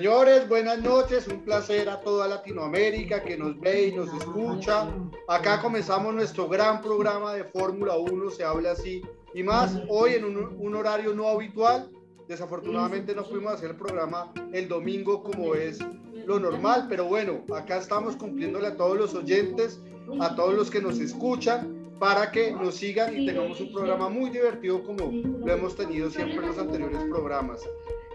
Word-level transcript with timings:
Señores, 0.00 0.48
buenas 0.48 0.80
noches, 0.80 1.28
un 1.28 1.44
placer 1.44 1.90
a 1.90 2.00
toda 2.00 2.26
Latinoamérica 2.26 3.22
que 3.22 3.36
nos 3.36 3.60
ve 3.60 3.88
y 3.88 3.92
nos 3.92 4.08
escucha. 4.14 4.88
Acá 5.28 5.60
comenzamos 5.60 6.14
nuestro 6.14 6.48
gran 6.48 6.80
programa 6.80 7.34
de 7.34 7.44
Fórmula 7.44 7.98
1, 7.98 8.30
se 8.30 8.42
habla 8.42 8.70
así 8.70 9.02
y 9.34 9.42
más, 9.42 9.78
hoy 9.90 10.14
en 10.14 10.24
un, 10.24 10.74
horario 10.74 11.12
no 11.12 11.28
habitual. 11.28 11.90
Desafortunadamente 12.26 13.14
no 13.14 13.24
pudimos 13.24 13.52
hacer 13.52 13.72
el 13.72 13.76
programa 13.76 14.32
el 14.54 14.68
domingo 14.68 15.22
como 15.22 15.54
es 15.54 15.80
lo 16.24 16.40
normal, 16.40 16.86
pero 16.88 17.04
bueno, 17.04 17.44
acá 17.54 17.76
estamos 17.76 18.16
cumpliéndole 18.16 18.68
a 18.68 18.76
todos 18.78 18.96
los 18.96 19.14
oyentes, 19.14 19.82
a 20.18 20.34
todos 20.34 20.54
los 20.54 20.70
que 20.70 20.80
nos 20.80 20.98
escuchan, 20.98 21.94
para 21.98 22.30
que 22.30 22.52
nos 22.52 22.76
sigan 22.76 23.14
y 23.20 23.26
tengamos 23.26 23.60
un 23.60 23.70
programa 23.70 24.08
muy 24.08 24.30
divertido 24.30 24.82
como 24.82 25.12
lo 25.12 25.52
hemos 25.52 25.76
tenido 25.76 26.08
siempre 26.08 26.38
en 26.38 26.46
los 26.46 26.58
anteriores 26.58 27.04
programas. 27.10 27.60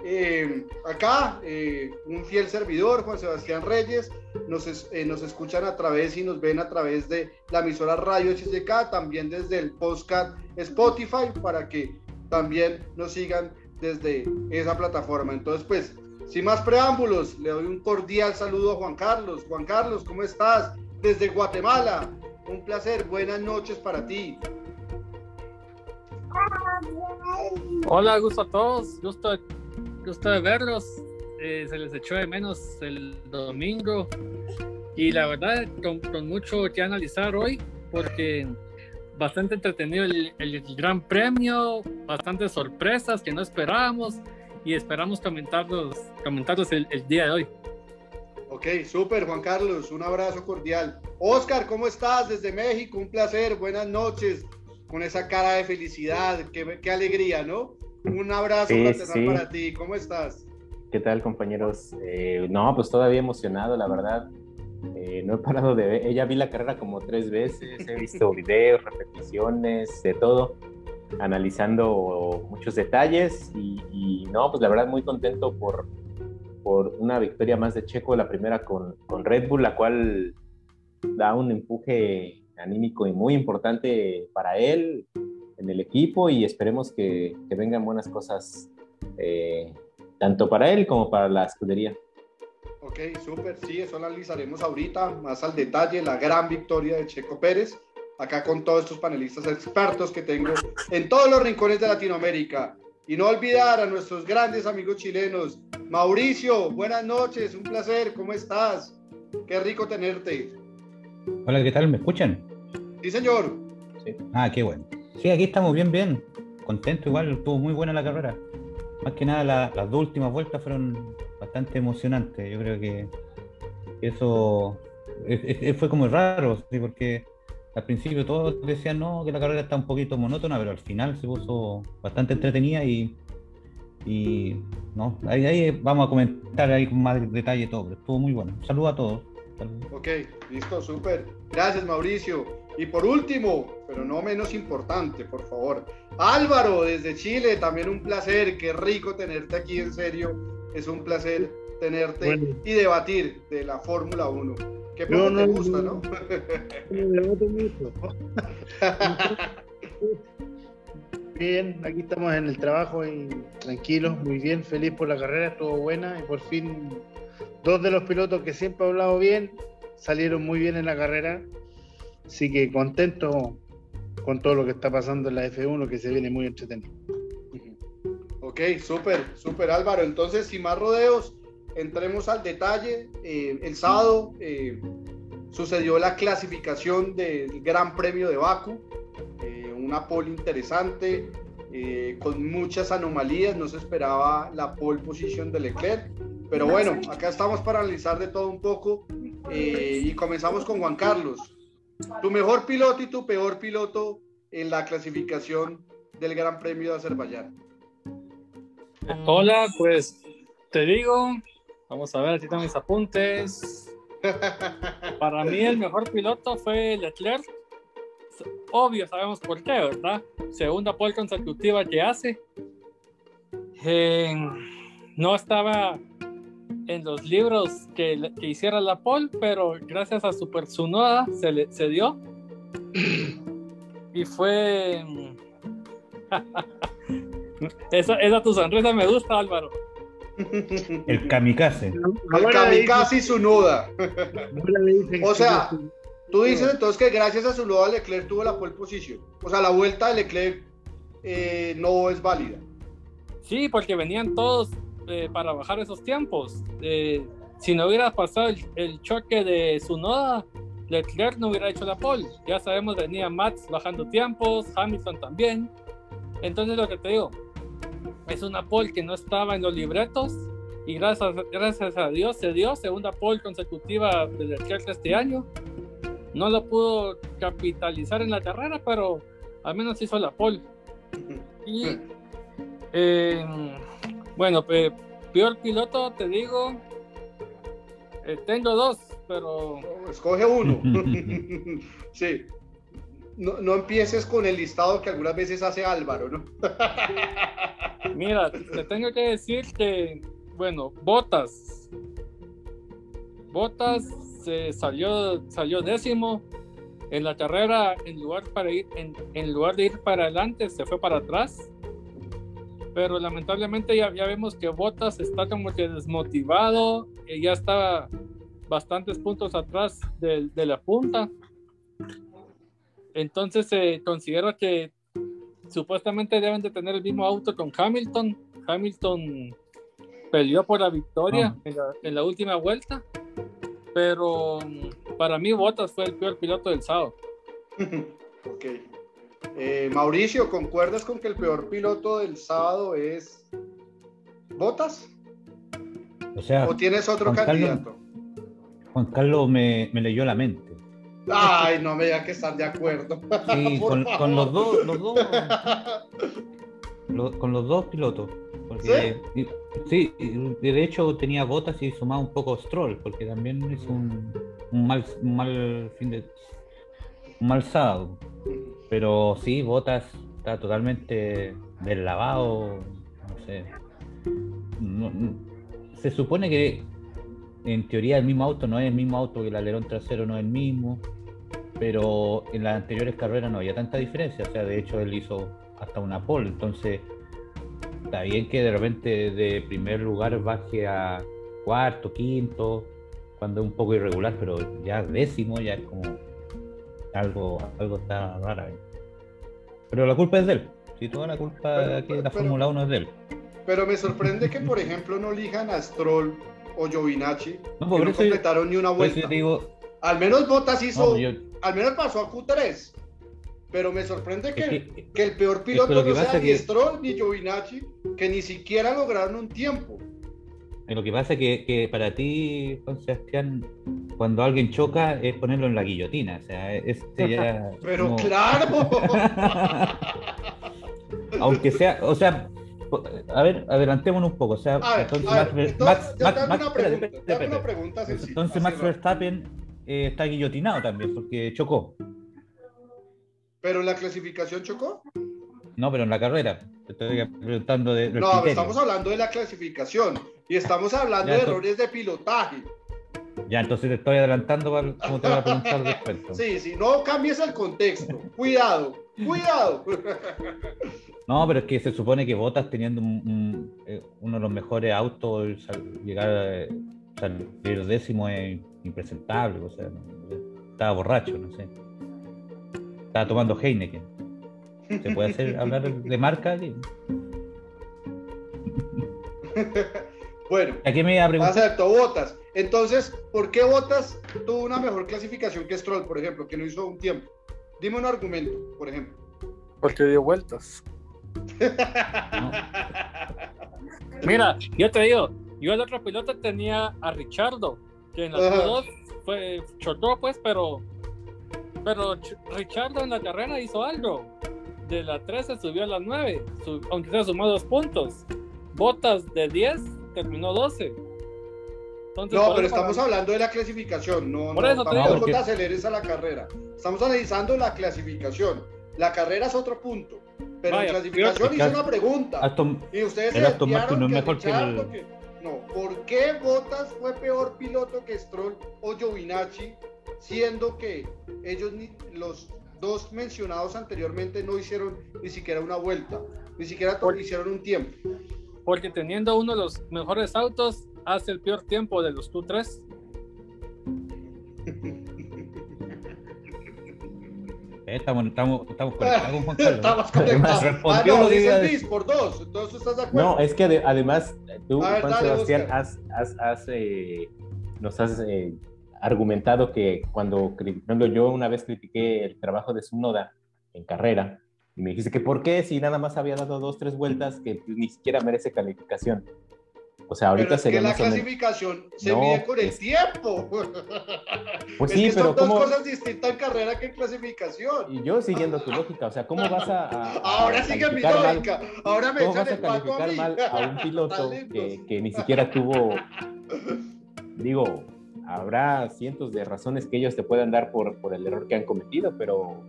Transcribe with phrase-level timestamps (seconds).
[0.07, 4.11] Eh, acá, eh, un fiel servidor, Juan Sebastián Reyes,
[4.47, 8.29] nos, eh, nos escuchan a través y nos ven a través de la emisora Radio
[8.29, 11.99] HCK, también desde el podcast Spotify, para que
[12.29, 13.51] también nos sigan
[13.81, 15.33] desde esa plataforma.
[15.33, 15.95] Entonces, pues,
[16.27, 19.43] sin más preámbulos, le doy un cordial saludo a Juan Carlos.
[19.49, 20.75] Juan Carlos, ¿cómo estás?
[21.01, 22.11] Desde Guatemala.
[22.47, 24.37] Un placer, buenas noches para ti.
[27.87, 29.35] Hola, gusto a todos, gusto
[30.05, 31.01] gusto de verlos.
[31.41, 34.07] Eh, se les echó de menos el domingo
[34.95, 37.59] y la verdad con, mucho que analizar hoy
[37.91, 38.47] porque
[39.17, 44.15] bastante entretenido el, gran premio, bastantes sorpresas que no esperábamos
[44.63, 47.47] y esperamos comentarlos, comentarlos el, el día de hoy.
[48.49, 51.01] Ok, súper Juan Carlos, un abrazo cordial.
[51.19, 52.97] Oscar, ¿cómo estás desde México?
[52.97, 54.45] Un placer, buenas noches,
[54.87, 57.75] con esa cara de felicidad, qué, qué alegría, ¿no?
[58.05, 58.73] Un abrazo
[59.25, 59.73] para ti.
[59.73, 60.45] ¿Cómo estás?
[60.91, 61.95] ¿Qué tal, compañeros?
[62.03, 64.29] Eh, no, pues todavía emocionado, la verdad.
[64.95, 66.05] Eh, no he parado de ver.
[66.05, 67.87] Ella vi la carrera como tres veces.
[67.87, 70.55] He visto videos, repeticiones, de todo,
[71.19, 73.51] analizando muchos detalles.
[73.55, 75.87] Y, no, pues la verdad, muy contento por,
[76.63, 80.33] por una victoria más de Checo, la primera con, con Red Bull, la cual
[81.01, 85.05] da un empuje anímico y muy importante para él
[85.65, 88.69] en el equipo y esperemos que, que vengan buenas cosas
[89.17, 89.73] eh,
[90.19, 91.93] tanto para él como para la escudería.
[92.81, 97.39] Ok, súper, sí, eso lo analizaremos ahorita, más al detalle, la gran victoria de Checo
[97.39, 97.77] Pérez,
[98.19, 100.53] acá con todos estos panelistas expertos que tengo
[100.91, 102.77] en todos los rincones de Latinoamérica.
[103.07, 105.59] Y no olvidar a nuestros grandes amigos chilenos.
[105.89, 108.99] Mauricio, buenas noches, un placer, ¿cómo estás?
[109.47, 110.51] Qué rico tenerte.
[111.45, 111.87] Hola, ¿qué tal?
[111.87, 112.43] ¿Me escuchan?
[113.03, 113.55] Sí, señor.
[114.33, 114.87] Ah, qué bueno.
[115.21, 116.23] Sí, aquí estamos bien, bien.
[116.65, 118.35] Contento igual, estuvo muy buena la carrera.
[119.03, 119.43] Más que nada
[119.73, 122.51] las dos últimas vueltas fueron bastante emocionantes.
[122.51, 123.07] Yo creo que
[124.01, 124.77] eso
[125.77, 126.79] fue como raro, ¿sí?
[126.79, 127.25] porque
[127.75, 131.19] al principio todos decían no, que la carrera está un poquito monótona, pero al final
[131.19, 133.15] se puso bastante entretenida y,
[134.05, 134.55] y
[134.95, 138.53] no, ahí, vamos a comentar ahí con más detalle todo, pero estuvo muy bueno.
[138.65, 139.21] Saludos a todos.
[139.91, 140.07] Ok,
[140.51, 141.25] listo, súper.
[141.51, 142.64] Gracias, Mauricio.
[142.77, 145.85] Y por último, pero no menos importante, por favor,
[146.17, 150.35] Álvaro desde Chile, también un placer, qué rico tenerte aquí, en serio,
[150.73, 154.55] es un placer tenerte y debatir de la Fórmula 1.
[154.95, 156.01] Qué poco te gusta, ¿no?
[161.35, 163.27] Bien, aquí estamos en el trabajo y
[163.59, 166.97] tranquilos, muy bien, feliz por la carrera, estuvo buena y por fin
[167.61, 169.51] dos de los pilotos que siempre he hablado bien
[169.95, 171.41] salieron muy bien en la carrera.
[172.25, 173.57] Así que contento
[174.23, 176.91] con todo lo que está pasando en la F1, que se viene muy entretenido.
[178.41, 180.01] Ok, súper, súper Álvaro.
[180.01, 181.35] Entonces, sin más rodeos,
[181.75, 183.09] entremos al detalle.
[183.23, 184.81] Eh, el sábado eh,
[185.51, 188.79] sucedió la clasificación del Gran Premio de Baku,
[189.43, 191.29] eh, una pole interesante,
[192.19, 193.57] con muchas anomalías.
[193.57, 196.09] No se esperaba la pole position de Leclerc.
[196.49, 199.05] Pero bueno, acá estamos para analizar de todo un poco
[199.51, 201.54] y comenzamos con Juan Carlos.
[202.21, 204.19] Tu mejor piloto y tu peor piloto
[204.51, 205.85] en la clasificación
[206.19, 207.55] del Gran Premio de Azerbaiyán.
[209.25, 210.21] Hola, pues
[210.71, 211.35] te digo,
[211.89, 213.89] vamos a ver, aquí están mis apuntes.
[215.19, 217.45] Para mí el mejor piloto fue Leclerc.
[218.71, 220.21] Obvio, sabemos por qué, ¿verdad?
[220.51, 222.39] Segunda pole consecutiva que hace.
[225.15, 225.97] no estaba
[226.87, 231.71] en los libros que, que, hiciera la pole, pero gracias a Super Tsunoda se, le,
[231.71, 232.19] se dio.
[234.13, 235.03] Y fue.
[237.91, 239.69] esa, esa tu sonrisa me gusta, Álvaro.
[241.07, 241.87] El kamikaze.
[241.87, 243.89] El kamikaze y Tsunoda.
[245.23, 245.69] o sea,
[246.31, 249.19] tú dices entonces que gracias a Tsunoda Leclerc tuvo la pole position.
[249.43, 250.63] O sea, la vuelta de Leclerc
[251.23, 252.57] eh, no es válida.
[253.41, 254.69] Sí, porque venían todos
[255.07, 256.63] eh, para bajar esos tiempos.
[256.81, 257.25] Eh,
[257.57, 260.45] si no hubiera pasado el, choque de su noda,
[260.89, 262.27] Leclerc no hubiera hecho la pole.
[262.47, 265.69] Ya sabemos, venía Max bajando tiempos, Hamilton también.
[266.41, 267.31] Entonces lo que te digo,
[268.27, 270.33] es una pole que no estaba en los libretos
[270.85, 275.45] y gracias, gracias a Dios se dio segunda pole consecutiva de Leclerc este año.
[276.33, 279.19] No lo pudo capitalizar en la carrera, pero
[279.63, 280.61] al menos hizo la pole.
[281.65, 281.97] Y
[282.93, 283.45] eh,
[284.37, 286.75] bueno, peor piloto, te digo,
[288.25, 288.97] eh, tengo dos,
[289.27, 289.79] pero...
[290.09, 290.81] Escoge uno.
[292.13, 292.45] sí.
[293.37, 296.45] No, no, empieces con el listado que algunas veces hace Álvaro, ¿no?
[298.15, 300.21] Mira, te tengo que decir que
[300.55, 301.89] bueno, Botas.
[303.51, 304.05] Botas
[304.43, 306.41] se salió, salió décimo
[307.11, 310.99] en la carrera, en lugar, para ir, en, lugar de ir para adelante, se fue
[310.99, 311.69] para atrás.
[312.95, 318.09] Pero lamentablemente ya, ya vemos que Botas está como que desmotivado, y ya está
[318.67, 321.29] bastantes puntos atrás de, de la punta.
[323.13, 324.91] Entonces se considera que
[325.69, 328.37] supuestamente deben de tener el mismo auto con Hamilton.
[328.65, 329.55] Hamilton
[330.31, 331.55] peleó por la victoria
[332.03, 333.03] en, la, última vuelta,
[333.93, 337.15] pero mm, para mí Bottas fue el peor piloto del sábado.
[338.45, 338.65] ok.
[339.57, 343.45] Eh, Mauricio, ¿concuerdas con que el peor piloto del sábado es
[344.57, 345.09] Bottas?
[346.35, 347.95] O sea, ¿o tienes otro candidato?
[348.93, 350.73] Juan Carlos me, leyó la mente.
[351.29, 353.19] Ay, no me diga que están de acuerdo.
[353.53, 353.79] Sí,
[354.17, 355.19] con, los dos, los dos.
[357.37, 358.29] con los dos pilotos.
[358.67, 359.21] Porque,
[359.87, 360.13] ¿Sí?
[360.61, 364.33] de hecho tenía botas y sumaba un poco Stroll, porque también es un,
[364.71, 366.23] mal, mal fin de
[367.39, 368.17] un mal sábado.
[368.89, 370.05] Pero sí, botas
[370.37, 372.79] está totalmente deslavado,
[373.27, 373.65] no sé.
[375.95, 376.83] se supone que
[377.65, 380.35] en teoría el mismo auto no es el mismo auto que el alerón trasero no
[380.37, 380.99] es el mismo,
[381.79, 385.49] pero en las anteriores carreras no había tanta diferencia, o sea, de hecho él hizo
[385.79, 387.01] hasta una pole, entonces
[388.03, 391.23] está bien que de repente de primer lugar baje a
[391.65, 392.85] cuarto, quinto,
[393.39, 396.03] cuando es un poco irregular, pero ya décimo ya es como
[397.15, 398.63] algo, algo está raro.
[399.89, 400.69] Pero la culpa es de él.
[400.99, 403.07] Si toda la culpa aquí de la Fórmula 1 es de él.
[403.65, 406.37] Pero me sorprende que, por ejemplo, no elijan a Stroll
[406.77, 409.27] o Giovinacci, no, que no completaron ni una vuelta.
[410.01, 411.15] al menos Bottas hizo,
[411.61, 412.93] al menos pasó a Q3.
[413.71, 417.81] Pero me sorprende que, que, el peor piloto no sea ni Stroll ni Giovinacci,
[418.15, 419.97] que ni siquiera lograron un tiempo.
[420.87, 423.65] Lo que pasa es que, que, para ti, Juan Sebastián,
[424.17, 426.39] cuando alguien choca es ponerlo en la guillotina.
[426.41, 427.71] O sea, este ya.
[427.81, 428.89] Pero claro.
[431.39, 432.49] Aunque sea, o sea,
[433.33, 434.53] a ver, adelantémonos un poco.
[434.53, 436.15] O sea, entonces, Max,
[438.27, 439.43] Entonces Max Verstappen
[439.87, 441.95] eh, está guillotinado también porque chocó.
[443.61, 445.01] ¿Pero en la clasificación chocó?
[445.77, 446.61] No, pero en la carrera.
[446.85, 448.09] Te estoy preguntando de.
[448.11, 452.63] No, estamos hablando de la clasificación y estamos hablando de errores de pilotaje.
[453.49, 456.17] Ya, entonces te estoy adelantando para cómo te voy a preguntar después.
[456.33, 458.19] Sí, sí, no cambies el contexto.
[458.35, 458.95] Cuidado,
[459.25, 459.83] cuidado.
[461.27, 463.01] No, pero es que se supone que Botas teniendo
[463.87, 465.57] eh, uno de los mejores autos,
[466.03, 466.67] llegar a
[467.19, 469.59] salir décimo es impresentable.
[469.65, 469.89] O sea,
[470.69, 471.67] estaba borracho, no sé.
[473.07, 474.03] Estaba tomando Heineken.
[474.89, 476.57] ¿Se puede hacer hablar de marca?
[480.49, 481.57] bueno, ¿a qué me iba a preguntar?
[481.57, 482.37] Acepto, Botas.
[482.53, 486.85] Entonces, ¿por qué Botas tuvo una mejor clasificación que Stroll, por ejemplo, que no hizo
[486.85, 487.31] un tiempo?
[487.81, 489.15] Dime un argumento, por ejemplo.
[489.81, 490.83] Porque dio vueltas.
[494.25, 495.29] Mira, yo te digo,
[495.59, 497.77] yo el otro piloto tenía a Richardo,
[498.13, 498.85] que en las dos
[499.25, 500.81] fue chocó pues, pero
[501.83, 502.15] pero
[502.55, 504.25] Richardo en la carrera hizo algo.
[504.87, 506.45] De la 13 subió a la 9,
[506.91, 508.25] aunque se sumó dos puntos.
[508.75, 509.81] Botas de 10
[510.13, 510.93] terminó 12.
[512.31, 516.47] no, pero estamos hablando de la clasificación, no, no tampoco te aceleres a la carrera.
[516.75, 518.63] Estamos analizando la clasificación.
[518.97, 520.19] La carrera es otro punto.
[520.61, 522.55] Pero en clasificación hice una pregunta.
[522.91, 525.05] y ustedes se desviaron no que Richardo, que,
[525.41, 529.73] no, ¿por qué Botas fue peor piloto que Stroll o Giovinacci
[530.19, 531.07] siendo que
[531.43, 531.71] ellos,
[532.13, 532.49] los
[532.81, 536.21] dos mencionados anteriormente, no hicieron ni siquiera una vuelta,
[536.57, 537.97] ni siquiera hicieron un tiempo.
[538.63, 542.81] Porque teniendo uno de los mejores autos, hace el peor tiempo de los Q3.
[547.87, 550.61] Eh, estamos, estamos, estamos conectados con Estamos conectados.
[550.85, 552.41] Ah, no, dice por dos.
[552.41, 553.35] Entonces, ¿estás de acuerdo?
[553.35, 554.35] No, es que además,
[554.67, 557.29] tú, Juan Sebastián, has, has, has eh,
[557.79, 558.55] nos has eh,
[559.05, 563.33] argumentado que cuando, cuando yo una vez critiqué el trabajo de Sunoda
[563.73, 564.39] en carrera,
[564.75, 567.61] y me dijiste que por qué si nada más había dado dos, tres vueltas que
[567.67, 569.23] ni siquiera merece calificación.
[570.07, 572.77] O sea, ahorita pero es sería que la clasificación se No, mide con el es-
[572.79, 573.49] tiempo.
[574.77, 575.59] Pues es sí, que pero son dos ¿cómo?
[575.61, 577.85] cosas distintas en carrera que en clasificación.
[577.95, 581.01] Y yo siguiendo tu lógica, o sea, ¿cómo vas a, a- a Ahora sigue mi
[581.01, 581.61] calificar mal- lógica.
[581.85, 583.15] Ahora me ¿Cómo echan vas a el a calificar mí.
[583.15, 585.95] mal a un piloto que, que ni siquiera tuvo,
[587.37, 587.83] digo,
[588.27, 591.63] habrá cientos de razones que ellos te puedan dar por, por el error que han
[591.63, 592.61] cometido, pero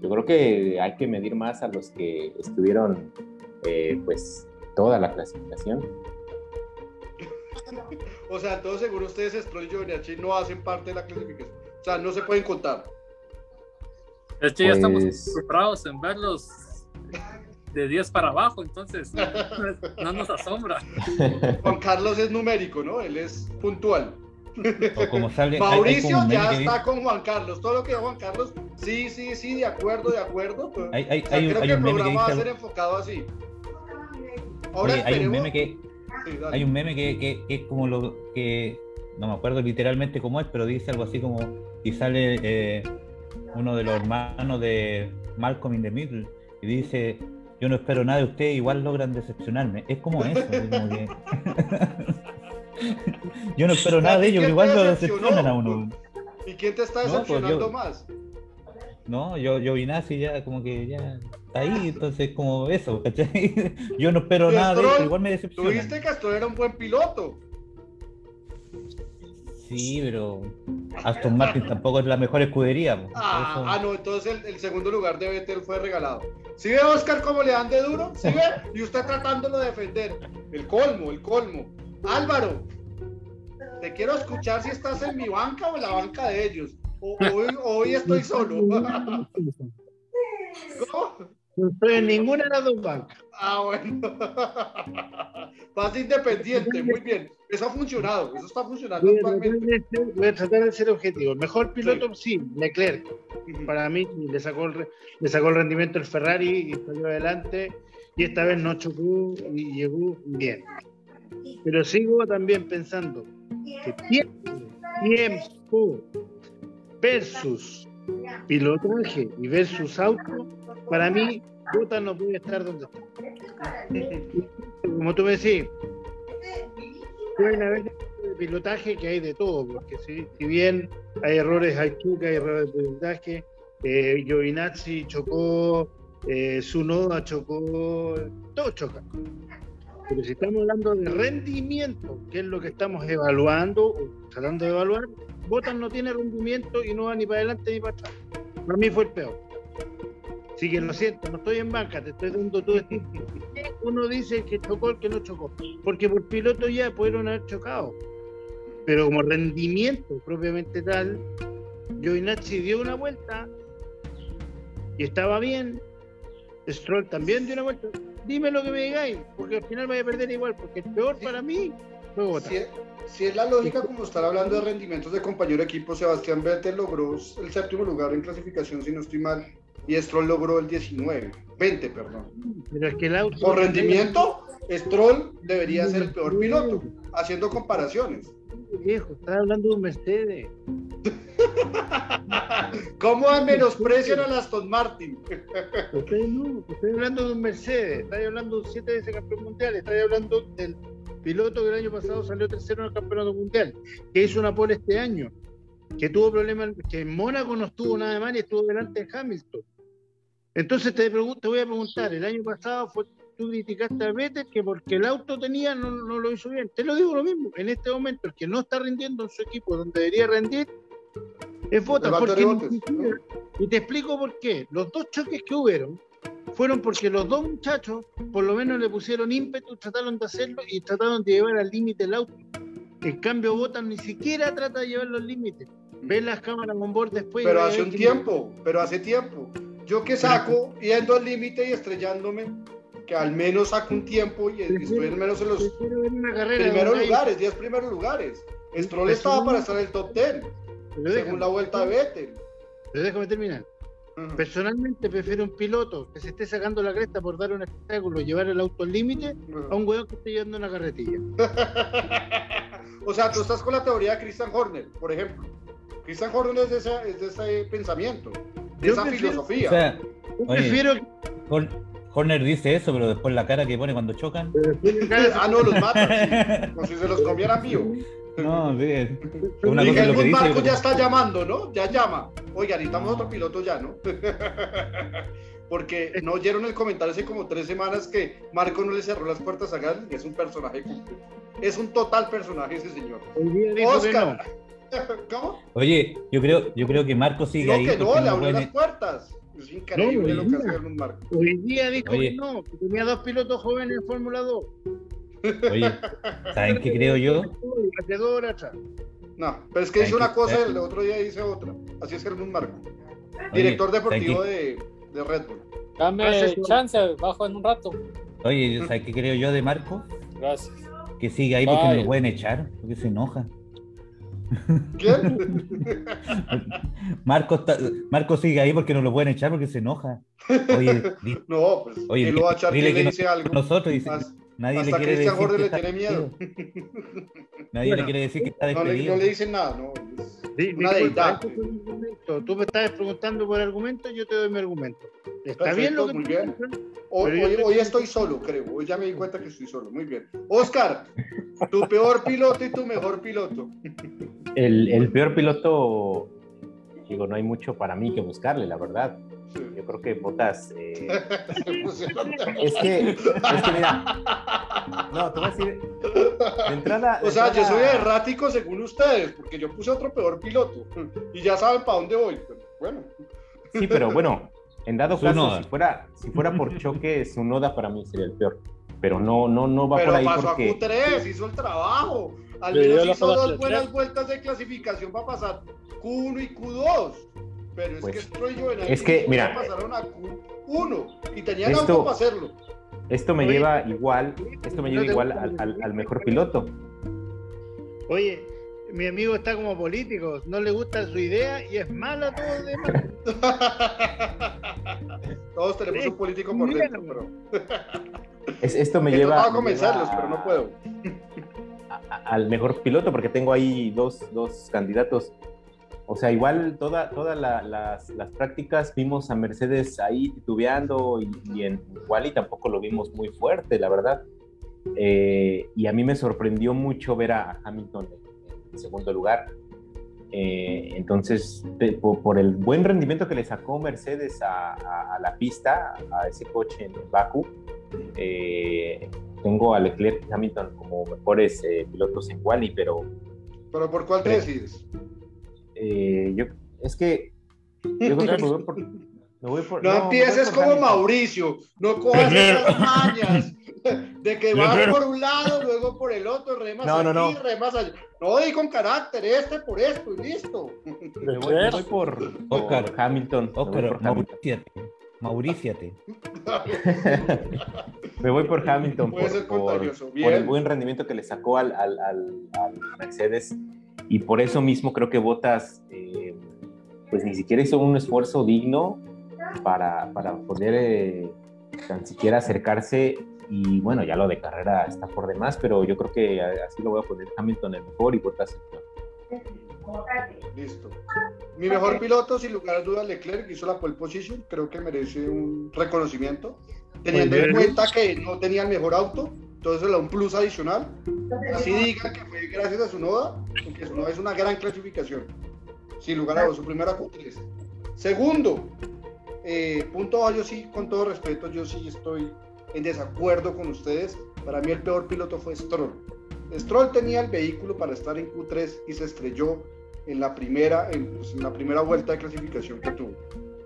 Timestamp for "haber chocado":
157.28-157.94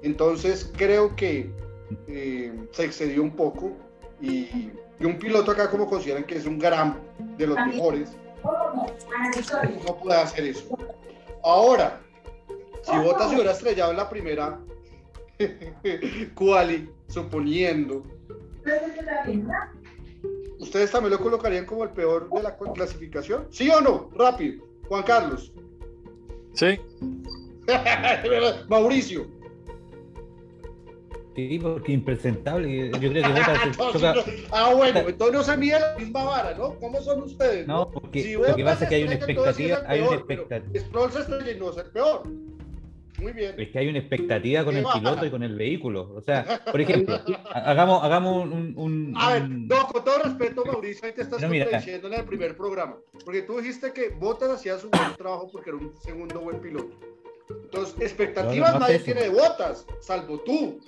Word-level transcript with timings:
Entonces 0.00 0.72
creo 0.78 1.14
que 1.14 1.50
eh, 2.06 2.54
se 2.70 2.84
excedió 2.86 3.22
un 3.22 3.36
poco 3.36 3.76
y 4.22 4.70
y 5.00 5.06
un 5.06 5.18
piloto 5.18 5.50
acá 5.50 5.70
como 5.70 5.88
consideran 5.88 6.24
que 6.24 6.36
es 6.36 6.46
un 6.46 6.58
gran 6.58 7.00
de 7.38 7.46
los 7.46 7.56
mejores, 7.66 8.10
no 9.86 9.96
puede 9.96 10.20
hacer 10.20 10.44
eso. 10.44 10.76
Ahora, 11.42 12.00
si 12.82 12.96
Bottas 12.98 13.30
se 13.30 13.34
hubiera 13.34 13.52
estrellado 13.52 13.90
en 13.92 13.96
la 13.96 14.08
primera 14.08 14.60
quali, 16.34 16.90
suponiendo, 17.08 18.02
¿ustedes 20.58 20.90
también 20.90 21.12
lo 21.12 21.18
colocarían 21.18 21.64
como 21.64 21.84
el 21.84 21.90
peor 21.90 22.28
de 22.28 22.42
la 22.42 22.56
clasificación? 22.56 23.46
¿Sí 23.50 23.70
o 23.70 23.80
no? 23.80 24.10
Rápido. 24.14 24.66
Juan 24.88 25.02
Carlos. 25.04 25.52
Sí. 26.52 26.78
Mauricio. 28.68 29.39
Sí, 31.36 31.58
porque 31.60 31.92
impresentable. 31.92 32.90
Yo 32.90 32.98
creo 32.98 33.12
que 33.12 33.20
Ah, 34.50 34.74
bueno, 34.74 35.00
entonces 35.00 35.36
no 35.36 35.42
se 35.44 35.56
mide 35.56 35.78
la 35.78 35.96
misma 35.96 36.24
vara, 36.24 36.56
¿no? 36.56 36.74
¿Cómo 36.80 37.00
son 37.00 37.22
ustedes? 37.22 37.66
No, 37.66 37.90
porque 37.90 38.36
lo 38.36 38.56
que 38.56 38.64
pasa 38.64 38.84
es 38.84 38.90
que 38.90 38.96
hay 38.96 39.02
una 39.04 39.14
expectativa. 39.14 39.82
Hay 39.86 40.00
una 40.00 40.16
expectativa. 40.16 40.80
Se 40.80 41.54
no 41.56 41.70
es 41.70 41.76
el 41.78 41.90
peor. 41.92 42.22
Muy 43.20 43.32
bien. 43.32 43.54
Es 43.58 43.68
que 43.70 43.78
hay 43.78 43.88
una 43.88 43.98
expectativa 43.98 44.64
con 44.64 44.76
el 44.76 44.84
piloto 44.84 45.26
y 45.26 45.30
con 45.30 45.42
el 45.42 45.54
vehículo. 45.54 46.12
O 46.14 46.22
sea, 46.22 46.62
por 46.70 46.80
ejemplo, 46.80 47.20
hagamos, 47.52 48.02
hagamos 48.02 48.48
un, 48.50 49.14
A 49.16 49.34
ver, 49.34 49.48
no, 49.48 49.86
con 49.88 50.04
todo 50.04 50.22
respeto, 50.22 50.64
Mauricio, 50.64 51.06
ahí 51.06 51.12
te 51.12 51.22
estás 51.22 51.40
contradiciendo 51.40 52.08
en 52.08 52.14
el 52.14 52.24
primer 52.24 52.56
programa. 52.56 52.96
Porque 53.24 53.42
tú 53.42 53.58
dijiste 53.58 53.92
que 53.92 54.08
Botas 54.10 54.50
hacía 54.50 54.78
su 54.78 54.88
buen 54.88 55.14
trabajo 55.16 55.50
porque 55.52 55.70
era 55.70 55.78
un 55.78 55.94
segundo 55.96 56.40
buen 56.40 56.60
piloto. 56.60 56.96
Entonces, 57.50 58.00
expectativas 58.00 58.78
nadie 58.80 59.00
tiene 59.00 59.22
de 59.22 59.28
Botas, 59.28 59.86
salvo 60.00 60.40
tú. 60.40 60.80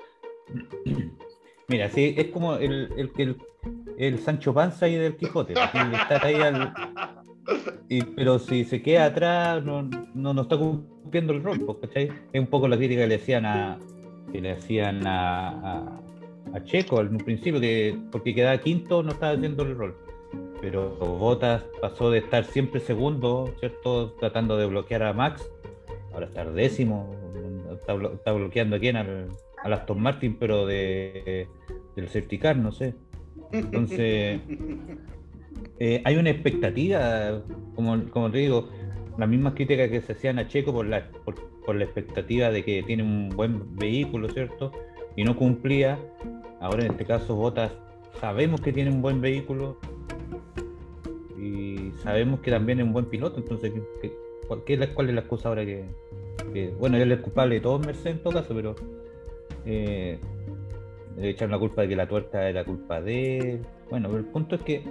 Mira, 1.68 1.88
sí, 1.88 2.14
es 2.16 2.26
como 2.26 2.56
el, 2.56 2.92
el, 2.96 3.36
el, 3.96 4.18
Sancho 4.18 4.52
Panza 4.52 4.88
y 4.88 4.96
del 4.96 5.16
Quijote. 5.16 5.54
Está 5.54 6.20
ahí 6.22 6.34
al, 6.34 6.74
pero 8.16 8.38
si 8.38 8.64
se 8.64 8.82
queda 8.82 9.06
atrás, 9.06 9.64
no, 9.64 9.82
no, 10.14 10.34
no 10.34 10.42
está 10.42 10.56
cumpliendo 10.56 11.32
el 11.32 11.42
rol, 11.42 11.60
pues, 11.60 11.78
¿cachai? 11.82 12.10
Es 12.32 12.40
un 12.40 12.46
poco 12.46 12.68
la 12.68 12.76
crítica 12.76 13.02
que 13.02 13.08
le 13.08 13.14
hacían 13.16 13.44
a, 13.44 13.78
que 14.32 14.40
le 14.40 14.52
hacían 14.52 15.06
a, 15.06 16.00
a, 16.54 16.64
Checo 16.64 16.98
al 16.98 17.16
principio, 17.18 17.60
que 17.60 17.98
porque 18.10 18.34
quedaba 18.34 18.58
quinto 18.58 19.02
no 19.02 19.12
estaba 19.12 19.32
haciendo 19.32 19.62
el 19.62 19.76
rol. 19.76 19.96
Pero 20.60 20.90
Bottas 20.96 21.64
pasó 21.80 22.10
de 22.10 22.18
estar 22.18 22.44
siempre 22.44 22.80
segundo, 22.80 23.52
¿cierto? 23.58 24.12
Tratando 24.12 24.56
de 24.56 24.66
bloquear 24.66 25.02
a 25.02 25.12
Max, 25.12 25.50
ahora 26.12 26.26
estar 26.26 26.52
décimo, 26.52 27.14
está, 27.72 27.94
está 27.94 28.32
bloqueando 28.32 28.76
a 28.76 28.78
quién, 28.78 28.96
al, 28.96 29.28
al, 29.64 29.72
Aston 29.72 30.01
Martin, 30.01 30.37
pero 30.38 30.66
de, 30.66 31.48
del 31.96 32.09
safety 32.09 32.38
no 32.57 32.72
sé. 32.72 32.94
Entonces, 33.53 34.40
eh, 35.79 36.03
hay 36.05 36.16
una 36.16 36.31
expectativa, 36.31 37.42
como, 37.75 38.05
como 38.11 38.31
te 38.31 38.38
digo, 38.38 38.68
las 39.18 39.29
mismas 39.29 39.55
críticas 39.55 39.90
que 39.90 40.01
se 40.01 40.12
hacían 40.12 40.38
a 40.38 40.48
Checo 40.48 40.72
por 40.72 40.87
la, 40.87 41.09
por, 41.64 41.77
la 41.77 41.85
expectativa 41.85 42.51
de 42.51 42.64
que 42.64 42.83
tiene 42.83 43.03
un 43.03 43.29
buen 43.31 43.77
vehículo, 43.77 44.29
¿cierto? 44.29 44.72
Y 45.16 45.25
no 45.25 45.37
cumplía. 45.37 45.98
Ahora 46.61 46.85
en 46.85 46.92
este 46.92 47.05
caso 47.05 47.35
Botas 47.35 47.72
sabemos 48.20 48.61
que 48.61 48.72
tiene 48.72 48.90
un 48.90 49.03
buen 49.03 49.20
vehículo 49.20 49.79
y 51.37 51.90
sabemos 52.03 52.40
que 52.40 52.51
también 52.51 52.79
es 52.79 52.87
un 52.87 52.92
buen 52.92 53.07
piloto, 53.07 53.38
entonces 53.38 53.72
cuál, 54.46 54.62
es 54.66 54.79
la, 54.79 54.94
¿cuál 54.94 55.09
es 55.09 55.14
la 55.14 55.20
excusa 55.22 55.48
ahora 55.48 55.64
que, 55.64 55.88
bueno, 56.79 56.96
él 56.98 57.11
es 57.11 57.20
culpable 57.20 57.57
de 57.57 57.61
todo 57.62 57.81
Mercedes 57.81 58.16
en 58.16 58.22
todo 58.22 58.35
caso, 58.35 58.55
pero 58.55 58.77
eh, 59.66 60.18
le 61.16 61.31
echan 61.31 61.51
la 61.51 61.59
culpa 61.59 61.83
de 61.83 61.88
que 61.88 61.96
la 61.96 62.09
tuerta 62.09 62.48
era 62.48 62.64
culpa 62.64 63.01
de 63.01 63.38
él. 63.38 63.66
Bueno, 63.90 64.09
pero 64.09 64.20
el 64.20 64.27
punto 64.27 64.57
es 64.57 64.62
que 64.62 64.85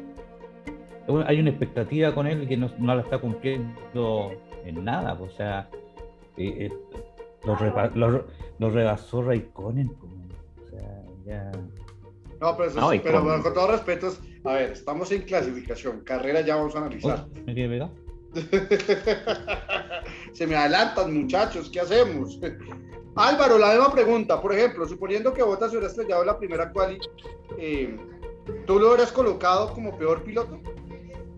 hay 1.25 1.39
una 1.39 1.49
expectativa 1.49 2.13
con 2.13 2.27
él 2.27 2.47
que 2.47 2.57
no, 2.57 2.69
la 2.79 3.01
está 3.01 3.17
cumpliendo 3.17 4.31
en 4.65 4.83
nada. 4.83 5.13
O 5.13 5.29
sea, 5.29 5.69
eh, 6.37 6.69
eh, 6.69 6.71
los, 7.43 8.73
rebasó 8.73 9.23
Raikkonen. 9.23 9.89
O 9.89 10.69
sea, 10.69 11.03
ya. 11.25 11.51
No, 12.39 12.57
pero, 12.57 12.71
pero, 13.03 13.43
con... 13.43 13.53
todo 13.53 13.71
respeto, 13.71 14.13
a 14.45 14.53
ver, 14.53 14.71
estamos 14.71 15.11
en 15.11 15.21
clasificación, 15.23 16.01
carrera 16.01 16.41
ya 16.41 16.55
vamos 16.55 16.75
a 16.75 16.79
analizar. 16.79 17.27
¿Me 17.45 17.53
Se 20.31 20.47
me 20.47 20.55
adelantan, 20.55 21.13
muchachos, 21.13 21.69
¿qué 21.69 21.81
hacemos? 21.81 22.39
Álvaro, 23.15 23.57
la 23.57 23.71
misma 23.71 23.91
pregunta. 23.91 24.41
Por 24.41 24.53
ejemplo, 24.53 24.87
suponiendo 24.87 25.33
que 25.33 25.43
Bottas 25.43 25.71
hubiera 25.71 25.87
estrellado 25.87 26.23
la 26.23 26.37
primera 26.37 26.71
quali, 26.71 26.97
eh, 27.57 27.95
¿tú 28.65 28.79
lo 28.79 28.89
hubieras 28.89 29.11
colocado 29.11 29.73
como 29.73 29.97
peor 29.97 30.23
piloto? 30.23 30.59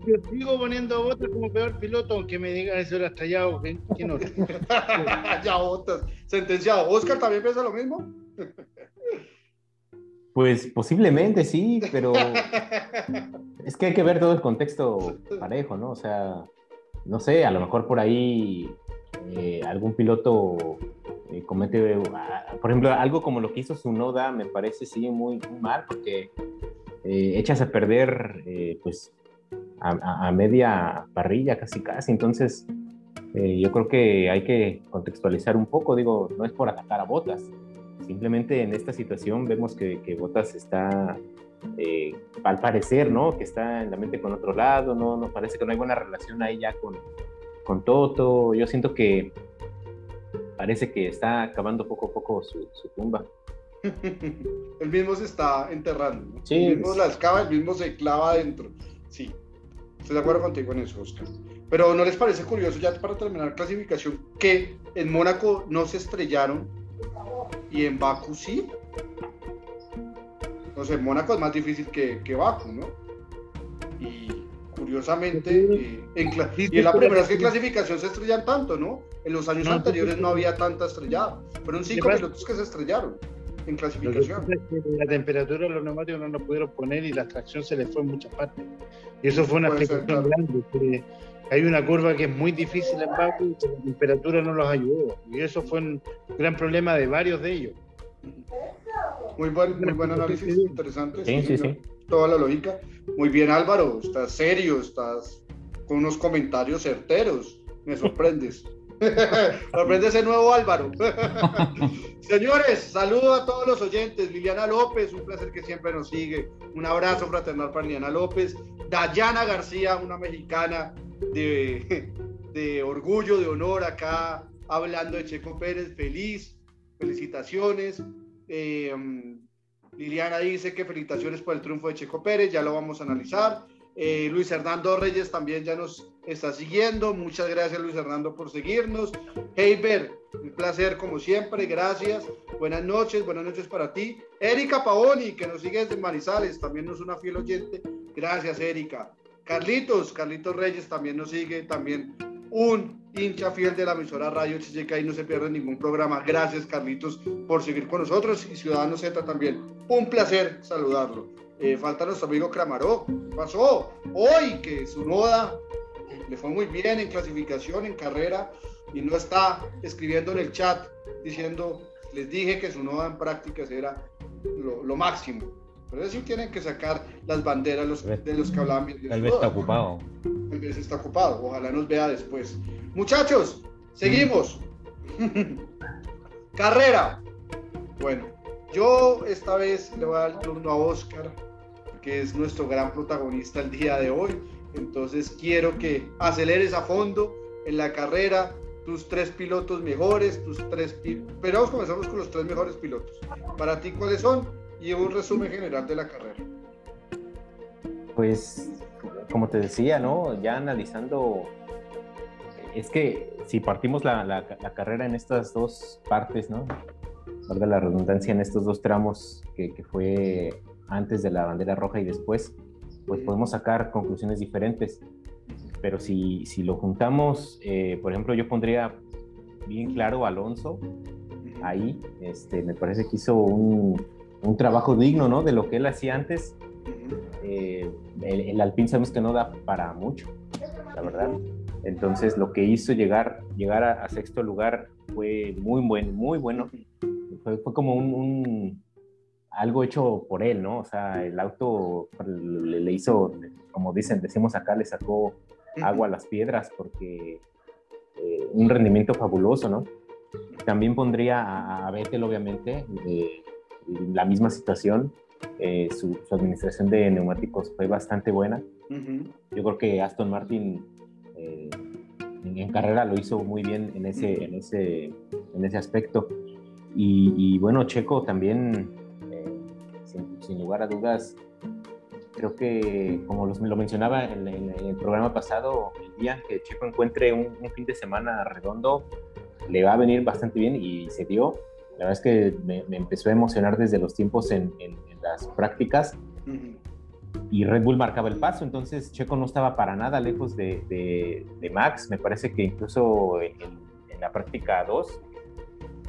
Yo 0.06 0.16
sigo 0.30 0.58
poniendo 0.58 0.96
a 0.96 0.98
Botas 0.98 1.28
como 1.30 1.50
peor 1.50 1.78
piloto, 1.78 2.14
aunque 2.14 2.38
me 2.38 2.52
digan 2.52 2.78
eso 2.78 2.96
era 2.96 3.08
estallado. 3.08 3.60
¿Quién 3.96 4.10
otro? 4.10 4.28
ya 5.44 5.56
Botas, 5.56 6.02
sentenciado. 6.26 6.88
¿Oscar 6.90 7.18
también 7.18 7.42
piensa 7.42 7.62
lo 7.62 7.72
mismo? 7.72 8.06
Pues 10.34 10.66
posiblemente 10.66 11.44
sí, 11.44 11.80
pero 11.90 12.12
es 13.64 13.76
que 13.76 13.86
hay 13.86 13.94
que 13.94 14.02
ver 14.02 14.20
todo 14.20 14.32
el 14.32 14.40
contexto 14.40 15.18
parejo, 15.38 15.76
¿no? 15.76 15.92
O 15.92 15.96
sea, 15.96 16.44
no 17.04 17.20
sé, 17.20 17.44
a 17.44 17.50
lo 17.50 17.60
mejor 17.60 17.86
por 17.86 18.00
ahí 18.00 18.68
eh, 19.30 19.62
algún 19.64 19.94
piloto 19.94 20.76
eh, 21.32 21.42
comete, 21.42 21.98
ah, 22.14 22.56
por 22.60 22.70
ejemplo, 22.70 22.92
algo 22.92 23.22
como 23.22 23.40
lo 23.40 23.52
que 23.52 23.60
hizo 23.60 23.74
Sunoda 23.74 24.30
me 24.32 24.46
parece 24.46 24.86
sí 24.86 25.08
muy, 25.10 25.40
mal 25.60 25.84
porque 25.88 26.30
eh, 27.04 27.32
echas 27.36 27.60
a 27.60 27.70
perder 27.70 28.42
pues 28.82 29.12
a, 29.80 30.32
media 30.32 31.06
parrilla, 31.12 31.58
casi 31.58 31.80
casi. 31.80 32.12
Entonces, 32.12 32.66
eh, 33.34 33.58
yo 33.60 33.72
creo 33.72 33.88
que 33.88 34.30
hay 34.30 34.44
que 34.44 34.82
contextualizar 34.90 35.56
un 35.56 35.66
poco. 35.66 35.96
Digo, 35.96 36.28
no 36.38 36.44
es 36.44 36.52
por 36.52 36.68
atacar 36.68 37.00
a 37.00 37.04
Botas. 37.04 37.50
Simplemente 38.06 38.62
en 38.62 38.74
esta 38.74 38.92
situación 38.92 39.44
vemos 39.46 39.74
que, 39.74 40.00
que 40.02 40.14
Botas 40.14 40.54
está, 40.54 41.16
eh, 41.76 42.14
al 42.44 42.60
parecer, 42.60 43.10
¿no? 43.10 43.36
Que 43.36 43.44
está 43.44 43.82
en 43.82 43.90
la 43.90 43.96
mente 43.96 44.20
con 44.20 44.32
otro 44.32 44.52
lado, 44.52 44.94
¿no? 44.94 45.16
No 45.16 45.28
parece 45.28 45.58
que 45.58 45.64
no 45.64 45.72
hay 45.72 45.78
buena 45.78 45.94
relación 45.94 46.42
ahí 46.42 46.58
ya 46.58 46.74
con, 46.74 46.96
con 47.64 47.84
Toto. 47.84 48.54
Yo 48.54 48.66
siento 48.66 48.94
que 48.94 49.32
parece 50.64 50.90
que 50.90 51.08
está 51.08 51.42
acabando 51.42 51.86
poco 51.86 52.06
a 52.06 52.12
poco 52.14 52.42
su, 52.42 52.66
su 52.72 52.88
tumba. 52.96 53.22
el 54.80 54.88
mismo 54.88 55.14
se 55.14 55.26
está 55.26 55.70
enterrando. 55.70 56.40
Sí, 56.42 56.54
el 56.54 56.78
mismo 56.78 56.94
la 56.94 57.04
excava, 57.04 57.42
el 57.42 57.50
mismo 57.50 57.74
se 57.74 57.96
clava 57.96 58.30
adentro. 58.30 58.70
Sí. 59.10 59.30
Estoy 59.98 60.14
de 60.14 60.20
acuerdo 60.20 60.40
contigo 60.40 60.72
en 60.72 60.78
eso, 60.78 61.02
Oscar. 61.02 61.26
Pero 61.68 61.94
¿no 61.94 62.02
les 62.02 62.16
parece 62.16 62.44
curioso, 62.44 62.78
ya 62.78 62.98
para 62.98 63.14
terminar 63.14 63.54
clasificación, 63.54 64.18
que 64.38 64.78
en 64.94 65.12
Mónaco 65.12 65.66
no 65.68 65.84
se 65.84 65.98
estrellaron 65.98 66.66
y 67.70 67.84
en 67.84 67.98
Baku 67.98 68.34
sí? 68.34 68.66
No 70.74 70.82
sé, 70.82 70.96
Mónaco 70.96 71.34
es 71.34 71.40
más 71.40 71.52
difícil 71.52 71.88
que, 71.88 72.22
que 72.24 72.34
Baku, 72.34 72.72
¿no? 72.72 72.86
Y 74.00 74.33
curiosamente, 74.94 75.50
eh, 75.50 76.04
en, 76.14 76.30
y 76.56 76.78
en 76.78 76.84
la 76.84 76.92
primera 76.92 77.14
vez 77.14 77.28
que 77.28 77.36
clasificación 77.36 77.98
se 77.98 78.06
estrellan 78.06 78.44
tanto, 78.44 78.76
¿no? 78.76 79.02
En 79.24 79.32
los 79.32 79.48
años 79.48 79.66
anteriores 79.66 80.18
no 80.18 80.28
había 80.28 80.54
tanta 80.54 80.86
estrellada. 80.86 81.40
Fueron 81.64 81.84
cinco 81.84 82.08
pilotos 82.08 82.44
que 82.44 82.54
se 82.54 82.62
estrellaron 82.62 83.16
en 83.66 83.76
clasificación. 83.76 84.46
La 84.98 85.06
temperatura 85.06 85.66
de 85.66 85.70
los 85.70 85.82
neumáticos 85.82 86.20
no 86.20 86.28
nos 86.28 86.42
pudieron 86.42 86.70
poner 86.70 87.04
y 87.04 87.12
la 87.12 87.26
tracción 87.26 87.64
se 87.64 87.76
les 87.76 87.92
fue 87.92 88.02
en 88.02 88.08
muchas 88.08 88.32
partes. 88.34 88.64
Y 89.22 89.28
eso 89.28 89.44
fue 89.44 89.58
una 89.58 89.68
explicación 89.68 90.30
grande. 90.30 91.04
hay 91.50 91.64
una 91.64 91.84
curva 91.84 92.14
que 92.14 92.24
es 92.24 92.30
muy 92.30 92.52
difícil 92.52 93.02
en 93.02 93.10
Baku 93.10 93.44
y 93.44 93.66
la 93.66 93.82
temperatura 93.82 94.42
no 94.42 94.54
los 94.54 94.68
ayudó. 94.68 95.18
Y 95.32 95.40
eso 95.40 95.60
fue 95.60 95.80
un 95.80 96.02
gran 96.38 96.56
problema 96.56 96.94
de 96.94 97.08
varios 97.08 97.42
de 97.42 97.52
ellos. 97.52 97.72
Muy 99.38 99.48
buen, 99.48 99.80
muy 99.80 99.92
buen 99.92 100.12
análisis, 100.12 100.56
interesante. 100.56 101.24
Sí, 101.24 101.42
sí, 101.42 101.58
sí. 101.58 101.78
Toda 102.08 102.28
la 102.28 102.36
lógica. 102.36 102.80
Muy 103.16 103.28
bien, 103.28 103.50
Álvaro. 103.50 104.00
Estás 104.02 104.32
serio, 104.32 104.80
estás 104.80 105.42
con 105.86 105.98
unos 105.98 106.16
comentarios 106.16 106.82
certeros. 106.82 107.60
Me 107.84 107.96
sorprendes. 107.96 108.64
Sorprende 109.72 110.08
ese 110.08 110.22
nuevo 110.22 110.52
Álvaro. 110.52 110.90
Señores, 112.20 112.78
saludo 112.78 113.34
a 113.34 113.44
todos 113.44 113.66
los 113.66 113.82
oyentes. 113.82 114.30
Liliana 114.30 114.66
López, 114.66 115.12
un 115.12 115.24
placer 115.24 115.50
que 115.52 115.62
siempre 115.62 115.92
nos 115.92 116.08
sigue. 116.08 116.48
Un 116.74 116.86
abrazo 116.86 117.26
fraternal 117.26 117.70
para 117.70 117.86
Liliana 117.86 118.10
López. 118.10 118.54
Dayana 118.88 119.44
García, 119.44 119.96
una 119.96 120.16
mexicana 120.16 120.94
de, 121.32 122.12
de 122.52 122.82
orgullo, 122.82 123.38
de 123.38 123.48
honor 123.48 123.84
acá, 123.84 124.48
hablando 124.68 125.16
de 125.16 125.24
Checo 125.24 125.58
Pérez. 125.58 125.94
Feliz, 125.96 126.56
felicitaciones. 126.98 128.02
Eh, 128.48 128.94
Liliana 129.96 130.38
dice 130.38 130.74
que 130.74 130.84
felicitaciones 130.84 131.42
por 131.42 131.54
el 131.54 131.60
triunfo 131.60 131.88
de 131.88 131.94
Checo 131.94 132.22
Pérez, 132.22 132.52
ya 132.52 132.62
lo 132.62 132.74
vamos 132.74 133.00
a 133.00 133.04
analizar. 133.04 133.66
Eh, 133.96 134.28
Luis 134.32 134.50
Hernando 134.50 134.96
Reyes 134.96 135.30
también 135.30 135.62
ya 135.62 135.76
nos 135.76 136.10
está 136.26 136.52
siguiendo. 136.52 137.14
Muchas 137.14 137.48
gracias 137.48 137.80
Luis 137.80 137.94
Hernando 137.94 138.34
por 138.34 138.50
seguirnos. 138.50 139.12
Heiber, 139.56 140.10
un 140.32 140.50
placer 140.50 140.96
como 140.96 141.18
siempre, 141.18 141.66
gracias. 141.66 142.24
Buenas 142.58 142.82
noches, 142.82 143.24
buenas 143.24 143.44
noches 143.44 143.68
para 143.68 143.92
ti. 143.92 144.18
Erika 144.40 144.82
Paoni, 144.82 145.32
que 145.32 145.46
nos 145.46 145.62
sigue 145.62 145.80
desde 145.80 145.96
Manizales, 145.96 146.58
también 146.58 146.86
nos 146.86 147.00
una 147.00 147.16
fiel 147.16 147.36
oyente. 147.36 147.82
Gracias 148.16 148.58
Erika. 148.58 149.12
Carlitos, 149.44 150.12
Carlitos 150.12 150.56
Reyes 150.56 150.88
también 150.88 151.16
nos 151.16 151.30
sigue, 151.30 151.62
también 151.62 152.16
un 152.50 153.02
hincha 153.14 153.50
fiel 153.50 153.76
de 153.76 153.84
la 153.84 153.92
emisora 153.92 154.30
Radio 154.30 154.58
Chicheca 154.58 154.98
y 154.98 155.04
no 155.04 155.12
se 155.12 155.24
pierde 155.24 155.50
ningún 155.50 155.78
programa. 155.78 156.22
Gracias 156.26 156.66
Carlitos 156.66 157.20
por 157.46 157.62
seguir 157.62 157.86
con 157.88 158.00
nosotros 158.00 158.46
y 158.50 158.56
Ciudadanos 158.56 159.00
Z 159.00 159.24
también. 159.24 159.62
Un 159.88 160.08
placer 160.08 160.58
saludarlo. 160.62 161.28
Eh, 161.60 161.76
falta 161.76 162.04
nuestro 162.04 162.28
amigo 162.28 162.50
Kramaró. 162.50 163.06
pasó? 163.36 163.92
Hoy 164.12 164.60
que 164.62 164.86
su 164.86 165.04
noda 165.04 165.58
le 166.28 166.36
fue 166.36 166.50
muy 166.50 166.66
bien 166.66 167.00
en 167.00 167.08
clasificación, 167.08 167.86
en 167.86 167.94
carrera, 167.94 168.50
y 168.92 169.00
no 169.00 169.16
está 169.16 169.60
escribiendo 169.82 170.32
en 170.32 170.38
el 170.38 170.52
chat 170.52 170.88
diciendo, 171.22 171.82
les 172.12 172.30
dije 172.30 172.58
que 172.60 172.70
su 172.70 172.82
noda 172.82 173.06
en 173.06 173.18
prácticas 173.18 173.70
era 173.70 174.02
lo, 174.44 174.96
máximo. 174.96 175.46
Pero 175.94 176.08
sí 176.08 176.20
tienen 176.20 176.50
que 176.50 176.60
sacar 176.60 177.04
las 177.26 177.44
banderas 177.44 177.86
los, 177.86 178.04
de 178.04 178.34
los 178.34 178.50
que 178.50 178.60
hablaban 178.60 178.86
bien. 178.86 179.08
Tal 179.08 179.22
vez 179.22 179.32
está 179.32 179.48
ocupado. 179.48 179.98
Tal 180.22 180.60
vez 180.60 180.76
está 180.76 180.96
ocupado. 180.96 181.44
Ojalá 181.44 181.70
nos 181.70 181.86
vea 181.86 182.08
después. 182.08 182.56
Muchachos, 182.94 183.62
seguimos. 183.94 184.60
Carrera. 186.56 187.22
Bueno, 188.00 188.26
yo 188.72 189.24
esta 189.26 189.56
vez 189.56 189.92
le 189.98 190.04
voy 190.04 190.16
a 190.16 190.20
dar 190.20 190.30
el 190.32 190.38
turno 190.40 190.70
a 190.70 190.76
Oscar, 190.76 191.32
que 192.02 192.20
es 192.20 192.34
nuestro 192.34 192.66
gran 192.66 192.92
protagonista 192.92 193.60
el 193.60 193.70
día 193.70 193.98
de 193.98 194.10
hoy. 194.10 194.38
Entonces 194.74 195.36
quiero 195.40 195.78
que 195.78 196.08
aceleres 196.18 196.74
a 196.74 196.82
fondo 196.82 197.34
en 197.66 197.76
la 197.76 197.92
carrera 197.92 198.54
tus 198.84 199.08
tres 199.08 199.30
pilotos 199.30 199.82
mejores, 199.82 200.44
tus 200.44 200.58
tres... 200.70 200.96
Pero 201.40 201.58
vamos 201.58 201.70
comenzamos 201.70 202.08
con 202.08 202.18
los 202.18 202.30
tres 202.30 202.44
mejores 202.44 202.74
pilotos. 202.76 203.18
Para 203.56 203.80
ti, 203.80 203.92
¿cuáles 203.92 204.20
son? 204.20 204.63
Y 204.84 204.92
un 204.92 205.10
resumen 205.10 205.50
general 205.50 205.86
de 205.86 205.96
la 205.96 206.06
carrera. 206.06 206.44
Pues, 208.14 208.70
como 209.32 209.48
te 209.48 209.58
decía, 209.58 209.98
¿no? 209.98 210.38
Ya 210.42 210.58
analizando, 210.58 211.44
es 212.74 212.90
que 212.90 213.34
si 213.46 213.60
partimos 213.60 214.04
la, 214.04 214.24
la, 214.24 214.74
carrera 214.74 215.06
en 215.06 215.14
estas 215.14 215.54
dos 215.54 216.02
partes, 216.06 216.50
¿no? 216.50 216.66
Valga 217.48 217.64
la 217.64 217.80
redundancia 217.80 218.32
en 218.32 218.42
estos 218.42 218.66
dos 218.66 218.82
tramos 218.82 219.42
que, 219.56 219.72
que 219.72 219.84
fue 219.84 220.60
antes 220.88 221.22
de 221.22 221.30
la 221.30 221.46
bandera 221.46 221.74
roja 221.74 222.00
y 222.00 222.04
después, 222.04 222.54
pues 223.06 223.22
podemos 223.22 223.52
sacar 223.52 223.90
conclusiones 223.90 224.38
diferentes. 224.38 225.00
Pero 225.80 225.98
si, 225.98 226.44
si 226.44 226.62
lo 226.62 226.76
juntamos, 226.76 227.58
eh, 227.62 227.98
por 228.02 228.12
ejemplo, 228.12 228.34
yo 228.34 228.46
pondría 228.48 228.94
bien 229.66 229.94
claro 229.94 230.26
a 230.26 230.28
Alonso 230.28 230.78
ahí. 231.62 231.98
Este, 232.20 232.62
me 232.62 232.74
parece 232.74 233.08
que 233.08 233.16
hizo 233.16 233.34
un, 233.34 233.96
un 234.44 234.56
trabajo 234.56 234.94
digno 234.94 235.28
¿no? 235.28 235.42
de 235.42 235.52
lo 235.52 235.68
que 235.68 235.76
él 235.76 235.86
hacía 235.86 236.14
antes. 236.14 236.56
Eh, 237.42 237.90
el, 238.22 238.40
el, 238.40 238.60
Alpine 238.60 238.88
sabemos 238.88 239.10
que 239.10 239.20
no 239.20 239.32
da 239.32 239.52
para 239.64 239.92
mucho, 239.92 240.28
la 240.94 241.02
verdad. 241.02 241.30
Entonces, 241.82 242.38
lo 242.38 242.52
que 242.52 242.64
hizo 242.64 242.92
llegar, 242.92 243.40
llegar 243.56 243.84
a, 243.84 244.08
sexto 244.08 244.42
lugar 244.42 244.88
fue 245.14 245.54
muy 245.58 245.86
buen, 245.86 246.14
muy 246.14 246.38
bueno. 246.38 246.70
Fue, 247.42 247.58
fue 247.58 247.74
como 247.74 247.94
un, 247.94 248.82
algo 249.50 249.84
hecho 249.84 250.24
por 250.28 250.42
él, 250.42 250.62
¿no? 250.62 250.78
O 250.78 250.84
sea, 250.84 251.24
el 251.24 251.38
auto 251.38 252.08
le, 252.26 252.80
le, 252.80 252.92
hizo, 252.92 253.32
como 253.70 253.92
dicen, 253.92 254.20
decimos 254.20 254.54
acá, 254.54 254.74
le 254.74 254.84
sacó 254.84 255.34
agua 255.82 256.06
a 256.06 256.10
las 256.10 256.26
piedras 256.26 256.70
porque 256.76 257.40
eh, 258.16 258.48
un 258.52 258.68
rendimiento 258.68 259.12
fabuloso, 259.12 259.68
¿no? 259.68 259.84
También 260.64 260.94
pondría 260.94 261.42
a, 261.42 261.86
a 261.86 261.90
Vettel, 261.90 262.22
obviamente, 262.22 262.86
eh, 263.06 263.43
la 263.86 264.24
misma 264.24 264.50
situación. 264.50 265.12
Eh, 265.58 265.88
su, 265.90 266.18
administración 266.30 266.88
de 266.88 267.10
neumáticos 267.10 267.72
fue 267.76 267.86
bastante 267.86 268.30
buena. 268.30 268.62
Yo 268.88 269.62
creo 269.62 269.78
que 269.78 270.02
Aston 270.02 270.30
Martin 270.30 270.84
en, 271.36 272.70
carrera 272.70 273.04
lo 273.04 273.14
hizo 273.14 273.42
muy 273.42 273.62
bien 273.62 273.92
en 273.94 274.06
ese, 274.06 274.44
en 274.44 274.54
ese, 274.54 275.04
en 275.54 275.64
ese 275.64 275.76
aspecto. 275.76 276.28
Y, 276.94 277.58
bueno, 277.58 277.84
Checo 277.84 278.22
también, 278.22 278.90
sin, 280.04 280.40
sin, 280.40 280.58
lugar 280.60 280.82
a 280.82 280.86
dudas, 280.86 281.34
creo 282.34 282.54
que, 282.54 283.20
como 283.26 283.46
lo 283.46 283.76
mencionaba 283.76 284.24
en, 284.24 284.46
el 284.48 284.96
programa 284.96 285.32
pasado, 285.32 285.92
el 286.02 286.14
día 286.20 286.42
que 286.48 286.62
Checo 286.62 286.86
encuentre 286.86 287.32
un, 287.32 287.56
fin 287.74 287.84
de 287.84 287.94
semana 287.94 288.44
redondo, 288.44 289.04
le 289.68 289.82
va 289.82 289.94
a 289.94 289.96
venir 289.96 290.22
bastante 290.22 290.60
bien 290.60 290.76
y 290.76 291.08
se 291.10 291.24
dio. 291.24 291.54
La 291.98 292.06
verdad 292.06 292.12
es 292.12 292.20
que 292.20 292.56
me, 292.64 292.84
empezó 292.96 293.28
a 293.28 293.32
emocionar 293.32 293.76
desde 293.76 293.98
los 293.98 294.14
tiempos 294.14 294.50
en, 294.50 294.72
las 295.22 295.46
prácticas. 295.48 296.18
Y 297.50 297.64
Red 297.64 297.82
Bull 297.82 297.96
marcaba 297.96 298.28
el 298.28 298.36
paso, 298.36 298.64
entonces 298.64 299.10
Checo 299.12 299.36
no 299.36 299.46
estaba 299.46 299.74
para 299.76 299.96
nada 299.96 300.20
lejos 300.20 300.56
de, 300.56 301.46
Max, 301.72 302.08
me 302.10 302.18
parece 302.18 302.52
que 302.52 302.62
incluso 302.62 303.40
en, 303.40 303.84
la 304.20 304.30
práctica 304.32 304.84
2, 304.84 305.20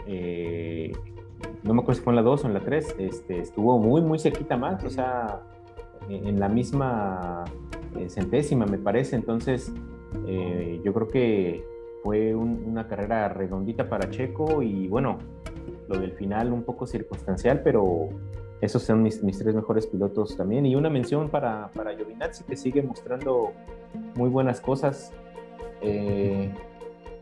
eh, 0.08 0.94
no 1.64 1.74
me 1.74 1.82
acuerdo 1.82 2.00
si 2.00 2.04
fue 2.04 2.12
en 2.12 2.16
la 2.18 2.22
2 2.22 2.44
o 2.44 2.48
en 2.48 2.54
la 2.54 2.60
3, 2.62 2.96
este, 3.00 3.40
estuvo 3.40 3.78
muy, 3.80 4.02
muy 4.02 4.20
cerquita 4.20 4.56
Max, 4.56 4.86
o 4.86 4.90
sea, 4.90 5.42
en 6.10 6.40
la 6.40 6.48
misma 6.50 7.46
eh, 7.98 8.10
centésima, 8.10 8.66
me 8.66 8.78
parece. 8.78 9.16
Entonces, 9.16 9.74
eh, 10.28 10.82
yo 10.84 10.94
creo 10.94 11.08
que 11.08 11.64
fue 12.06 12.36
una 12.36 12.88
carrera 12.88 13.28
redondita 13.30 13.90
para 13.90 14.12
Checo 14.12 14.62
y 14.62 14.88
bueno, 14.88 15.18
lo 15.88 15.98
del 15.98 16.12
final 16.12 16.54
un 16.54 16.62
poco 16.62 16.86
circunstancial, 16.86 17.64
pero 17.64 18.10
esos 18.62 18.84
son 18.84 19.02
mis, 19.02 19.24
mis 19.24 19.40
tres 19.40 19.56
mejores 19.56 19.88
pilotos 19.88 20.38
también. 20.38 20.68
Y 20.68 20.76
una 20.76 20.92
mención 20.92 21.30
para, 21.30 21.72
para 21.74 21.96
Giovinazzi, 21.96 22.44
que 22.44 22.56
sigue 22.56 22.84
mostrando 22.84 23.54
muy 24.14 24.30
buenas 24.30 24.62
cosas. 24.62 25.12
Eh, 25.82 26.54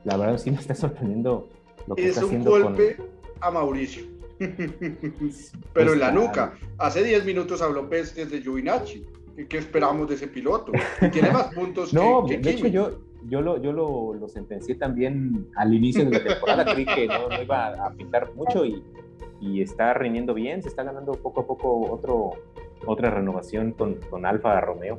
la 0.03 0.17
verdad 0.17 0.37
sí 0.37 0.51
me 0.51 0.57
está 0.57 0.75
sorprendiendo 0.75 1.47
lo 1.87 1.95
que 1.95 2.01
es 2.01 2.09
está 2.09 2.25
haciendo. 2.25 2.53
un 2.53 2.63
golpe 2.63 2.97
a 3.39 3.51
Mauricio. 3.51 4.03
Pero 5.73 5.93
en 5.93 5.99
la 5.99 6.11
nuca. 6.11 6.55
Hace 6.77 7.05
10 7.05 7.23
minutos 7.23 7.61
habló 7.61 7.87
Pestes 7.87 8.29
de 8.29 8.41
Giovinacci. 8.41 9.05
¿Qué 9.47 9.57
esperamos 9.59 10.09
de 10.09 10.15
ese 10.15 10.27
piloto? 10.27 10.73
Tiene 11.13 11.31
más 11.31 11.53
puntos 11.53 11.93
no, 11.93 12.25
que, 12.25 12.37
de 12.37 12.51
hecho 12.51 12.67
yo, 12.67 12.99
yo, 13.27 13.41
lo, 13.41 13.61
yo 13.61 13.71
lo, 13.71 14.13
lo, 14.13 14.27
sentencié 14.27 14.75
también 14.75 15.47
al 15.55 15.73
inicio 15.73 16.05
de 16.05 16.11
la 16.11 16.23
temporada. 16.23 16.65
Creí 16.65 16.85
que 16.85 17.07
no, 17.07 17.41
iba 17.41 17.85
a 17.85 17.91
pintar 17.93 18.33
mucho 18.33 18.65
y, 18.65 18.83
y, 19.41 19.61
está 19.61 19.93
rindiendo 19.93 20.33
bien. 20.33 20.61
Se 20.61 20.69
está 20.69 20.83
ganando 20.83 21.13
poco 21.13 21.41
a 21.41 21.47
poco 21.47 21.91
otro, 21.91 22.31
otra 22.85 23.09
renovación 23.09 23.71
con, 23.71 23.95
con 24.09 24.25
Alfa 24.25 24.59
Romeo. 24.61 24.97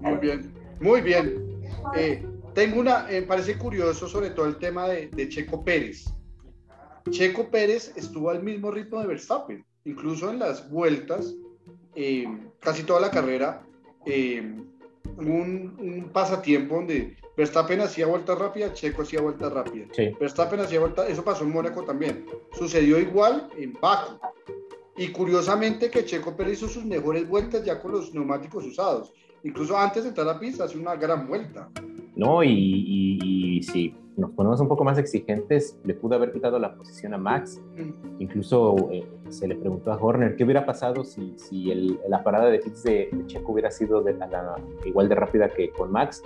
Muy 0.00 0.16
bien, 0.18 0.52
muy 0.80 1.00
bien. 1.00 1.60
Eh, 1.96 2.24
tengo 2.54 2.80
una, 2.80 3.06
me 3.10 3.22
parece 3.22 3.56
curioso 3.56 4.08
sobre 4.08 4.30
todo 4.30 4.46
el 4.46 4.56
tema 4.56 4.88
de, 4.88 5.08
de 5.08 5.28
Checo 5.28 5.64
Pérez. 5.64 6.12
Checo 7.10 7.50
Pérez 7.50 7.92
estuvo 7.96 8.30
al 8.30 8.42
mismo 8.42 8.70
ritmo 8.70 9.00
de 9.00 9.06
Verstappen, 9.06 9.64
incluso 9.84 10.30
en 10.30 10.38
las 10.38 10.70
vueltas, 10.70 11.34
eh, 11.94 12.26
casi 12.60 12.82
toda 12.82 13.00
la 13.00 13.10
carrera, 13.10 13.62
eh, 14.06 14.54
un, 15.16 16.10
pasatiempo 16.12 16.76
donde 16.76 17.16
Verstappen 17.36 17.80
hacía 17.80 18.06
vuelta 18.06 18.34
rápida, 18.34 18.72
Checo 18.72 19.02
hacía 19.02 19.20
vuelta 19.20 19.48
rápida. 19.48 19.86
Verstappen 20.18 20.60
hacía 20.60 20.80
vuelta, 20.80 21.06
eso 21.06 21.24
pasó 21.24 21.44
en 21.44 21.52
Mónaco 21.52 21.82
también. 21.84 22.26
Sucedió 22.52 22.98
igual 22.98 23.48
en 23.56 23.72
Baku. 23.80 24.18
Y 24.96 25.08
curiosamente 25.08 25.90
que 25.90 26.04
Checo 26.04 26.36
Pérez 26.36 26.54
hizo 26.58 26.68
sus 26.68 26.84
mejores 26.84 27.28
vueltas 27.28 27.64
ya 27.64 27.80
con 27.80 27.92
los 27.92 28.12
neumáticos 28.12 28.66
usados. 28.66 29.12
Incluso 29.44 29.78
antes 29.78 30.02
de 30.02 30.08
entrar 30.08 30.28
a 30.28 30.32
la 30.32 30.40
pista 30.40 30.64
hace 30.64 30.76
una 30.76 30.96
gran 30.96 31.28
vuelta. 31.28 31.70
No, 32.16 32.42
y, 32.42 32.50
y, 32.50 33.58
y 33.58 33.62
sí, 33.62 33.94
nos 34.18 34.32
ponemos 34.32 34.60
un 34.60 34.66
poco 34.66 34.82
más 34.82 34.98
exigentes, 34.98 35.78
le 35.84 35.94
pudo 35.94 36.16
haber 36.16 36.32
quitado 36.32 36.58
la 36.58 36.74
posición 36.74 37.14
a 37.14 37.18
Max. 37.18 37.62
Incluso 38.18 38.90
eh, 38.90 39.06
se 39.28 39.46
le 39.46 39.54
preguntó 39.54 39.92
a 39.92 39.96
Horner 39.96 40.34
qué 40.34 40.42
hubiera 40.42 40.66
pasado 40.66 41.04
si, 41.04 41.34
si 41.38 41.70
el, 41.70 42.00
la 42.08 42.24
parada 42.24 42.50
de 42.50 42.58
pits 42.58 42.82
de, 42.82 43.10
Checo 43.26 43.52
hubiera 43.52 43.70
sido 43.70 44.02
de, 44.02 44.16
igual 44.84 45.08
de 45.08 45.14
rápida 45.14 45.48
que 45.48 45.70
con 45.70 45.92
Max. 45.92 46.24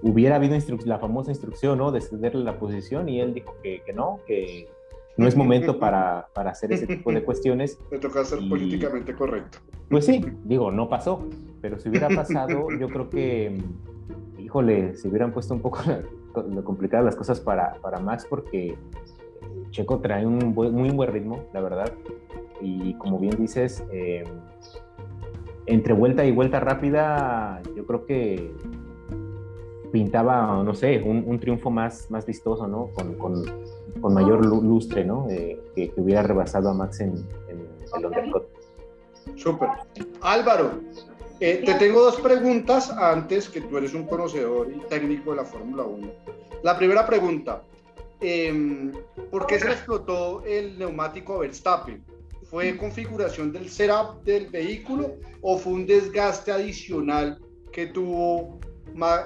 Hubiera 0.00 0.36
habido 0.36 0.56
la 0.84 0.98
famosa 1.00 1.32
instrucción 1.32 1.78
¿no? 1.78 1.90
de 1.90 2.00
cederle 2.00 2.44
la 2.44 2.58
posición 2.58 3.08
y 3.08 3.20
él 3.20 3.34
dijo 3.34 3.56
que, 3.62 3.82
que 3.84 3.92
no, 3.92 4.20
que 4.24 4.68
no 5.16 5.26
es 5.26 5.36
momento 5.36 5.80
para, 5.80 6.28
para, 6.32 6.50
hacer 6.52 6.72
ese 6.72 6.86
tipo 6.86 7.12
de 7.12 7.22
cuestiones. 7.24 7.78
Le 7.90 7.98
toca 7.98 8.24
ser 8.24 8.38
políticamente 8.48 9.12
correcto. 9.12 9.58
Pues 9.90 10.06
sí, 10.06 10.24
digo, 10.44 10.70
no 10.70 10.88
pasó, 10.88 11.28
pero 11.60 11.80
si 11.80 11.88
hubiera 11.88 12.08
pasado, 12.08 12.68
yo 12.78 12.88
creo 12.88 13.10
que, 13.10 13.58
híjole, 14.38 14.94
se 14.96 15.08
hubieran 15.08 15.32
puesto 15.32 15.54
un 15.54 15.60
poco 15.60 15.80
lo 16.34 16.64
complicadas 16.64 17.04
las 17.04 17.16
cosas 17.16 17.40
para, 17.40 17.74
para 17.80 17.98
Max 17.98 18.26
porque 18.28 18.76
Checo 19.70 20.00
trae 20.00 20.26
un 20.26 20.38
muy 20.54 20.90
buen 20.90 21.12
ritmo, 21.12 21.44
la 21.52 21.60
verdad. 21.60 21.92
Y 22.60 22.94
como 22.94 23.18
bien 23.18 23.36
dices, 23.36 23.84
eh, 23.92 24.24
entre 25.66 25.92
vuelta 25.92 26.24
y 26.24 26.32
vuelta 26.32 26.60
rápida, 26.60 27.60
yo 27.74 27.86
creo 27.86 28.04
que 28.04 28.52
pintaba, 29.90 30.62
no 30.62 30.74
sé, 30.74 31.02
un, 31.02 31.38
triunfo 31.38 31.70
más, 31.70 32.10
más 32.10 32.24
vistoso, 32.24 32.66
¿no? 32.66 32.88
Con, 32.94 33.14
con, 33.14 33.44
con 34.00 34.14
mayor 34.14 34.44
lustre, 34.46 35.04
¿no? 35.04 35.28
Eh, 35.28 35.60
que, 35.74 35.92
hubiera 35.96 36.22
rebasado 36.22 36.70
a 36.70 36.74
Max 36.74 37.00
en, 37.00 37.14
en 37.48 37.68
el 37.96 38.06
undercut. 38.06 38.44
Súper. 39.36 39.68
Álvaro, 40.20 40.72
eh, 41.44 41.60
te 41.64 41.74
tengo 41.74 42.04
dos 42.04 42.20
preguntas 42.20 42.88
antes, 42.90 43.48
que 43.48 43.60
tú 43.60 43.76
eres 43.76 43.94
un 43.94 44.06
conocedor 44.06 44.72
y 44.72 44.78
técnico 44.88 45.32
de 45.32 45.38
la 45.38 45.44
Fórmula 45.44 45.82
1. 45.82 46.12
La 46.62 46.78
primera 46.78 47.04
pregunta, 47.04 47.64
eh, 48.20 48.92
¿por 49.28 49.46
qué 49.46 49.58
se 49.58 49.66
explotó 49.66 50.44
el 50.44 50.78
neumático 50.78 51.34
a 51.34 51.38
Verstappen? 51.40 52.04
¿Fue 52.44 52.76
configuración 52.76 53.50
del 53.50 53.68
setup 53.68 54.22
del 54.22 54.50
vehículo 54.50 55.16
o 55.40 55.58
fue 55.58 55.72
un 55.72 55.84
desgaste 55.84 56.52
adicional 56.52 57.40
que 57.72 57.88
tuvo 57.88 58.60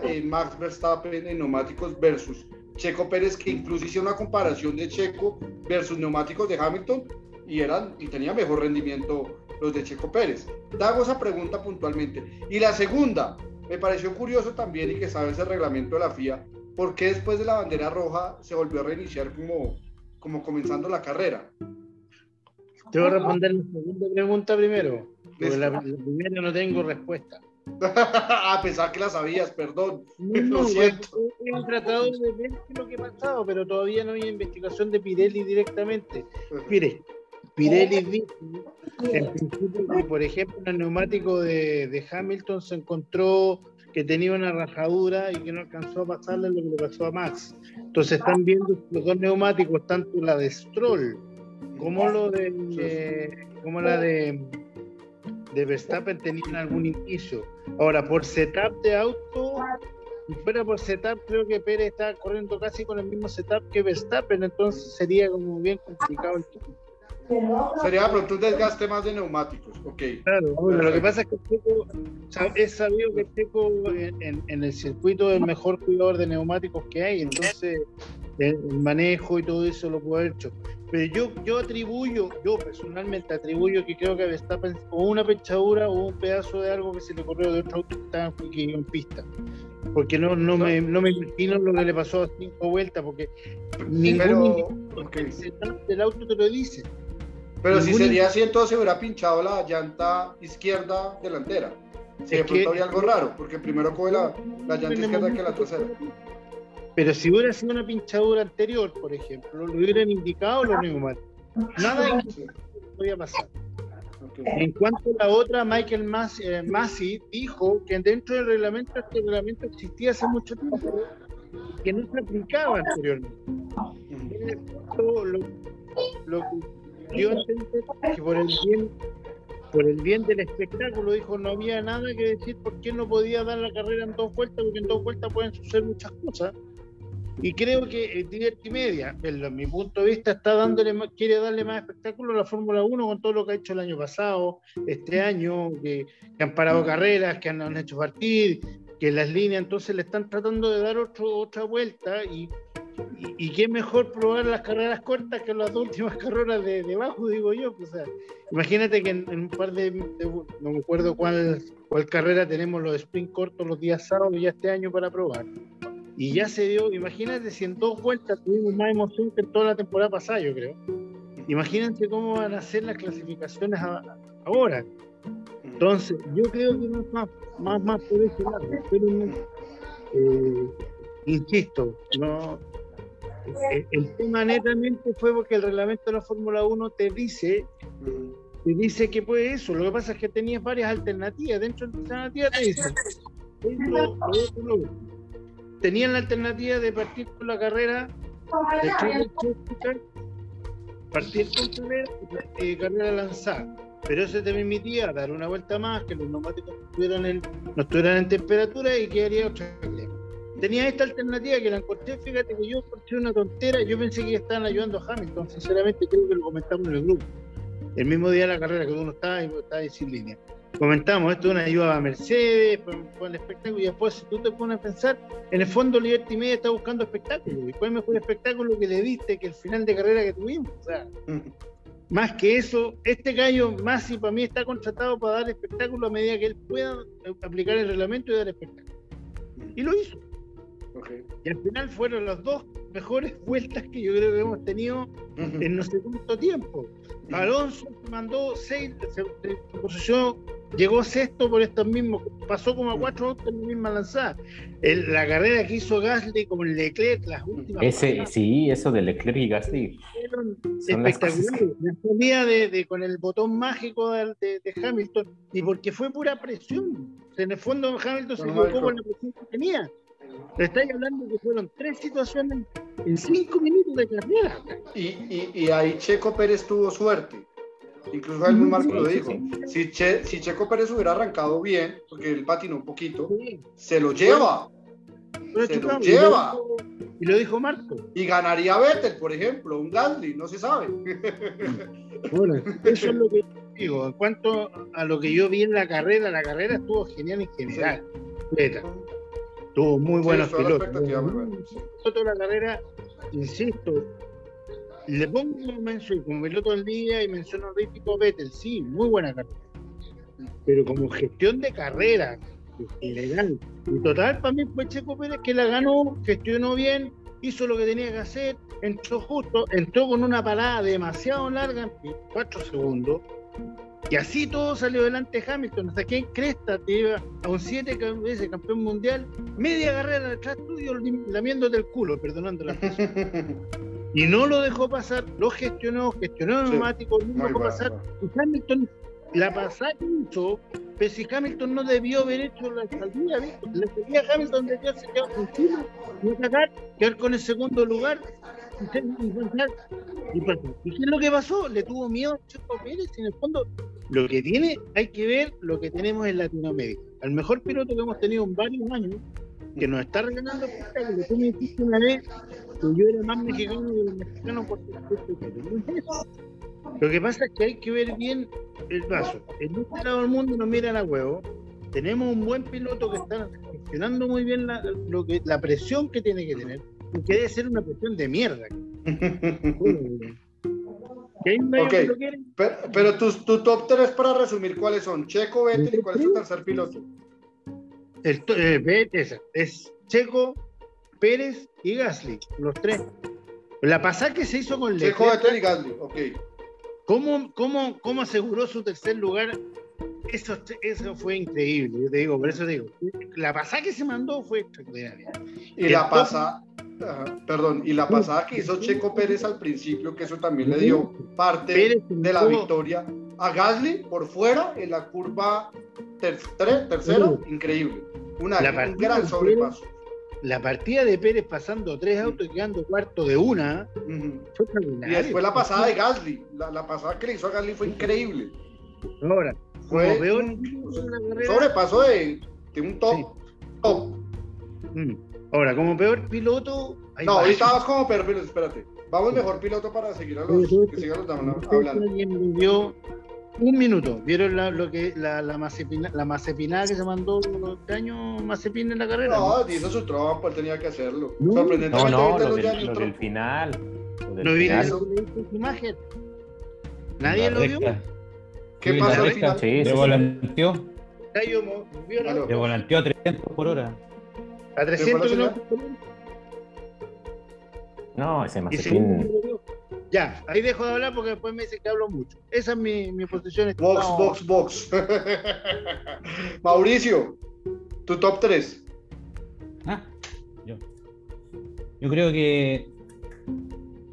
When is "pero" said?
33.44-33.66, 80.90-81.12, 97.66-97.80, 106.94-107.12, 178.90-179.06, 204.06-204.22, 310.64-310.82, 340.96-341.10, 382.92-383.18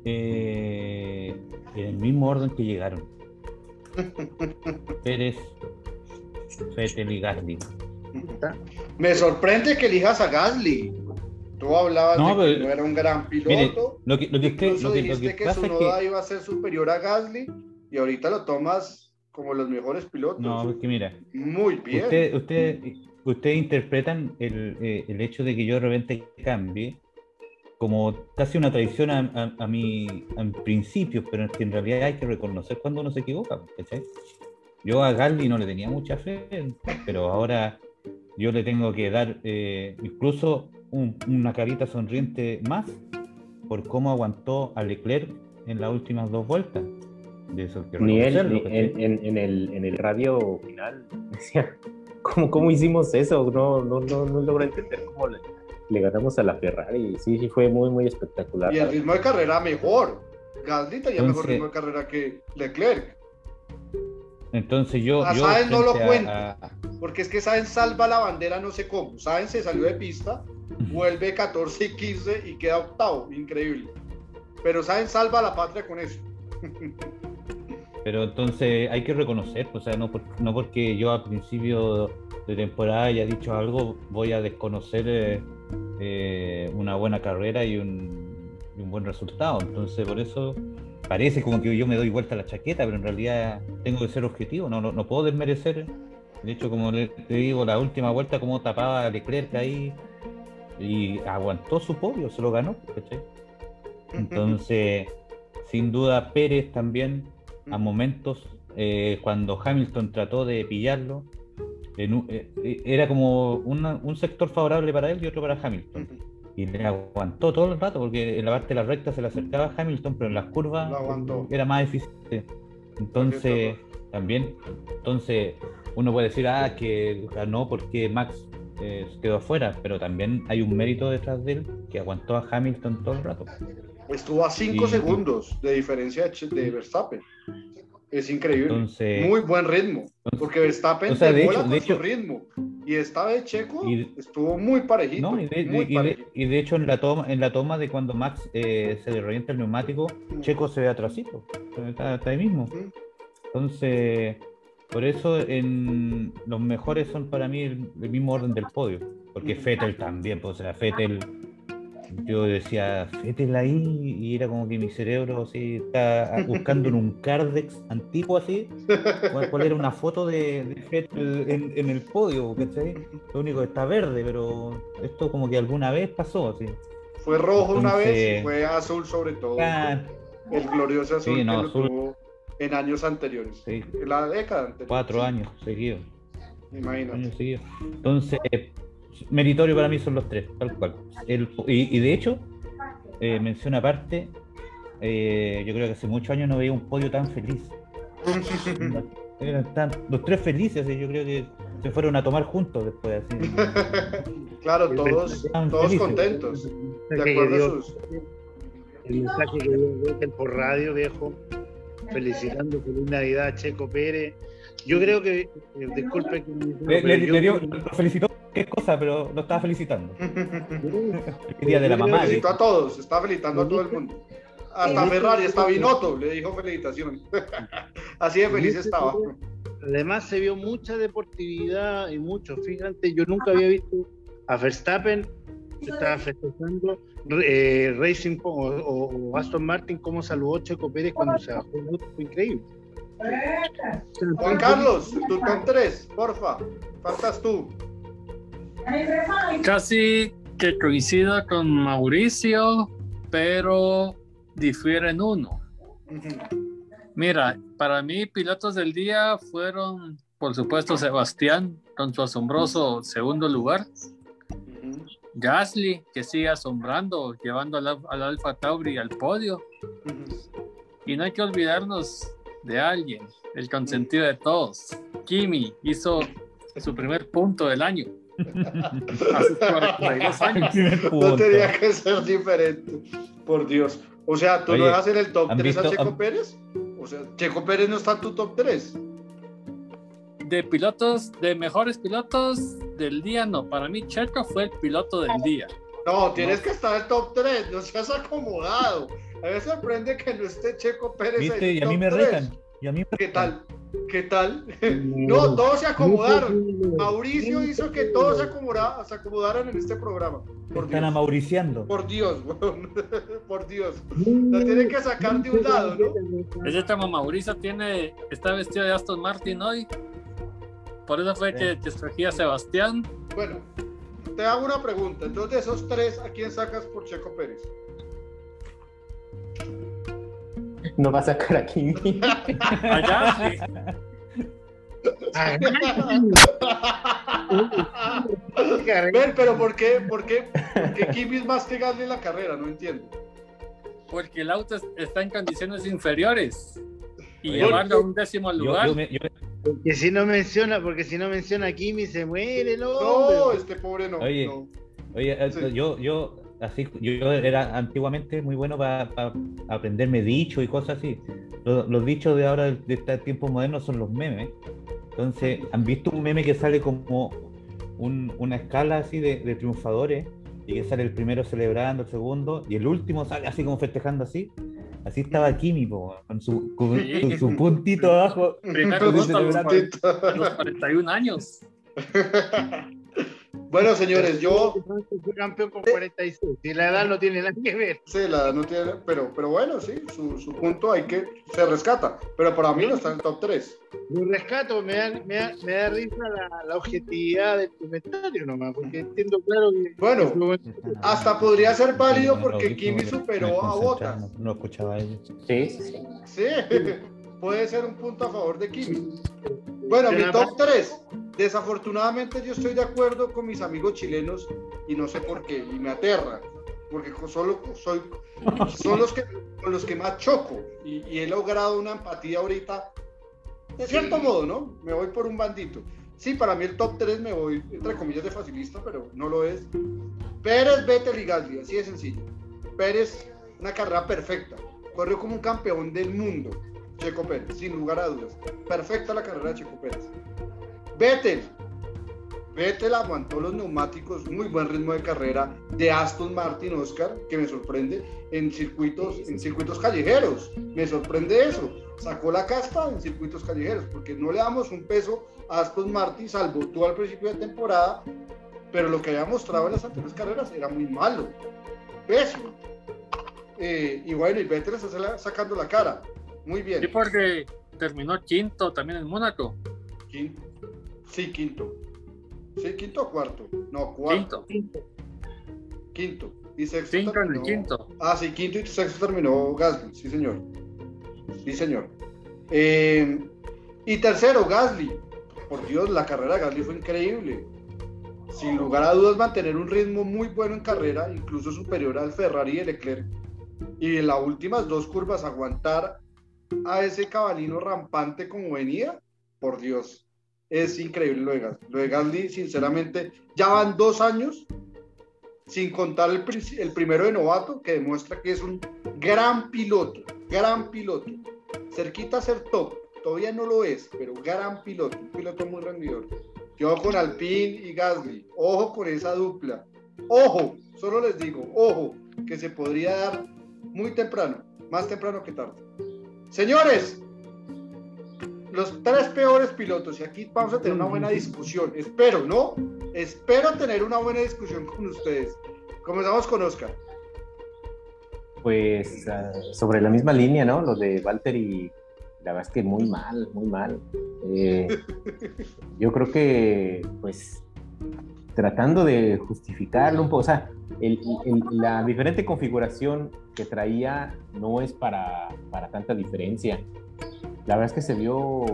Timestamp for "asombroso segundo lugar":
262.21-263.85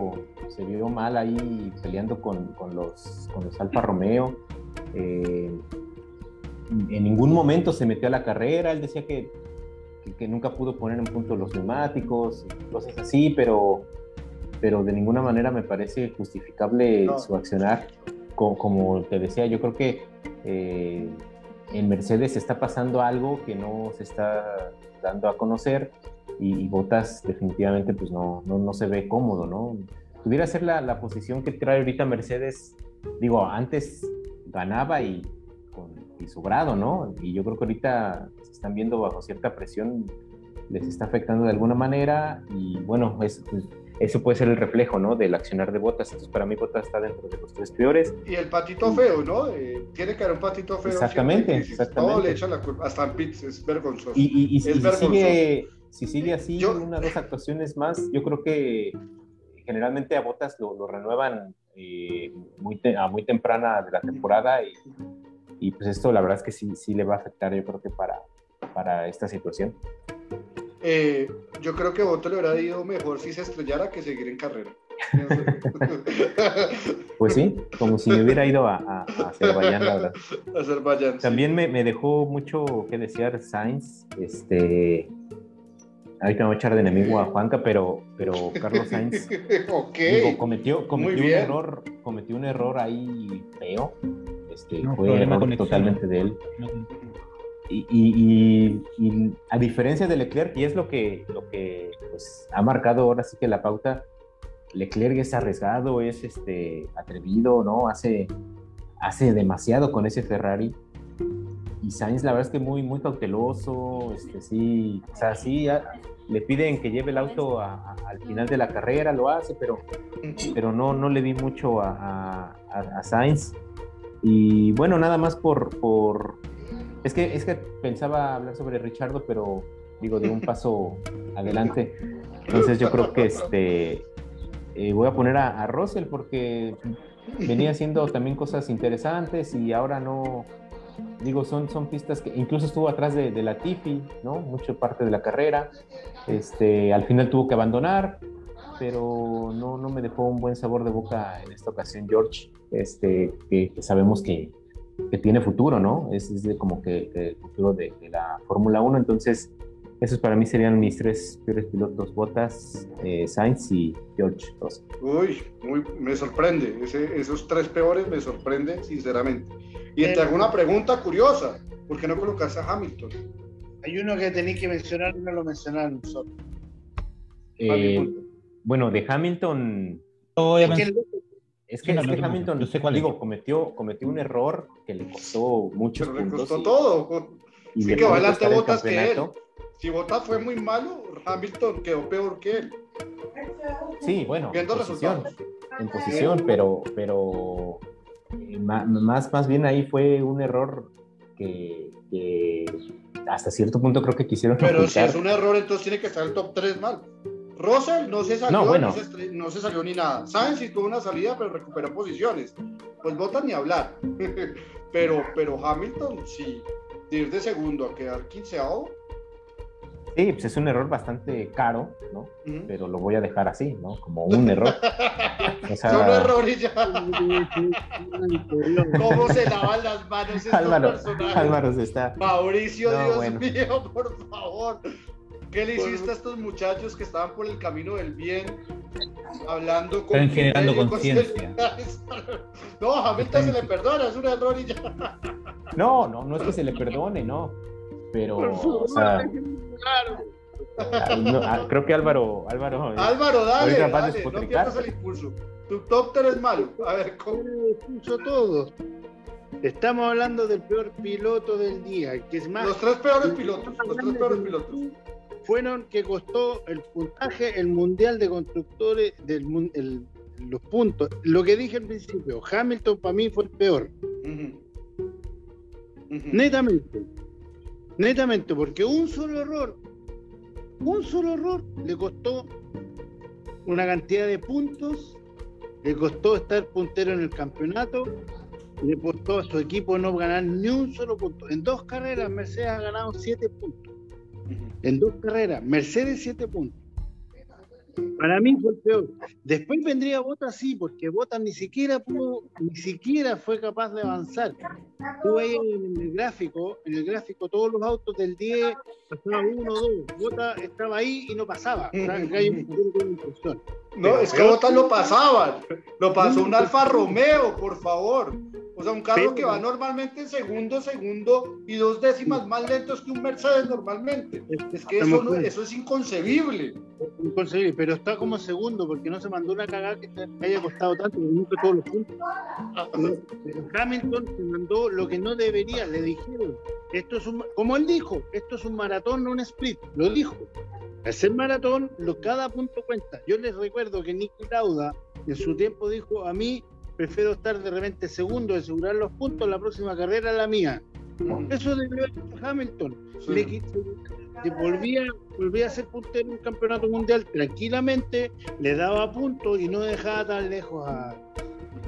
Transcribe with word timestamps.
se 0.47 0.65
vio 0.65 0.89
mal 0.89 1.15
ahí 1.15 1.71
peleando 1.81 2.21
con, 2.21 2.47
con 2.53 2.75
los, 2.75 3.29
con 3.33 3.45
los 3.45 3.59
Alfa 3.61 3.81
Romeo. 3.81 4.35
Eh, 4.95 5.51
en 6.89 7.03
ningún 7.03 7.31
momento 7.31 7.71
se 7.71 7.85
metió 7.85 8.07
a 8.07 8.11
la 8.11 8.23
carrera, 8.23 8.71
él 8.71 8.81
decía 8.81 9.05
que, 9.05 9.31
que, 10.17 10.27
nunca 10.27 10.55
pudo 10.55 10.77
poner 10.77 10.97
en 10.97 11.05
punto 11.05 11.35
los 11.35 11.53
neumáticos, 11.53 12.45
cosas 12.71 12.97
así, 12.97 13.31
pero, 13.31 13.83
pero 14.59 14.83
de 14.83 14.93
ninguna 14.93 15.21
manera 15.21 15.51
me 15.51 15.61
parece 15.61 16.09
justificable 16.09 17.07
su 17.19 17.35
accionar. 17.35 17.87
Como, 18.39 19.01
te 19.01 19.19
decía, 19.19 19.45
yo 19.47 19.59
creo 19.59 19.75
que 19.75 20.03
eh, 20.45 21.09
en 21.73 21.89
Mercedes 21.89 22.37
está 22.37 22.57
pasando 22.57 23.01
algo 23.01 23.43
que 23.45 23.53
no 23.53 23.91
se 23.97 24.03
está 24.03 24.71
dando 25.03 25.27
a 25.27 25.37
conocer 25.37 25.91
y, 26.39 26.69
Botas 26.69 27.21
definitivamente 27.23 27.93
pues 27.93 28.11
no, 28.11 28.43
no, 28.45 28.57
no, 28.57 28.73
se 28.73 28.87
ve 28.87 29.09
cómodo, 29.09 29.45
¿no? 29.45 29.75
Pudiera 30.23 30.47
ser 30.47 30.63
la, 30.63 30.79
la, 30.79 31.01
posición 31.01 31.43
que 31.43 31.51
trae 31.51 31.79
ahorita 31.79 32.05
Mercedes, 32.05 32.77
digo, 33.19 33.45
antes 33.45 34.09
ganaba 34.45 35.01
y, 35.01 35.21
con, 35.71 35.89
y 36.17 36.27
sobrado, 36.27 36.77
¿no? 36.77 37.13
Y 37.21 37.33
yo 37.33 37.43
creo 37.43 37.57
que 37.57 37.65
ahorita 37.65 38.29
se 38.43 38.51
están 38.53 38.73
viendo 38.73 39.01
bajo 39.01 39.21
cierta 39.21 39.53
presión, 39.53 40.09
les 40.69 40.87
está 40.87 41.05
afectando 41.05 41.43
de 41.43 41.51
alguna 41.51 41.75
manera 41.75 42.41
y 42.55 42.77
bueno, 42.79 43.17
es, 43.21 43.43
pues, 43.49 43.65
eso 43.99 44.23
puede 44.23 44.37
ser 44.37 44.47
el 44.47 44.57
reflejo, 44.57 44.97
¿no? 44.97 45.15
Del 45.15 45.35
accionar 45.35 45.71
de 45.71 45.79
Botas. 45.79 46.07
Entonces, 46.09 46.31
para 46.31 46.45
mí, 46.45 46.55
Botas 46.55 46.85
está 46.85 47.01
dentro 47.01 47.27
de 47.27 47.37
los 47.37 47.53
tres 47.53 47.71
peores. 47.71 48.13
Y 48.25 48.35
el 48.35 48.49
patito 48.49 48.93
feo, 48.93 49.21
¿no? 49.23 49.47
Eh, 49.49 49.87
tiene 49.93 50.15
que 50.15 50.23
haber 50.23 50.35
un 50.35 50.41
patito 50.41 50.77
feo. 50.77 50.91
Exactamente, 50.91 51.57
exactamente. 51.57 52.13
Todo 52.13 52.23
le 52.23 52.31
echa 52.31 52.47
la 52.47 52.61
culpa. 52.61 52.85
Hasta 52.85 53.03
en 53.05 53.13
pits 53.13 53.43
es 53.43 53.65
vergonzoso. 53.65 54.13
Y, 54.15 54.23
y, 54.23 54.55
y, 54.55 54.57
es 54.57 54.63
si, 54.63 54.81
sigue, 54.81 55.67
si 55.89 56.07
sigue 56.07 56.33
así, 56.33 56.63
una 56.63 56.99
o 56.99 57.01
dos 57.01 57.17
actuaciones 57.17 57.75
más, 57.75 58.09
yo 58.13 58.23
creo 58.23 58.41
que 58.41 58.93
generalmente 59.65 60.15
a 60.15 60.21
Botas 60.21 60.55
lo, 60.59 60.73
lo 60.73 60.87
renuevan 60.87 61.53
eh, 61.75 62.33
muy 62.57 62.81
a 62.97 63.07
muy 63.07 63.23
temprana 63.23 63.81
de 63.81 63.91
la 63.91 64.01
temporada 64.01 64.63
y, 64.63 64.73
y, 65.59 65.71
pues 65.71 65.87
esto 65.87 66.11
la 66.11 66.21
verdad 66.21 66.37
es 66.37 66.43
que 66.43 66.51
sí, 66.51 66.75
sí 66.75 66.93
le 66.93 67.03
va 67.03 67.15
a 67.15 67.17
afectar 67.19 67.53
yo 67.53 67.63
creo 67.63 67.81
que 67.81 67.89
para, 67.89 68.21
para 68.73 69.07
esta 69.07 69.27
situación. 69.27 69.75
Eh, 70.81 71.29
yo 71.61 71.75
creo 71.75 71.93
que 71.93 72.03
Boto 72.03 72.29
le 72.29 72.39
hubiera 72.39 72.59
ido 72.59 72.85
mejor 72.85 73.19
si 73.19 73.33
se 73.33 73.41
estrellara 73.41 73.89
que 73.89 74.01
seguir 74.01 74.27
en 74.27 74.37
carrera. 74.37 74.71
pues 77.17 77.33
sí, 77.33 77.55
como 77.77 77.97
si 77.97 78.09
me 78.09 78.23
hubiera 78.23 78.45
ido 78.45 78.67
a, 78.67 78.75
a, 78.75 79.05
a 79.17 79.29
Azerbaiyán, 79.29 79.85
la 79.85 79.93
verdad. 79.95 80.13
Azerbaiyán, 80.55 81.19
También 81.19 81.55
me, 81.55 81.67
me, 81.67 81.83
dejó 81.83 82.25
mucho 82.25 82.85
que 82.89 82.97
desear 82.97 83.41
Sainz. 83.41 84.05
Este, 84.19 85.09
ahorita 86.21 86.43
me 86.43 86.47
voy 86.47 86.55
a 86.55 86.57
echar 86.57 86.73
de 86.73 86.81
enemigo 86.81 87.19
a 87.19 87.25
Juanca, 87.25 87.63
pero, 87.63 88.03
pero 88.17 88.33
Carlos 88.59 88.89
Sainz 88.89 89.27
cometió, 90.37 90.87
cometió 90.87 91.23
un 91.23 91.29
error, 91.29 91.83
cometió 92.03 92.35
un 92.35 92.45
error 92.45 92.79
ahí 92.79 93.43
feo. 93.57 93.93
Este, 94.53 94.83
fue 94.95 95.21
error 95.21 95.55
totalmente 95.55 96.07
de 96.07 96.21
él. 96.21 96.37
Y, 97.69 98.81
a 99.51 99.59
diferencia 99.59 100.07
de 100.07 100.17
Leclerc, 100.17 100.57
y 100.57 100.63
es 100.63 100.75
lo 100.75 100.87
que, 100.87 101.25
lo 101.27 101.47
que 101.49 101.91
pues, 102.09 102.47
ha 102.51 102.61
marcado 102.61 103.03
ahora 103.03 103.23
sí 103.23 103.37
que 103.39 103.47
la 103.47 103.61
pauta, 103.61 104.03
Leclerc 104.73 105.17
es 105.17 105.33
arriesgado, 105.33 106.01
es 106.01 106.23
este, 106.23 106.87
atrevido, 106.95 107.63
¿no? 107.63 107.87
Hace, 107.87 108.27
hace 108.99 109.33
demasiado 109.33 109.91
con 109.91 110.05
ese 110.05 110.23
Ferrari. 110.23 110.75
Y 111.81 111.91
Sainz, 111.91 112.23
la 112.23 112.33
verdad 112.33 112.47
es 112.47 112.51
que 112.51 112.59
muy, 112.59 112.83
muy 112.83 112.99
cauteloso, 112.99 114.13
este, 114.13 114.41
sí, 114.41 115.01
o 115.11 115.15
sea, 115.15 115.35
sí, 115.35 115.67
le 116.27 116.41
piden 116.41 116.81
que 116.81 116.91
lleve 116.91 117.11
el 117.11 117.17
auto 117.17 117.59
al 117.59 118.19
final 118.25 118.47
de 118.47 118.57
la 118.57 118.67
carrera, 118.67 119.13
lo 119.13 119.29
hace, 119.29 119.55
pero, 119.55 119.79
pero 120.53 120.71
no, 120.71 120.93
no 120.93 121.09
le 121.09 121.21
vi 121.21 121.33
mucho 121.33 121.81
a, 121.81 122.55
Sainz. 123.03 123.53
Y 124.21 124.73
bueno, 124.73 124.99
nada 124.99 125.17
más 125.17 125.35
por, 125.35 125.69
es 127.03 127.13
que, 127.13 127.35
es 127.35 127.45
que 127.45 127.55
pensaba 127.55 128.35
hablar 128.35 128.55
sobre 128.55 128.77
Richardo, 128.77 129.23
pero 129.25 129.63
digo, 130.01 130.19
de 130.19 130.29
un 130.29 130.41
paso 130.41 130.97
adelante. 131.35 131.93
Entonces 132.45 132.79
yo 132.79 132.91
creo 132.91 133.13
que 133.13 133.25
este 133.25 134.05
eh, 134.75 134.93
voy 134.93 135.07
a 135.07 135.13
poner 135.13 135.37
a, 135.37 135.61
a, 135.61 135.67
Russell 135.67 136.05
porque 136.05 136.75
venía 137.37 137.71
haciendo 137.71 138.07
también 138.07 138.35
cosas 138.35 138.69
interesantes 138.69 139.53
y 139.53 139.73
ahora 139.73 139.99
no, 139.99 140.45
digo, 141.21 141.43
son, 141.43 141.69
son 141.69 141.87
pistas 141.87 142.21
que 142.21 142.31
incluso 142.35 142.65
estuvo 142.65 142.89
atrás 142.89 143.13
de, 143.13 143.31
de 143.31 143.43
la 143.43 143.57
Tiffy, 143.57 144.03
¿no? 144.23 144.35
Mucho 144.39 144.77
parte 144.77 145.05
de 145.05 145.11
la 145.11 145.21
carrera. 145.21 145.71
Este, 146.27 146.93
al 146.93 147.05
final 147.05 147.29
tuvo 147.29 147.47
que 147.47 147.53
abandonar, 147.53 148.19
pero 148.77 149.51
no, 149.53 149.77
no 149.77 149.89
me 149.89 150.01
dejó 150.01 150.23
un 150.23 150.39
buen 150.39 150.55
sabor 150.55 150.83
de 150.83 150.91
boca 150.91 151.41
en 151.43 151.51
esta 151.51 151.69
ocasión 151.69 152.07
George, 152.07 152.49
este, 152.71 153.33
que 153.49 153.71
sabemos 153.79 154.21
que, 154.21 154.51
que 155.09 155.17
tiene 155.17 155.41
futuro, 155.41 155.79
¿no? 155.79 156.09
Es, 156.11 156.31
como 156.57 156.81
que, 156.81 157.11
el 157.13 157.35
futuro 157.37 157.73
de, 157.73 157.93
la 158.09 158.37
Fórmula 158.47 158.81
1, 158.81 158.97
entonces 158.97 159.51
Esos 160.01 160.17
para 160.17 160.35
mí 160.35 160.45
serían 160.45 160.79
mis 160.79 160.97
tres 160.97 161.41
peores 161.45 161.65
pilotos, 161.65 162.15
Bottas, 162.15 162.87
eh, 163.03 163.27
Sainz 163.27 163.69
y 163.71 163.93
George 164.15 164.45
Russell. 164.61 164.85
Uy, 165.01 165.41
muy, 165.61 165.83
me 165.99 166.15
sorprende. 166.15 166.73
esos 167.15 167.47
tres 167.47 167.67
peores 167.67 168.07
me 168.07 168.21
sorprenden, 168.21 168.81
sinceramente. 168.83 169.53
Y 169.95 170.03
te 170.03 170.21
hago 170.21 170.35
una 170.35 170.51
pregunta 170.51 171.01
curiosa. 171.01 171.59
¿Por 171.87 171.99
qué 171.99 172.07
no 172.07 172.17
colocaste 172.17 172.59
a 172.59 172.71
Hamilton? 172.71 173.09
Hay 173.83 173.97
uno 173.97 174.15
que 174.15 174.31
tenéis 174.31 174.61
que 174.61 174.67
mencionar 174.69 175.15
y 175.17 175.19
no 175.19 175.31
lo 175.33 175.43
mencionaron 175.43 176.01
solo. 176.03 176.29
Eh, 177.57 178.09
bueno, 178.63 178.91
de 178.91 179.05
Hamilton... 179.07 180.01
Es 181.69 181.83
que, 181.83 181.91
Hamilton, 181.91 182.67
digo, 182.91 183.19
cometió, 183.19 183.75
cometió 183.75 184.07
un 184.07 184.17
error 184.17 184.67
que 184.87 184.95
le 184.95 185.11
costó 185.11 185.69
muchos 185.71 186.07
Pero 186.07 186.25
le 186.25 186.31
costó 186.31 186.63
todo. 186.63 187.29
Y 187.75 187.83
sí 187.83 187.95
que 187.95 188.03
va 188.05 188.13
adelante 188.13 188.47
Botas 188.47 188.81
que 188.81 189.11
él. 189.11 189.19
Si 189.77 189.91
Botas 189.91 190.25
fue 190.25 190.39
muy 190.39 190.55
malo, 190.55 191.03
Hamilton 191.25 191.83
quedó 191.83 192.09
peor 192.09 192.39
que 192.39 192.57
él. 192.57 192.73
Sí, 194.01 194.25
bueno, 194.25 194.51
en 194.53 194.65
posición, 194.65 195.23
en 195.79 195.89
posición, 195.89 196.43
pero, 196.47 196.81
pero 196.95 197.79
más, 198.59 199.31
más 199.31 199.47
bien 199.47 199.65
ahí 199.65 199.85
fue 199.85 200.23
un 200.23 200.41
error 200.41 200.91
que, 201.37 202.65
hasta 203.27 203.51
cierto 203.51 203.79
punto 203.79 204.01
creo 204.01 204.15
que 204.15 204.25
quisieron 204.25 204.57
Pero 204.57 204.87
si 204.87 204.97
es 204.99 205.13
un 205.13 205.27
error, 205.27 205.55
entonces 205.55 205.83
tiene 205.83 205.99
que 205.99 206.07
estar 206.07 206.25
el 206.25 206.33
top 206.33 206.51
3 206.55 206.81
mal. 206.81 207.03
Russell 207.59 208.09
no 208.09 208.23
se 208.23 208.37
salió, 208.37 208.77
no, 208.79 209.51
se, 209.51 209.59
salió 209.59 209.83
ni 209.83 209.93
nada. 209.93 210.25
Sainz 210.25 210.59
sí 210.59 210.69
tuvo 210.69 210.85
una 210.85 211.01
salida, 211.01 211.35
pero 211.37 211.49
recuperó 211.51 211.93
posiciones. 211.93 212.55
Pues 213.03 213.17
Botas 213.17 213.43
ni 213.43 213.51
hablar. 213.51 213.95
pero, 214.93 215.25
pero 215.35 215.63
Hamilton 215.63 216.25
sí, 216.25 216.63
de 217.11 217.17
ir 217.17 217.29
de 217.29 217.41
segundo 217.41 217.87
a 217.87 217.95
quedar 217.95 218.29
quinceavo. 218.29 218.89
Sí, 220.15 220.31
pues 220.31 220.45
es 220.45 220.55
un 220.55 220.69
error 220.69 220.87
bastante 220.87 221.51
caro, 221.51 221.89
¿no? 222.13 222.29
Pero 222.65 222.87
lo 222.87 222.97
voy 222.97 223.15
a 223.15 223.21
dejar 223.21 223.49
así, 223.49 223.73
¿no? 223.73 223.99
Como 223.99 224.23
un 224.27 224.49
error. 224.49 224.73
O 225.69 225.75
sea... 225.75 225.91
Son 225.91 226.09
errores 226.09 226.61
ya. 226.61 226.73
¿Cómo 228.97 229.27
se 229.27 229.49
lavan 229.49 229.83
las 229.83 230.09
manos 230.09 230.35
estos 230.37 230.53
Álvaro, 230.53 230.93
Álvaro 231.35 231.73
se 231.73 231.83
está. 231.83 232.15
Mauricio, 232.17 232.89
Dios 232.89 233.33
mío, 233.33 233.91
por 233.93 234.17
favor. 234.29 234.79
¿Qué 235.51 235.65
le 235.65 235.75
hiciste 235.75 236.11
a 236.11 236.13
estos 236.13 236.37
muchachos 236.37 236.95
que 236.95 237.03
estaban 237.03 237.31
por 237.31 237.47
el 237.47 237.57
camino 237.57 237.95
del 237.95 238.13
bien, 238.13 238.45
hablando 239.47 240.05
con... 240.05 240.19
Están 240.19 240.35
generando 240.35 240.75
conciencia. 240.75 241.55
No, 242.79 242.93
a 242.93 243.09
Hamilton 243.09 243.43
se 243.43 243.53
le 243.53 243.63
perdona, 243.63 244.07
es 244.07 244.15
un 244.15 244.25
error 244.25 244.55
y 244.57 244.65
ya. 244.65 245.19
No, 245.75 246.07
no, 246.07 246.23
no 246.23 246.37
es 246.37 246.43
que 246.43 246.53
se 246.53 246.63
le 246.63 246.71
perdone, 246.71 247.23
no. 247.23 247.51
Pero, 248.13 248.37
o 248.37 248.87
sea, 248.87 249.29
creo 251.67 251.85
que 251.85 251.93
Álvaro, 251.93 252.45
Álvaro. 252.49 252.93
Álvaro, 252.97 253.45
dale, 253.45 253.77
dale, 253.77 254.23
no 254.23 254.39
pierdas 254.39 254.75
el 254.77 254.87
impulso. 254.87 255.33
Tu 255.67 255.79
top 255.81 256.13
3 256.13 256.35
es 256.35 256.41
malo. 256.41 256.69
A 256.87 256.93
ver, 256.93 257.17
¿cómo? 257.17 257.43
Impulso 257.69 258.17
todos. 258.19 258.73
Estamos 259.61 260.09
hablando 260.09 260.47
del 260.47 260.61
peor 260.61 260.91
piloto 261.03 261.57
del 261.57 261.83
día, 261.83 262.19
que 262.29 262.37
es 262.37 262.49
más. 262.49 262.65
Los 262.65 262.77
tres 262.77 262.95
peores 262.97 263.31
pilotos, 263.33 263.73
los 263.85 263.97
tres 263.97 264.17
peores 264.17 264.39
pilotos 264.39 264.75
fueron 265.49 265.85
que 265.89 266.03
costó 266.03 266.63
el 266.67 266.79
puntaje, 266.93 267.59
el 267.59 267.69
mundial 267.69 268.19
de 268.19 268.29
constructores, 268.29 269.13
del, 269.25 270.05
los 270.37 270.61
puntos. 270.61 271.09
Lo 271.23 271.43
que 271.43 271.57
dije 271.57 271.77
al 271.77 271.87
principio, 271.87 272.39
Hamilton 272.51 272.99
para 272.99 273.13
mí 273.13 273.31
fue 273.31 273.45
el 273.45 273.49
peor. 273.49 273.89
Netamente. 276.07 277.03
Netamente, 277.97 278.53
porque 278.53 278.85
un 278.85 279.07
solo 279.07 279.41
error, 279.41 279.75
un 280.81 281.01
solo 281.01 281.33
error 281.33 281.63
le 281.83 281.97
costó 281.97 282.45
una 283.65 283.87
cantidad 283.87 284.27
de 284.27 284.37
puntos, 284.37 285.17
le 285.83 285.95
costó 285.95 286.35
estar 286.35 286.67
puntero 286.67 287.11
en 287.11 287.21
el 287.21 287.31
campeonato, 287.31 288.03
le 288.83 288.95
costó 288.99 289.39
a 289.39 289.43
su 289.45 289.57
equipo 289.57 289.97
no 289.97 290.15
ganar 290.15 290.43
ni 290.43 290.69
un 290.69 290.93
solo 290.93 291.17
punto. 291.17 291.49
En 291.49 291.63
dos 291.63 291.85
carreras 291.85 292.29
Mercedes 292.29 292.67
ha 292.67 292.81
ganado 292.81 293.13
siete 293.13 293.49
puntos 293.49 293.88
en 294.83 294.99
dos 294.99 295.15
carreras. 295.21 295.63
Mercedes 295.63 296.23
siete 296.23 296.47
puntos. 296.47 296.79
Para 298.17 298.39
mí 298.39 298.55
fue 298.61 298.71
el 298.71 298.77
peor. 298.79 299.09
Después 299.43 299.83
vendría 299.83 300.19
Bota 300.19 300.51
sí, 300.51 300.75
porque 300.75 301.09
Bota 301.09 301.39
ni 301.39 301.51
siquiera 301.51 301.99
pudo, 301.99 302.43
ni 302.59 302.75
siquiera 302.75 303.35
fue 303.35 303.59
capaz 303.59 303.93
de 303.93 304.01
avanzar. 304.01 304.53
Tú 305.23 305.37
ahí 305.37 305.55
en 305.55 305.99
el 306.01 306.11
gráfico, 306.13 306.77
en 306.85 306.95
el 306.95 307.05
gráfico 307.05 307.49
todos 307.49 307.71
los 307.71 307.81
autos 307.81 308.15
del 308.17 308.35
10 308.35 308.73
pasaba 309.09 309.41
uno, 309.41 309.73
dos. 309.73 310.05
Bota 310.17 310.53
estaba 310.53 310.97
ahí 310.97 311.27
y 311.29 311.35
no 311.35 311.45
pasaba. 311.45 311.91
no, 313.97 314.19
es 314.19 314.33
que 314.33 314.43
Bota 314.43 314.69
lo 314.69 314.87
pasaban. 314.87 315.55
Lo 315.99 316.13
pasó 316.13 316.43
un 316.43 316.53
Alfa 316.53 316.85
Romeo, 316.89 317.55
por 317.55 317.77
favor. 317.77 318.33
O 318.75 318.83
sea, 318.83 318.93
un 318.93 319.01
carro 319.01 319.35
que 319.35 319.43
va 319.43 319.59
normalmente 319.59 320.21
en 320.21 320.29
segundo, 320.29 320.79
segundo 320.79 321.59
y 321.67 321.75
dos 321.75 321.99
décimas 321.99 322.47
más 322.47 322.69
lentos 322.69 323.01
que 323.01 323.11
un 323.11 323.21
Mercedes 323.21 323.67
normalmente. 323.69 324.41
Es 324.71 324.85
que 324.85 324.99
eso, 324.99 325.35
eso 325.35 325.63
es 325.63 325.73
inconcebible. 325.73 326.75
Inconcebible, 327.21 327.73
pero 327.73 327.95
está 327.95 328.15
como 328.15 328.37
segundo 328.37 328.87
porque 328.87 329.09
no 329.09 329.19
se 329.19 329.27
mandó 329.27 329.51
una 329.51 329.67
cagada 329.67 329.99
que 329.99 330.09
haya 330.41 330.61
costado 330.61 330.95
tanto, 330.95 331.19
nunca 331.19 331.61
todos 331.61 331.75
los 331.75 331.85
puntos. 331.85 332.15
Hamilton 333.73 334.25
se 334.37 334.43
mandó 334.43 334.89
lo 334.89 335.09
que 335.09 335.19
no 335.19 335.35
debería, 335.35 335.85
le 335.85 336.01
dijeron. 336.01 336.57
Esto 336.93 337.17
es 337.17 337.27
un, 337.27 337.43
como 337.57 337.75
él 337.75 337.85
dijo, 337.85 338.21
esto 338.31 338.55
es 338.55 338.63
un 338.63 338.77
maratón, 338.77 339.25
no 339.25 339.31
un 339.31 339.41
split. 339.41 339.77
Lo 339.97 340.09
dijo. 340.09 340.37
Ser 341.11 341.33
maratón, 341.33 341.89
lo, 341.97 342.19
cada 342.19 342.49
punto 342.49 342.83
cuenta. 342.85 343.21
Yo 343.27 343.37
les 343.37 343.55
recuerdo 343.55 344.03
que 344.03 344.13
Nicky 344.13 344.45
Lauda 344.51 344.93
en 345.27 345.35
su 345.35 345.55
tiempo 345.55 345.89
dijo: 345.89 346.25
A 346.25 346.33
mí 346.33 346.63
prefiero 346.97 347.31
estar 347.31 347.61
de 347.63 347.71
repente 347.71 348.07
segundo, 348.07 348.55
asegurar 348.55 348.95
los 348.95 349.11
puntos, 349.13 349.47
la 349.47 349.57
próxima 349.57 349.95
carrera 349.95 350.33
la 350.33 350.47
mía. 350.47 350.81
Mm. 351.19 351.51
Eso 351.51 351.75
debió 351.75 352.05
haber 352.05 352.45
Hamilton. 352.45 352.95
Le, 353.27 353.61
volvía, 354.61 355.05
volvía 355.37 355.67
a 355.67 355.69
ser 355.69 355.85
puntero 355.87 356.27
en 356.27 356.29
un 356.31 356.37
campeonato 356.39 356.87
mundial 356.87 357.25
tranquilamente, 357.25 358.31
le 358.59 358.75
daba 358.75 359.11
puntos 359.11 359.59
y 359.59 359.67
no 359.67 359.81
dejaba 359.81 360.27
tan 360.27 360.49
lejos 360.49 360.87
a, 360.87 361.15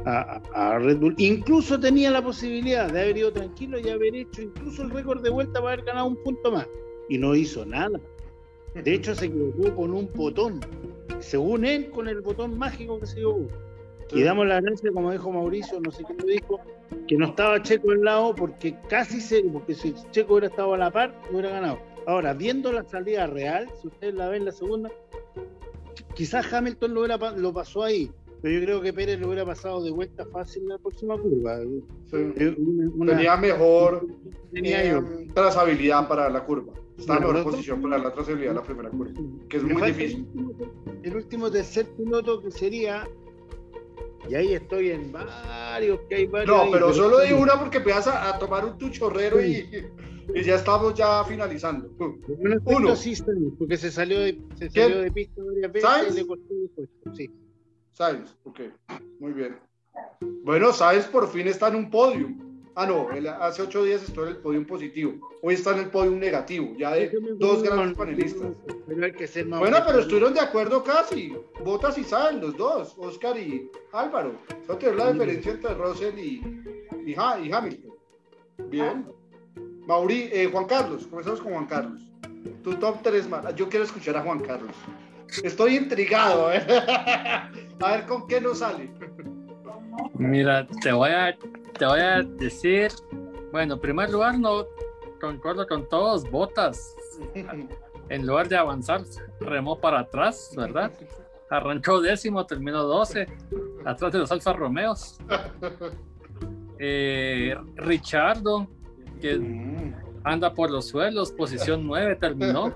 a, 0.05 0.79
Red 0.79 0.97
Bull. 0.97 1.15
Incluso 1.17 1.79
tenía 1.79 2.11
la 2.11 2.21
posibilidad 2.21 2.91
de 2.91 3.01
haber 3.01 3.17
ido 3.17 3.31
tranquilo 3.31 3.79
y 3.79 3.89
haber 3.89 4.15
hecho 4.15 4.41
incluso 4.41 4.83
el 4.83 4.89
récord 4.89 5.21
de 5.21 5.29
vuelta 5.29 5.61
para 5.61 5.73
haber 5.73 5.85
ganado 5.85 6.07
un 6.07 6.23
punto 6.23 6.51
más. 6.51 6.67
Y 7.09 7.17
no 7.17 7.35
hizo 7.35 7.65
nada. 7.65 7.99
De 8.73 8.93
hecho, 8.93 9.13
se 9.15 9.25
equivocó 9.25 9.75
con 9.75 9.93
un 9.93 10.09
botón. 10.13 10.59
Según 11.19 11.65
él, 11.65 11.89
con 11.89 12.07
el 12.07 12.21
botón 12.21 12.57
mágico 12.57 12.99
que 12.99 13.05
se 13.05 13.13
equivocó. 13.13 13.47
Y 14.13 14.23
damos 14.23 14.45
la 14.47 14.59
gracia, 14.59 14.91
como 14.91 15.11
dijo 15.11 15.31
Mauricio, 15.31 15.79
no 15.79 15.91
sé 15.91 16.03
quién 16.03 16.17
lo 16.17 16.25
dijo, 16.25 16.59
que 17.07 17.15
no 17.15 17.27
estaba 17.27 17.61
Checo 17.61 17.91
al 17.91 18.01
lado 18.01 18.35
porque 18.35 18.77
casi 18.89 19.21
se, 19.21 19.41
porque 19.43 19.73
si 19.73 19.93
Checo 20.11 20.33
hubiera 20.33 20.47
estado 20.47 20.73
a 20.73 20.77
la 20.77 20.91
par, 20.91 21.15
hubiera 21.31 21.49
ganado. 21.49 21.79
Ahora, 22.07 22.33
viendo 22.33 22.71
la 22.73 22.83
salida 22.83 23.27
real, 23.27 23.69
si 23.79 23.87
ustedes 23.87 24.15
la 24.15 24.27
ven 24.27 24.43
la 24.43 24.51
segunda, 24.51 24.89
quizás 26.13 26.51
Hamilton 26.51 26.93
lo, 26.93 27.07
lo 27.07 27.53
pasó 27.53 27.83
ahí, 27.83 28.11
pero 28.41 28.53
yo 28.55 28.65
creo 28.65 28.81
que 28.81 28.91
Pérez 28.93 29.19
lo 29.19 29.27
hubiera 29.27 29.45
pasado 29.45 29.83
de 29.83 29.91
vuelta 29.91 30.25
fácil 30.25 30.63
en 30.63 30.69
la 30.69 30.77
próxima 30.79 31.15
curva. 31.17 31.59
tenía 33.05 33.37
mejor 33.37 34.07
eh, 34.53 35.27
trazabilidad 35.33 36.07
para 36.07 36.29
la 36.29 36.43
curva. 36.43 36.73
Está 36.97 37.17
en 37.17 37.23
mejor 37.23 37.43
posición 37.43 37.81
para 37.81 37.97
la 37.99 38.11
trazabilidad 38.13 38.51
de 38.51 38.55
la 38.55 38.63
primera 38.63 38.89
curva, 38.89 39.13
que 39.47 39.57
es 39.57 39.63
muy 39.63 39.81
difícil. 39.81 40.27
El 41.03 41.15
último 41.15 41.51
tercer 41.51 41.87
piloto 41.95 42.41
que 42.41 42.51
sería 42.51 43.07
y 44.29 44.35
ahí 44.35 44.53
estoy 44.53 44.91
en 44.91 45.11
varios, 45.11 45.99
que 46.07 46.15
hay 46.15 46.25
varios. 46.27 46.55
No, 46.55 46.71
pero 46.71 46.93
solo 46.93 47.19
di 47.19 47.33
una 47.33 47.59
porque 47.59 47.77
empiezas 47.77 48.07
a, 48.07 48.37
tomar 48.37 48.65
un 48.65 48.77
tuchorrero 48.77 49.43
y, 49.43 49.67
y, 50.33 50.43
ya 50.43 50.55
estamos 50.55 50.93
ya 50.93 51.23
finalizando. 51.23 51.89
Uno. 52.65 52.95
Sí, 52.95 53.15
porque 53.57 53.77
se 53.77 53.91
salió 53.91 54.19
de, 54.19 54.39
se 54.55 54.69
salió 54.69 55.01
de 55.01 55.11
pista 55.11 55.41
varias 55.43 55.71
veces 55.71 56.11
y 56.11 56.19
le 56.19 56.27
costó. 56.27 56.53
Sí. 57.13 57.29
Sainz, 58.01 58.35
ok, 58.45 58.61
muy 59.19 59.31
bien. 59.31 59.59
Bueno, 60.43 60.73
Sainz 60.73 61.05
por 61.05 61.27
fin 61.27 61.47
está 61.47 61.67
en 61.67 61.75
un 61.75 61.91
podio. 61.91 62.29
Ah, 62.73 62.87
no, 62.87 63.07
hace 63.39 63.61
ocho 63.61 63.83
días 63.83 64.01
estuvo 64.01 64.23
en 64.23 64.31
el 64.31 64.37
podio 64.37 64.65
positivo. 64.65 65.29
Hoy 65.43 65.53
está 65.53 65.73
en 65.73 65.81
el 65.81 65.91
podio 65.91 66.09
negativo, 66.09 66.73
ya 66.79 66.95
de 66.95 67.11
dos 67.37 67.61
grandes 67.61 67.95
panelistas. 67.95 68.53
bueno, 69.49 69.77
pero 69.85 69.99
estuvieron 69.99 70.33
de 70.33 70.39
acuerdo 70.39 70.83
casi. 70.83 71.35
Botas 71.63 71.95
y 71.99 72.03
Sal, 72.03 72.41
los 72.41 72.57
dos, 72.57 72.95
Oscar 72.97 73.37
y 73.37 73.69
Álvaro. 73.93 74.33
Eso 74.63 74.77
te 74.77 74.95
la 74.95 75.13
diferencia 75.13 75.51
entre 75.51 75.75
Russell 75.75 76.17
y, 76.17 76.41
y, 77.05 77.13
Hamilton. 77.15 77.93
Bien. 78.69 79.05
Mauri, 79.85 80.27
eh, 80.33 80.49
Juan 80.51 80.65
Carlos, 80.65 81.05
comenzamos 81.05 81.39
con 81.39 81.53
Juan 81.53 81.67
Carlos. 81.67 82.01
Tu 82.63 82.73
top 82.77 83.03
3 83.03 83.29
más. 83.29 83.55
Yo 83.55 83.69
quiero 83.69 83.85
escuchar 83.85 84.17
a 84.17 84.21
Juan 84.21 84.39
Carlos. 84.39 84.75
Estoy 85.43 85.77
intrigado, 85.77 86.51
¿eh? 86.51 86.61
a 87.79 87.91
ver 87.91 88.05
con 88.05 88.27
qué 88.27 88.41
nos 88.41 88.59
sale. 88.59 88.91
Mira, 90.13 90.67
te 90.81 90.91
voy 90.91 91.09
a 91.09 91.35
te 91.77 91.85
voy 91.85 91.99
a 91.99 92.21
decir, 92.21 92.91
bueno, 93.51 93.75
en 93.75 93.79
primer 93.79 94.09
lugar, 94.11 94.37
no 94.37 94.65
concuerdo 95.19 95.65
con 95.67 95.87
todos, 95.89 96.29
botas. 96.29 96.95
en 98.09 98.27
lugar 98.27 98.47
de 98.49 98.57
avanzar, 98.57 99.01
remó 99.39 99.79
para 99.79 99.99
atrás, 100.01 100.51
¿verdad? 100.55 100.91
Arrancó 101.49 102.01
décimo, 102.01 102.45
terminó 102.45 102.83
12, 102.83 103.27
atrás 103.85 104.11
de 104.11 104.19
los 104.19 104.31
Alfa 104.31 104.53
Romeos. 104.53 105.17
Eh, 106.83 107.55
Richardo, 107.75 108.67
que 109.21 109.37
Mm. 109.37 109.93
anda 110.23 110.51
por 110.51 110.71
los 110.71 110.87
suelos, 110.87 111.31
posición 111.31 111.85
9, 111.85 112.15
terminó. 112.15 112.73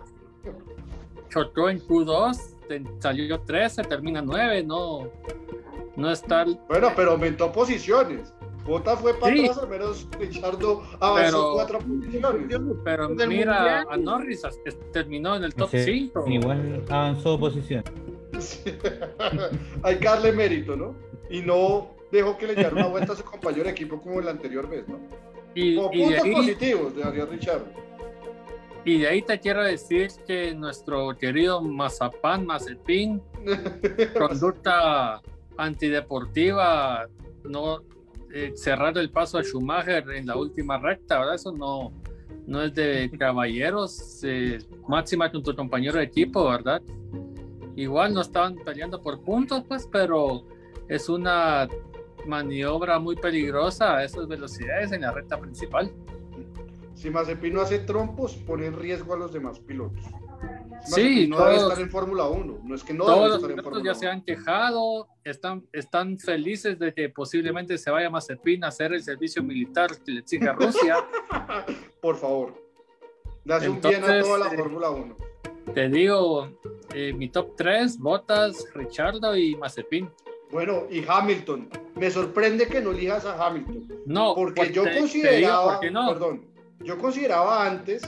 Chocó 1.35 1.69
en 1.69 1.79
Q2, 1.85 2.37
te- 2.69 2.83
salió 2.99 3.39
13, 3.41 3.83
termina 3.83 4.21
9, 4.21 4.63
no, 4.63 5.09
no 5.97 6.09
está. 6.11 6.45
Bueno, 6.69 6.89
pero 6.95 7.11
aumentó 7.11 7.51
posiciones. 7.51 8.33
Bota 8.65 8.95
fue 8.95 9.13
para 9.19 9.35
Sí. 9.35 9.41
atrás, 9.43 9.57
al 9.59 9.69
menos 9.69 10.07
Richardo 10.17 10.81
avanzó 11.01 11.31
Pero- 11.37 11.53
cuatro 11.53 11.79
posiciones. 11.79 12.61
Pero 12.85 13.09
mira 13.09 13.25
mundial. 13.27 13.85
a 13.91 13.97
Norris, 13.97 14.41
es- 14.65 14.91
terminó 14.93 15.35
en 15.35 15.43
el 15.43 15.53
top 15.53 15.69
Ese 15.73 15.83
5. 15.91 16.23
Igual 16.27 16.83
avanzó 16.89 17.37
posición. 17.37 17.83
Sí. 18.39 18.63
Hay 19.83 19.97
que 19.99 20.05
darle 20.05 20.31
mérito, 20.31 20.75
¿no? 20.75 20.95
Y 21.29 21.41
no 21.41 21.89
dejó 22.11 22.37
que 22.37 22.47
le 22.47 22.55
diera 22.55 22.71
una 22.71 22.87
vuelta 22.87 23.11
a 23.13 23.15
su 23.17 23.23
compañero 23.23 23.65
de 23.65 23.71
equipo 23.71 24.01
como 24.01 24.21
la 24.21 24.31
anterior 24.31 24.67
vez, 24.69 24.87
¿no? 24.87 24.99
Y, 25.53 25.75
Como 25.75 25.93
y 25.93 25.99
de 25.99 26.05
puntos 26.05 26.23
ahí, 26.25 26.33
positivos 26.33 26.95
de 26.95 27.03
Ariel 27.03 27.27
Richardo. 27.29 27.65
Y 28.85 28.99
de 28.99 29.07
ahí 29.07 29.21
te 29.23 29.39
quiero 29.39 29.63
decir 29.63 30.11
que 30.27 30.53
nuestro 30.53 31.17
querido 31.17 31.59
Mazapán, 31.59 32.45
Mazepin, 32.45 33.19
conducta 34.17 35.21
antideportiva, 35.57 37.07
no 37.43 37.81
eh, 38.31 38.51
cerrar 38.55 38.95
el 38.99 39.09
paso 39.09 39.39
a 39.39 39.43
Schumacher 39.43 40.07
en 40.11 40.27
la 40.27 40.37
última 40.37 40.77
recta, 40.77 41.17
¿verdad? 41.17 41.35
Eso 41.35 41.51
no, 41.51 41.93
no 42.45 42.61
es 42.61 42.75
de 42.75 43.09
caballeros, 43.19 44.19
eh, 44.23 44.59
máxima 44.87 45.31
con 45.31 45.41
tu 45.41 45.55
compañero 45.55 45.97
de 45.97 46.03
equipo, 46.03 46.47
¿verdad? 46.47 46.81
Igual 47.75 48.13
no 48.13 48.21
estaban 48.21 48.55
peleando 48.55 49.01
por 49.01 49.19
puntos, 49.23 49.63
pues, 49.67 49.89
pero 49.91 50.45
es 50.87 51.09
una 51.09 51.67
maniobra 52.27 52.99
muy 52.99 53.15
peligrosa 53.15 53.97
a 53.97 54.03
esas 54.03 54.27
velocidades 54.27 54.91
en 54.91 55.01
la 55.01 55.11
recta 55.11 55.39
principal. 55.39 55.91
Si 56.95 57.09
Mazepin 57.09 57.53
no 57.53 57.61
hace 57.61 57.79
trompos, 57.79 58.35
pone 58.35 58.65
en 58.67 58.79
riesgo 58.79 59.13
a 59.13 59.17
los 59.17 59.31
demás 59.33 59.59
pilotos. 59.59 60.03
Sí, 60.85 61.27
no 61.27 61.37
debe 61.39 61.57
todos- 61.57 61.69
estar 61.71 61.83
en 61.83 61.89
Fórmula 61.89 62.27
1. 62.27 62.59
No 62.63 62.75
es 62.75 62.83
que 62.83 62.93
no 62.93 63.05
debe 63.05 63.17
Todos 63.17 63.41
los 63.41 63.51
pilotos 63.51 63.83
ya 63.83 63.93
se 63.95 64.05
1. 64.05 64.11
han 64.13 64.21
quejado, 64.23 65.07
están, 65.23 65.65
están 65.73 66.17
felices 66.17 66.77
de 66.79 66.93
que 66.93 67.09
posiblemente 67.09 67.77
se 67.77 67.91
vaya 67.91 68.09
Mazepin 68.09 68.63
a 68.63 68.67
hacer 68.67 68.93
el 68.93 69.03
servicio 69.03 69.43
militar 69.43 69.91
que 70.05 70.11
le 70.13 70.19
exige 70.21 70.47
a 70.47 70.53
Rusia. 70.53 70.97
Por 72.01 72.17
favor. 72.17 72.53
Un 73.45 73.81
bien 73.81 74.03
a 74.03 74.21
toda 74.21 74.39
la 74.39 74.47
eh, 74.53 74.57
Fórmula 74.57 74.89
1. 74.89 75.15
Te 75.73 75.89
digo, 75.89 76.49
eh, 76.93 77.13
mi 77.13 77.29
top 77.29 77.55
3, 77.55 77.99
Bottas, 77.99 78.65
Richardo 78.73 79.35
y 79.35 79.55
Mazepin. 79.55 80.09
Bueno, 80.51 80.83
y 80.89 81.03
Hamilton. 81.07 81.69
Me 81.95 82.09
sorprende 82.11 82.67
que 82.67 82.81
no 82.81 82.91
elijas 82.91 83.25
a 83.25 83.45
Hamilton. 83.45 83.87
No, 84.05 84.33
Porque 84.35 84.61
pues 84.61 84.71
yo 84.73 84.83
consideraba, 84.97 85.79
no. 85.91 86.09
perdón, 86.09 86.45
yo 86.79 86.97
consideraba 86.97 87.65
antes, 87.65 88.03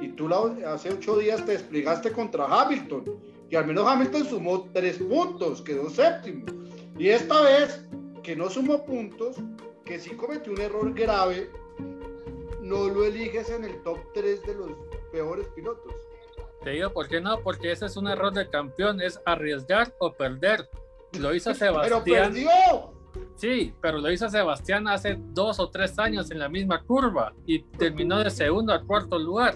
y 0.00 0.08
tú 0.08 0.28
la- 0.28 0.72
hace 0.72 0.90
ocho 0.92 1.16
días 1.18 1.44
te 1.44 1.52
desplegaste 1.52 2.12
contra 2.12 2.44
Hamilton, 2.46 3.04
y 3.50 3.56
al 3.56 3.66
menos 3.66 3.86
Hamilton 3.86 4.24
sumó 4.26 4.68
tres 4.72 4.98
puntos, 4.98 5.62
quedó 5.62 5.88
séptimo. 5.90 6.44
Y 6.98 7.08
esta 7.08 7.40
vez, 7.42 7.84
que 8.22 8.36
no 8.36 8.50
sumó 8.50 8.84
puntos, 8.84 9.36
que 9.84 9.98
sí 9.98 10.10
cometió 10.10 10.52
un 10.52 10.60
error 10.60 10.92
grave, 10.92 11.50
no 12.60 12.88
lo 12.88 13.04
eliges 13.04 13.48
en 13.50 13.64
el 13.64 13.82
top 13.82 13.98
3 14.12 14.42
de 14.44 14.54
los 14.54 14.70
peores 15.10 15.46
pilotos. 15.54 15.94
Te 16.62 16.70
digo 16.70 16.92
por 16.92 17.08
qué 17.08 17.20
no, 17.20 17.40
porque 17.40 17.72
ese 17.72 17.86
es 17.86 17.96
un 17.96 18.08
error 18.08 18.32
de 18.34 18.50
campeón, 18.50 19.00
es 19.00 19.18
arriesgar 19.24 19.94
o 19.98 20.12
perder. 20.12 20.68
Lo 21.18 21.34
hizo 21.34 21.50
Pero 21.58 21.72
Sebastián. 22.04 22.32
perdió. 22.34 22.50
Sí, 23.38 23.72
pero 23.80 23.98
lo 23.98 24.10
hizo 24.10 24.28
Sebastián 24.28 24.88
hace 24.88 25.16
dos 25.32 25.60
o 25.60 25.70
tres 25.70 25.96
años 26.00 26.28
en 26.32 26.40
la 26.40 26.48
misma 26.48 26.82
curva 26.82 27.32
y 27.46 27.60
terminó 27.60 28.18
de 28.18 28.30
segundo 28.30 28.72
a 28.72 28.82
cuarto 28.82 29.16
lugar. 29.16 29.54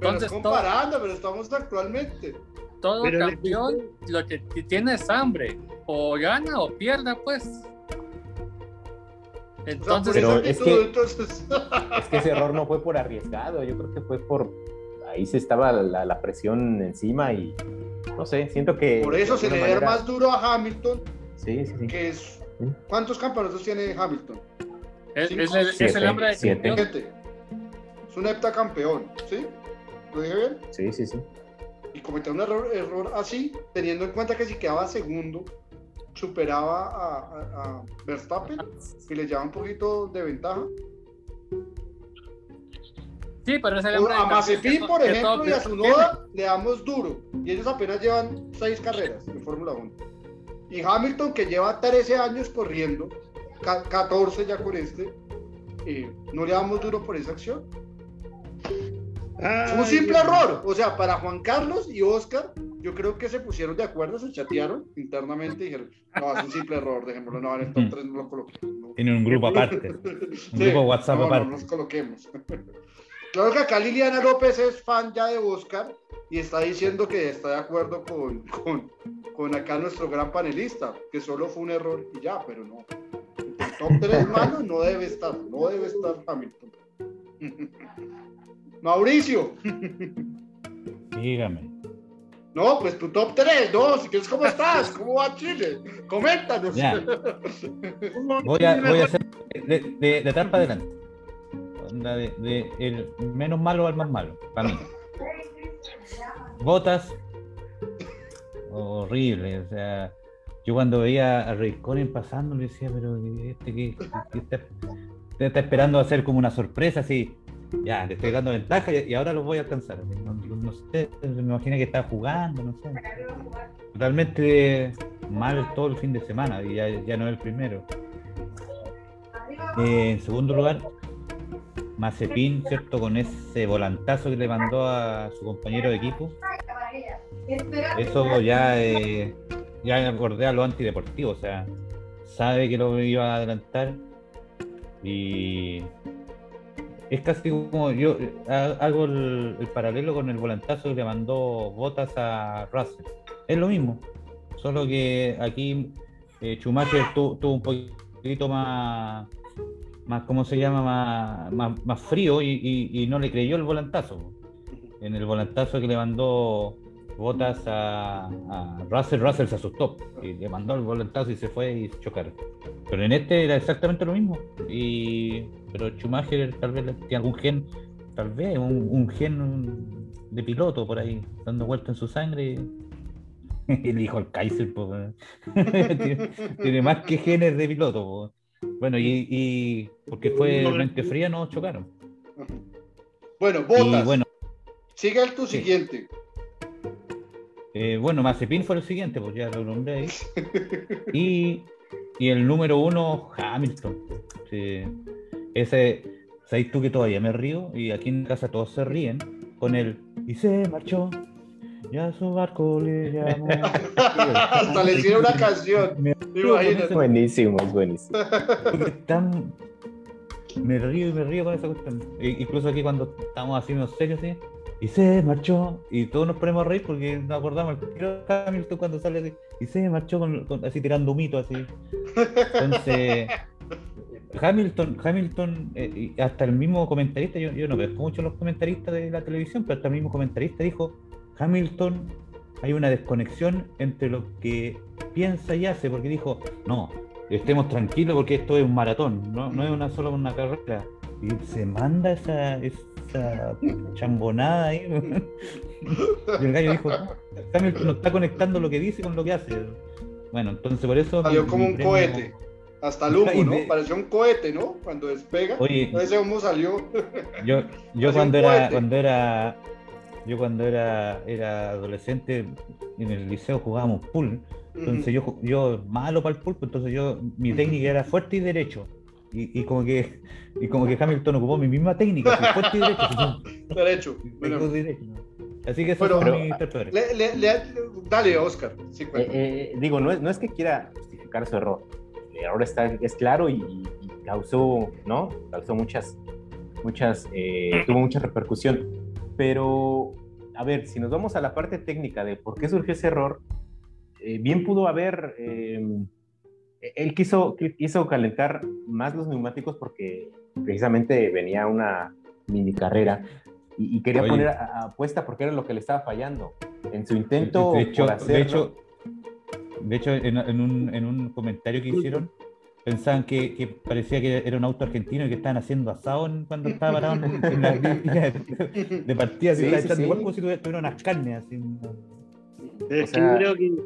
Pero 0.00 0.14
Entonces, 0.14 0.32
es 0.32 0.42
todo- 0.42 0.54
comparando, 0.54 0.98
pero 0.98 1.12
estamos 1.12 1.52
actualmente. 1.52 2.34
todo 2.80 3.02
Pero 3.02 3.18
el 3.26 3.30
campeón 3.34 3.76
lo 4.08 4.26
que 4.26 4.38
tiene 4.66 4.94
es 4.94 5.10
hambre, 5.10 5.58
o 5.86 6.14
gana 6.18 6.58
o 6.58 6.70
pierda, 6.70 7.14
pues. 7.22 7.62
Entonces, 9.66 10.14
Pero 10.14 10.38
es 10.38 10.58
que- 10.58 10.82
entonces, 10.82 11.46
Es 11.98 12.04
que 12.08 12.16
ese 12.16 12.30
error 12.30 12.52
no 12.52 12.66
fue 12.66 12.82
por 12.82 12.96
arriesgado, 12.96 13.62
yo 13.62 13.76
creo 13.76 13.94
que 13.94 14.00
fue 14.00 14.18
por. 14.18 14.50
Ahí 15.08 15.26
se 15.26 15.36
estaba 15.36 15.70
la, 15.70 16.04
la 16.04 16.20
presión 16.20 16.80
encima 16.82 17.32
y. 17.32 17.54
No 18.16 18.26
sé, 18.26 18.48
siento 18.48 18.76
que. 18.76 19.02
por 19.04 19.14
eso 19.14 19.36
se 19.36 19.48
le 19.48 19.54
alguna 19.56 19.68
da 19.68 19.74
manera- 19.80 19.90
más 19.98 20.06
duro 20.06 20.30
a 20.32 20.54
Hamilton, 20.54 21.02
Sí, 21.36 21.64
sí, 21.66 21.74
sí. 21.78 21.86
que 21.86 22.08
es... 22.08 22.41
¿Cuántos 22.88 23.18
campeonatos 23.18 23.62
tiene 23.62 23.92
Hamilton? 23.96 24.40
es, 25.14 25.30
el, 25.30 25.40
es 25.40 25.76
siete, 25.76 25.98
el 25.98 26.06
hambre 26.06 26.28
de 26.28 26.34
siete. 26.36 26.68
es 28.08 28.16
un 28.16 28.26
heptacampeón, 28.26 29.10
¿sí? 29.28 29.46
¿Lo 30.14 30.20
dije 30.22 30.34
bien? 30.36 30.58
Sí, 30.70 30.92
sí, 30.92 31.06
sí. 31.06 31.18
Y 31.94 32.00
cometió 32.00 32.32
un 32.32 32.40
error, 32.40 32.68
error 32.72 33.12
así, 33.14 33.52
teniendo 33.74 34.04
en 34.04 34.12
cuenta 34.12 34.36
que 34.36 34.44
si 34.46 34.54
quedaba 34.54 34.86
segundo, 34.86 35.44
superaba 36.14 36.86
a, 36.88 37.18
a- 37.18 37.64
a 37.78 37.82
Verstappen 38.06 38.58
y 39.08 39.14
le 39.14 39.26
llevaba 39.26 39.46
un 39.46 39.52
poquito 39.52 40.06
de 40.08 40.22
ventaja. 40.22 40.62
Sí, 43.44 43.58
pero 43.58 43.78
es 43.80 43.84
el 43.84 43.96
hambre 43.96 44.14
de 44.14 44.20
A 44.20 44.24
Mazepin, 44.26 44.86
por 44.86 45.02
ejemplo, 45.02 45.44
y 45.48 45.52
a. 45.52 45.58
Tsunoda 45.58 46.26
le 46.32 46.42
damos 46.44 46.84
duro. 46.84 47.20
Y 47.44 47.50
ellos 47.50 47.66
apenas 47.66 48.00
llevan 48.00 48.48
seis 48.56 48.80
carreras 48.80 49.26
en 49.26 49.42
Fórmula 49.42 49.72
1. 49.72 49.90
Y 50.72 50.80
Hamilton, 50.80 51.34
que 51.34 51.44
lleva 51.46 51.80
13 51.80 52.16
años 52.16 52.48
corriendo, 52.48 53.08
ca- 53.62 53.82
14 53.82 54.46
ya 54.46 54.56
con 54.56 54.76
este, 54.76 55.12
eh, 55.86 56.10
no 56.32 56.46
le 56.46 56.52
damos 56.52 56.80
duro 56.80 57.02
por 57.02 57.14
esa 57.16 57.32
acción. 57.32 57.64
Fue 58.62 59.44
un 59.74 59.80
Ay, 59.80 59.84
simple 59.86 60.12
Dios. 60.12 60.24
error. 60.24 60.62
O 60.64 60.74
sea, 60.74 60.96
para 60.96 61.14
Juan 61.14 61.40
Carlos 61.40 61.88
y 61.92 62.00
Oscar, 62.00 62.52
yo 62.80 62.94
creo 62.94 63.18
que 63.18 63.28
se 63.28 63.40
pusieron 63.40 63.76
de 63.76 63.82
acuerdo, 63.82 64.18
se 64.18 64.30
chatearon 64.32 64.84
internamente 64.96 65.62
y 65.62 65.66
dijeron, 65.66 65.90
no, 66.20 66.36
es 66.36 66.44
un 66.44 66.50
simple 66.52 66.76
error, 66.76 67.04
dejémoslo, 67.04 67.40
no, 67.40 67.54
en 67.56 67.60
el 67.62 67.74
top 67.74 67.84
3 67.90 68.04
no 68.06 68.22
lo 68.22 68.28
coloquemos. 68.28 68.76
no". 68.80 68.88
Tiene 68.94 69.16
un 69.16 69.24
grupo 69.24 69.48
aparte. 69.48 69.88
Un 70.52 70.58
grupo 70.58 70.80
WhatsApp 70.82 71.18
no, 71.18 71.24
aparte. 71.26 71.44
No 71.46 71.50
nos 71.52 71.64
coloquemos. 71.64 72.28
Claro 73.32 73.50
que 73.52 73.58
acá 73.60 73.78
Liliana 73.78 74.22
López 74.22 74.58
es 74.58 74.82
fan 74.82 75.12
ya 75.14 75.26
de 75.26 75.38
Oscar 75.38 75.96
y 76.28 76.38
está 76.38 76.60
diciendo 76.60 77.08
que 77.08 77.30
está 77.30 77.48
de 77.48 77.56
acuerdo 77.56 78.04
con, 78.04 78.40
con, 78.48 78.92
con 79.34 79.54
acá 79.54 79.78
nuestro 79.78 80.08
gran 80.10 80.30
panelista, 80.30 80.92
que 81.10 81.18
solo 81.20 81.48
fue 81.48 81.62
un 81.62 81.70
error 81.70 82.06
y 82.14 82.20
ya, 82.20 82.44
pero 82.46 82.62
no. 82.62 82.84
El 83.38 83.76
top 83.78 83.92
3 84.00 84.28
malo 84.28 84.60
no 84.60 84.80
debe 84.80 85.06
estar, 85.06 85.34
no 85.34 85.68
debe 85.68 85.86
estar 85.86 86.16
Hamilton. 86.26 86.72
Mauricio, 88.82 89.52
Dígame. 91.16 91.70
no, 92.52 92.80
pues 92.80 92.98
tu 92.98 93.08
top 93.08 93.34
3, 93.34 93.72
no, 93.72 93.96
si 93.96 94.08
quieres, 94.08 94.28
¿cómo 94.28 94.44
estás? 94.44 94.90
¿Cómo 94.90 95.14
va 95.14 95.34
Chile? 95.36 95.78
Coméntanos. 96.06 96.74
Ya. 96.74 97.00
Voy 98.44 98.64
a, 98.64 98.80
voy 98.80 99.00
a 99.00 99.04
hacer 99.04 99.24
de, 99.66 99.96
de, 100.00 100.20
de 100.22 100.32
para 100.32 100.58
adelante. 100.58 101.01
Onda 101.92 102.16
de, 102.16 102.72
el 102.78 103.10
menos 103.34 103.60
malo 103.60 103.86
al 103.86 103.94
más 103.94 104.10
malo, 104.10 104.38
para 104.54 104.68
mí. 104.68 104.78
Botas. 106.60 107.14
Horrible. 108.70 109.60
O 109.60 109.68
sea, 109.68 110.12
yo 110.64 110.74
cuando 110.74 111.00
veía 111.00 111.48
a 111.48 111.54
Raikkonen 111.54 112.12
pasando, 112.12 112.54
le 112.54 112.64
decía, 112.64 112.90
pero 112.92 113.16
este 113.44 113.74
que 113.74 113.96
está, 114.34 114.60
está 115.38 115.60
esperando 115.60 115.98
hacer 115.98 116.24
como 116.24 116.38
una 116.38 116.50
sorpresa, 116.50 117.00
así. 117.00 117.36
Ya, 117.84 118.06
le 118.06 118.14
estoy 118.14 118.30
dando 118.30 118.50
ventaja 118.50 118.92
y, 118.92 119.14
ahora 119.14 119.32
los 119.32 119.44
voy 119.44 119.58
a 119.58 119.62
alcanzar. 119.62 119.98
No, 120.04 120.72
sé, 120.92 121.08
me 121.22 121.40
imagino 121.40 121.76
que 121.76 121.84
estaba 121.84 122.08
jugando, 122.08 122.62
no 122.62 122.72
sé. 122.74 122.92
Totalmente 123.92 124.92
mal 125.30 125.72
todo 125.74 125.88
el 125.88 125.96
fin 125.96 126.12
de 126.12 126.20
semana 126.20 126.62
y 126.62 126.74
ya, 126.74 126.88
ya 126.88 127.16
no 127.16 127.26
es 127.26 127.32
el 127.32 127.38
primero. 127.38 127.84
Eh, 129.78 130.12
en 130.12 130.20
segundo 130.20 130.54
lugar, 130.54 130.80
Mazepin, 132.02 132.64
¿cierto? 132.66 132.98
Con 132.98 133.16
ese 133.16 133.64
volantazo 133.64 134.28
que 134.28 134.36
le 134.36 134.48
mandó 134.48 134.88
a 134.88 135.30
su 135.38 135.44
compañero 135.44 135.88
de 135.88 135.96
equipo. 135.96 136.30
Eso 137.96 138.40
ya, 138.40 138.82
eh, 138.82 139.32
ya 139.84 140.08
acordé 140.08 140.46
a 140.46 140.52
lo 140.52 140.64
antideportivo, 140.64 141.30
o 141.30 141.36
sea, 141.36 141.64
sabe 142.26 142.68
que 142.68 142.76
lo 142.76 142.98
iba 143.00 143.32
a 143.32 143.36
adelantar 143.36 143.94
y 145.04 145.82
es 147.08 147.20
casi 147.20 147.50
como 147.50 147.92
yo 147.92 148.16
eh, 148.18 148.32
ha- 148.48 148.76
hago 148.84 149.04
el, 149.04 149.56
el 149.60 149.66
paralelo 149.68 150.12
con 150.12 150.28
el 150.28 150.38
volantazo 150.38 150.88
que 150.88 150.94
le 150.96 151.04
mandó 151.04 151.70
Botas 151.70 152.12
a 152.16 152.68
Russell. 152.72 153.04
Es 153.46 153.56
lo 153.58 153.68
mismo, 153.68 154.00
solo 154.56 154.86
que 154.88 155.36
aquí 155.40 155.92
eh, 156.40 156.56
Schumacher 156.60 157.04
tu- 157.14 157.36
tuvo 157.36 157.54
un 157.54 157.62
poquito 157.62 158.48
más, 158.48 159.28
más 160.12 160.24
¿cómo 160.24 160.44
se 160.44 160.58
llama? 160.58 160.82
Más, 160.82 161.52
más, 161.52 161.86
más 161.86 162.00
frío 162.00 162.42
y, 162.42 162.50
y- 162.50 163.02
y 163.02 163.06
no 163.06 163.18
le 163.18 163.30
creyó 163.30 163.56
el 163.56 163.62
volantazo. 163.64 164.18
en 165.00 165.14
el 165.16 165.26
volantazo 165.26 165.80
que 165.80 165.88
le 165.88 165.96
mandó 165.96 166.76
botas 167.18 167.62
a, 167.66 168.28
Russell, 168.90 169.20
Russell 169.20 169.46
se 169.46 169.56
asustó 169.56 169.96
y 170.22 170.34
le 170.34 170.48
mandó 170.48 170.74
el 170.74 170.82
volantazo 170.82 171.30
y 171.30 171.36
se 171.36 171.48
fue 171.48 171.72
y 171.72 171.90
chocaron. 172.00 172.34
Pero 172.90 173.04
en 173.04 173.12
este 173.12 173.44
era 173.44 173.56
exactamente 173.56 174.04
lo 174.04 174.12
mismo. 174.14 174.38
Y, 174.68 175.42
pero 175.72 175.88
Schumacher 175.90 176.54
tal 176.60 176.72
vez 176.72 176.84
tiene 177.08 177.16
algún 177.16 177.34
gen, 177.34 177.66
tal 178.14 178.30
vez 178.30 178.58
un, 178.58 179.08
gen 179.08 180.04
de 180.30 180.42
piloto 180.42 180.86
por 180.86 180.98
ahí, 180.98 181.20
dando 181.44 181.66
vuelta 181.66 181.90
en 181.92 181.96
su 181.96 182.08
sangre. 182.08 182.58
el 183.68 184.00
hijo 184.00 184.16
del 184.18 184.30
Kaiser, 184.30 184.72
tiene, 186.62 186.82
más 186.82 187.04
que 187.04 187.18
genes 187.18 187.56
de 187.56 187.68
piloto. 187.68 188.32
Bueno, 188.82 188.98
y, 188.98 189.28
y, 189.30 189.90
porque 190.10 190.32
fue 190.32 190.68
mente 190.72 191.04
fría, 191.04 191.28
no 191.28 191.48
chocaron. 191.48 191.86
Bueno, 193.38 193.62
botas. 193.62 194.04
bueno, 194.04 194.24
Siga 194.96 195.22
el 195.22 195.36
tu 195.36 195.46
siguiente. 195.46 196.08
Eh, 197.74 197.96
bueno, 197.98 198.24
Mazepin 198.24 198.64
fue 198.64 198.74
el 198.74 198.82
siguiente, 198.82 199.20
pues 199.20 199.36
ya 199.36 199.50
lo 199.50 199.62
nombré 199.62 200.00
ahí. 200.00 200.08
y, 201.12 201.62
y 202.18 202.28
el 202.30 202.44
número 202.44 202.78
uno, 202.78 203.30
Hamilton. 203.36 203.98
Sí. 204.50 204.82
Ese, 205.54 206.02
¿sabes 206.46 206.72
tú 206.72 206.82
que 206.82 206.90
todavía 206.90 207.20
me 207.20 207.30
río? 207.30 207.70
Y 207.72 207.92
aquí 207.92 208.08
en 208.08 208.24
casa 208.24 208.48
todos 208.48 208.72
se 208.72 208.84
ríen 208.84 209.18
con 209.60 209.76
él. 209.76 209.96
Y 210.26 210.34
se 210.34 210.68
marchó. 210.68 211.08
Ya 211.92 212.10
su 212.12 212.32
barco 212.32 212.80
le 212.80 213.12
llamó. 213.12 213.48
Hasta 213.96 214.82
le 214.82 214.94
hicieron 214.94 215.20
una 215.20 215.34
canción. 215.34 215.90
Me 215.98 216.12
es 216.12 216.90
buenísimo, 216.90 217.58
es 217.60 217.72
buenísimo. 217.72 218.18
Me 220.56 220.78
río 220.78 221.08
y 221.08 221.12
me 221.12 221.24
río 221.24 221.44
con 221.44 221.54
esa 221.54 221.66
cuestión. 221.68 222.02
incluso 222.20 222.68
aquí 222.68 222.82
cuando 222.82 223.14
estamos 223.20 223.62
haciendo 223.62 223.86
serios, 223.86 224.20
¿sí? 224.20 224.36
y 224.82 224.88
se 224.88 225.22
marchó. 225.22 225.80
Y 225.90 226.06
todos 226.06 226.26
nos 226.26 226.36
ponemos 226.36 226.66
a 226.66 226.68
reír 226.68 226.82
porque 226.84 227.16
nos 227.16 227.38
acordamos 227.38 227.78
el 227.96 228.20
Hamilton 228.28 228.78
cuando 228.78 228.98
sale 228.98 229.20
así, 229.20 229.32
y 229.60 229.66
se 229.66 229.88
marchó 229.88 230.18
con, 230.18 230.64
así 230.64 230.80
tirando 230.80 231.14
mito 231.14 231.38
así. 231.38 231.54
Entonces, 232.54 233.28
Hamilton, 234.40 234.98
Hamilton, 235.02 235.70
eh, 235.76 236.12
hasta 236.18 236.44
el 236.44 236.52
mismo 236.52 236.88
comentarista, 236.88 237.38
yo, 237.38 237.52
yo 237.52 237.68
no 237.68 237.76
veo 237.76 237.90
mucho 237.90 238.22
los 238.22 238.34
comentaristas 238.34 238.92
de 238.92 239.08
la 239.08 239.22
televisión, 239.22 239.62
pero 239.62 239.76
hasta 239.76 239.86
el 239.86 239.94
mismo 239.94 240.10
comentarista 240.10 240.64
dijo, 240.64 240.96
Hamilton, 241.38 242.08
hay 242.62 242.72
una 242.72 242.90
desconexión 242.90 243.66
entre 243.78 244.08
lo 244.08 244.24
que 244.40 244.78
piensa 245.14 245.54
y 245.54 245.66
hace, 245.66 245.90
porque 245.90 246.08
dijo, 246.08 246.40
no, 246.66 246.90
estemos 247.30 247.68
tranquilos 247.68 248.14
porque 248.14 248.36
esto 248.36 248.56
es 248.56 248.64
un 248.64 248.74
maratón, 248.74 249.32
no, 249.32 249.50
no 249.52 249.64
es 249.64 249.70
una 249.70 249.90
solo 249.90 250.10
una 250.10 250.34
carrera. 250.34 250.84
Y 251.22 251.28
se 251.46 251.64
manda 251.64 252.12
esa, 252.12 252.60
chambonada 253.94 254.68
ahí. 254.68 254.86
y 256.40 256.44
el 256.44 256.52
gallo 256.52 256.72
dijo, 256.72 256.90
Hamilton 257.54 257.86
no 257.86 257.92
está 257.92 258.10
conectando 258.10 258.58
lo 258.58 258.68
que 258.68 258.80
dice 258.80 259.02
con 259.02 259.14
lo 259.14 259.22
que 259.22 259.32
hace. 259.32 259.54
Bueno, 260.32 260.50
entonces 260.50 260.86
por 260.86 260.98
eso... 260.98 261.22
Salió 261.22 261.46
como 261.46 261.66
un 261.66 261.76
cohete. 261.76 262.32
Hasta 262.82 263.06
el 263.06 263.16
humo, 263.16 263.44
¿no? 263.44 263.56
Pareció 263.68 263.94
un 263.94 264.04
cohete, 264.04 264.52
¿no? 264.52 264.76
Cuando 264.82 265.06
despega. 265.06 265.54
Oye, 265.60 265.92
ese 265.94 266.18
humo 266.18 266.40
salió. 266.40 266.84
Yo, 267.44 267.62
yo 267.94 268.12
cuando 268.12 268.38
era, 268.38 268.68
cuando 268.70 268.96
era, 268.96 269.56
yo 270.26 270.38
cuando 270.38 270.64
era, 270.66 271.22
era 271.26 271.70
adolescente 271.70 272.46
en 272.98 273.10
el 273.10 273.28
liceo 273.28 273.58
jugábamos 273.58 274.06
pool. 274.08 274.40
Entonces 274.74 275.12
yo, 275.12 275.38
yo 275.42 275.82
malo 275.86 276.22
para 276.22 276.36
el 276.36 276.40
pool, 276.40 276.56
entonces 276.62 276.92
yo 276.92 277.20
mi 277.36 277.52
técnica 277.52 277.90
era 277.90 278.04
fuerte 278.04 278.36
y 278.36 278.40
derecho. 278.40 278.86
Y, 279.34 279.62
como 279.64 279.82
que 279.82 280.20
y 280.60 280.68
como 280.68 280.86
que 280.86 280.98
Hamilton 281.00 281.36
ocupó 281.36 281.56
mi 281.56 281.66
misma 281.66 281.96
técnica, 281.96 282.36
fuerte 282.52 282.76
y 282.76 282.80
derecho. 282.80 283.38
derecho. 283.74 284.18
Así 285.66 285.86
que 285.86 285.92
eso 285.92 286.08
bueno, 286.08 286.38
mi 286.38 286.50
Dale, 288.10 288.36
Oscar. 288.36 288.74
Eh, 288.98 289.06
eh, 289.16 289.72
digo, 289.78 290.00
no 290.00 290.10
es, 290.10 290.20
no 290.20 290.28
es 290.28 290.38
que 290.38 290.48
quiera 290.48 290.90
justificar 290.94 291.46
su 291.46 291.56
error. 291.56 291.86
El 292.34 292.44
error 292.44 292.62
está, 292.62 292.86
es 292.86 293.14
claro 293.14 293.48
y, 293.48 293.84
causó, 294.24 294.90
¿no? 295.06 295.30
Causó 295.50 295.74
muchas, 295.74 296.16
muchas, 296.84 297.26
eh, 297.32 297.84
tuvo 297.86 298.00
mucha 298.00 298.18
repercusión. 298.18 299.01
Pero, 299.42 300.14
a 300.54 300.62
ver, 300.62 300.86
si 300.86 301.00
nos 301.00 301.10
vamos 301.10 301.34
a 301.34 301.40
la 301.40 301.52
parte 301.52 301.78
técnica 301.78 302.24
de 302.24 302.36
por 302.36 302.60
qué 302.60 302.68
surgió 302.68 302.92
ese 302.92 303.08
error, 303.08 303.40
bien 304.40 304.62
pudo 304.62 304.86
haber 304.86 305.34
él 306.94 307.14
quiso, 307.16 307.56
quiso 307.76 308.06
calentar 308.06 308.62
más 308.86 309.16
los 309.16 309.26
neumáticos 309.26 309.74
porque 309.78 310.28
precisamente 310.64 311.28
venía 311.30 311.66
una 311.66 312.14
mini 312.46 312.72
carrera 312.72 313.24
y, 313.76 314.00
quería 314.02 314.24
poner 314.24 314.46
apuesta 314.46 315.26
porque 315.26 315.42
era 315.42 315.52
lo 315.52 315.66
que 315.66 315.74
le 315.74 315.80
estaba 315.80 316.02
fallando. 316.02 316.52
En 316.92 317.04
su 317.04 317.16
intento 317.16 317.72
de 317.72 317.82
hecho, 317.82 318.06
de 318.06 318.40
hecho, 318.40 318.76
de 319.80 319.96
hecho 319.96 320.12
en, 320.12 320.60
un, 320.60 320.94
en, 320.94 321.04
un, 321.04 321.30
comentario 321.30 321.82
que 321.82 321.88
hicieron, 321.88 322.30
pensaban 322.84 323.24
que, 323.24 323.54
que, 323.54 323.66
parecía 323.66 324.20
que 324.20 324.42
era 324.44 324.56
un 324.56 324.64
auto 324.64 324.84
argentino 324.84 325.26
y 325.26 325.28
que 325.28 325.34
estaban 325.36 325.56
haciendo 325.56 325.90
asado 325.90 326.28
cuando 326.48 326.68
estaba 326.68 326.94
parado 326.94 327.24
en, 327.24 327.62
la 327.62 327.74
línea 327.74 328.30
de, 329.06 329.16
partida, 329.16 329.54
sí, 329.54 329.70
sí, 329.70 330.02
igual 330.02 330.18
como 330.18 330.32
si 330.32 330.40
tuviera 330.40 330.78
unas 330.78 331.02
carnes 331.02 331.44
así 331.44 331.60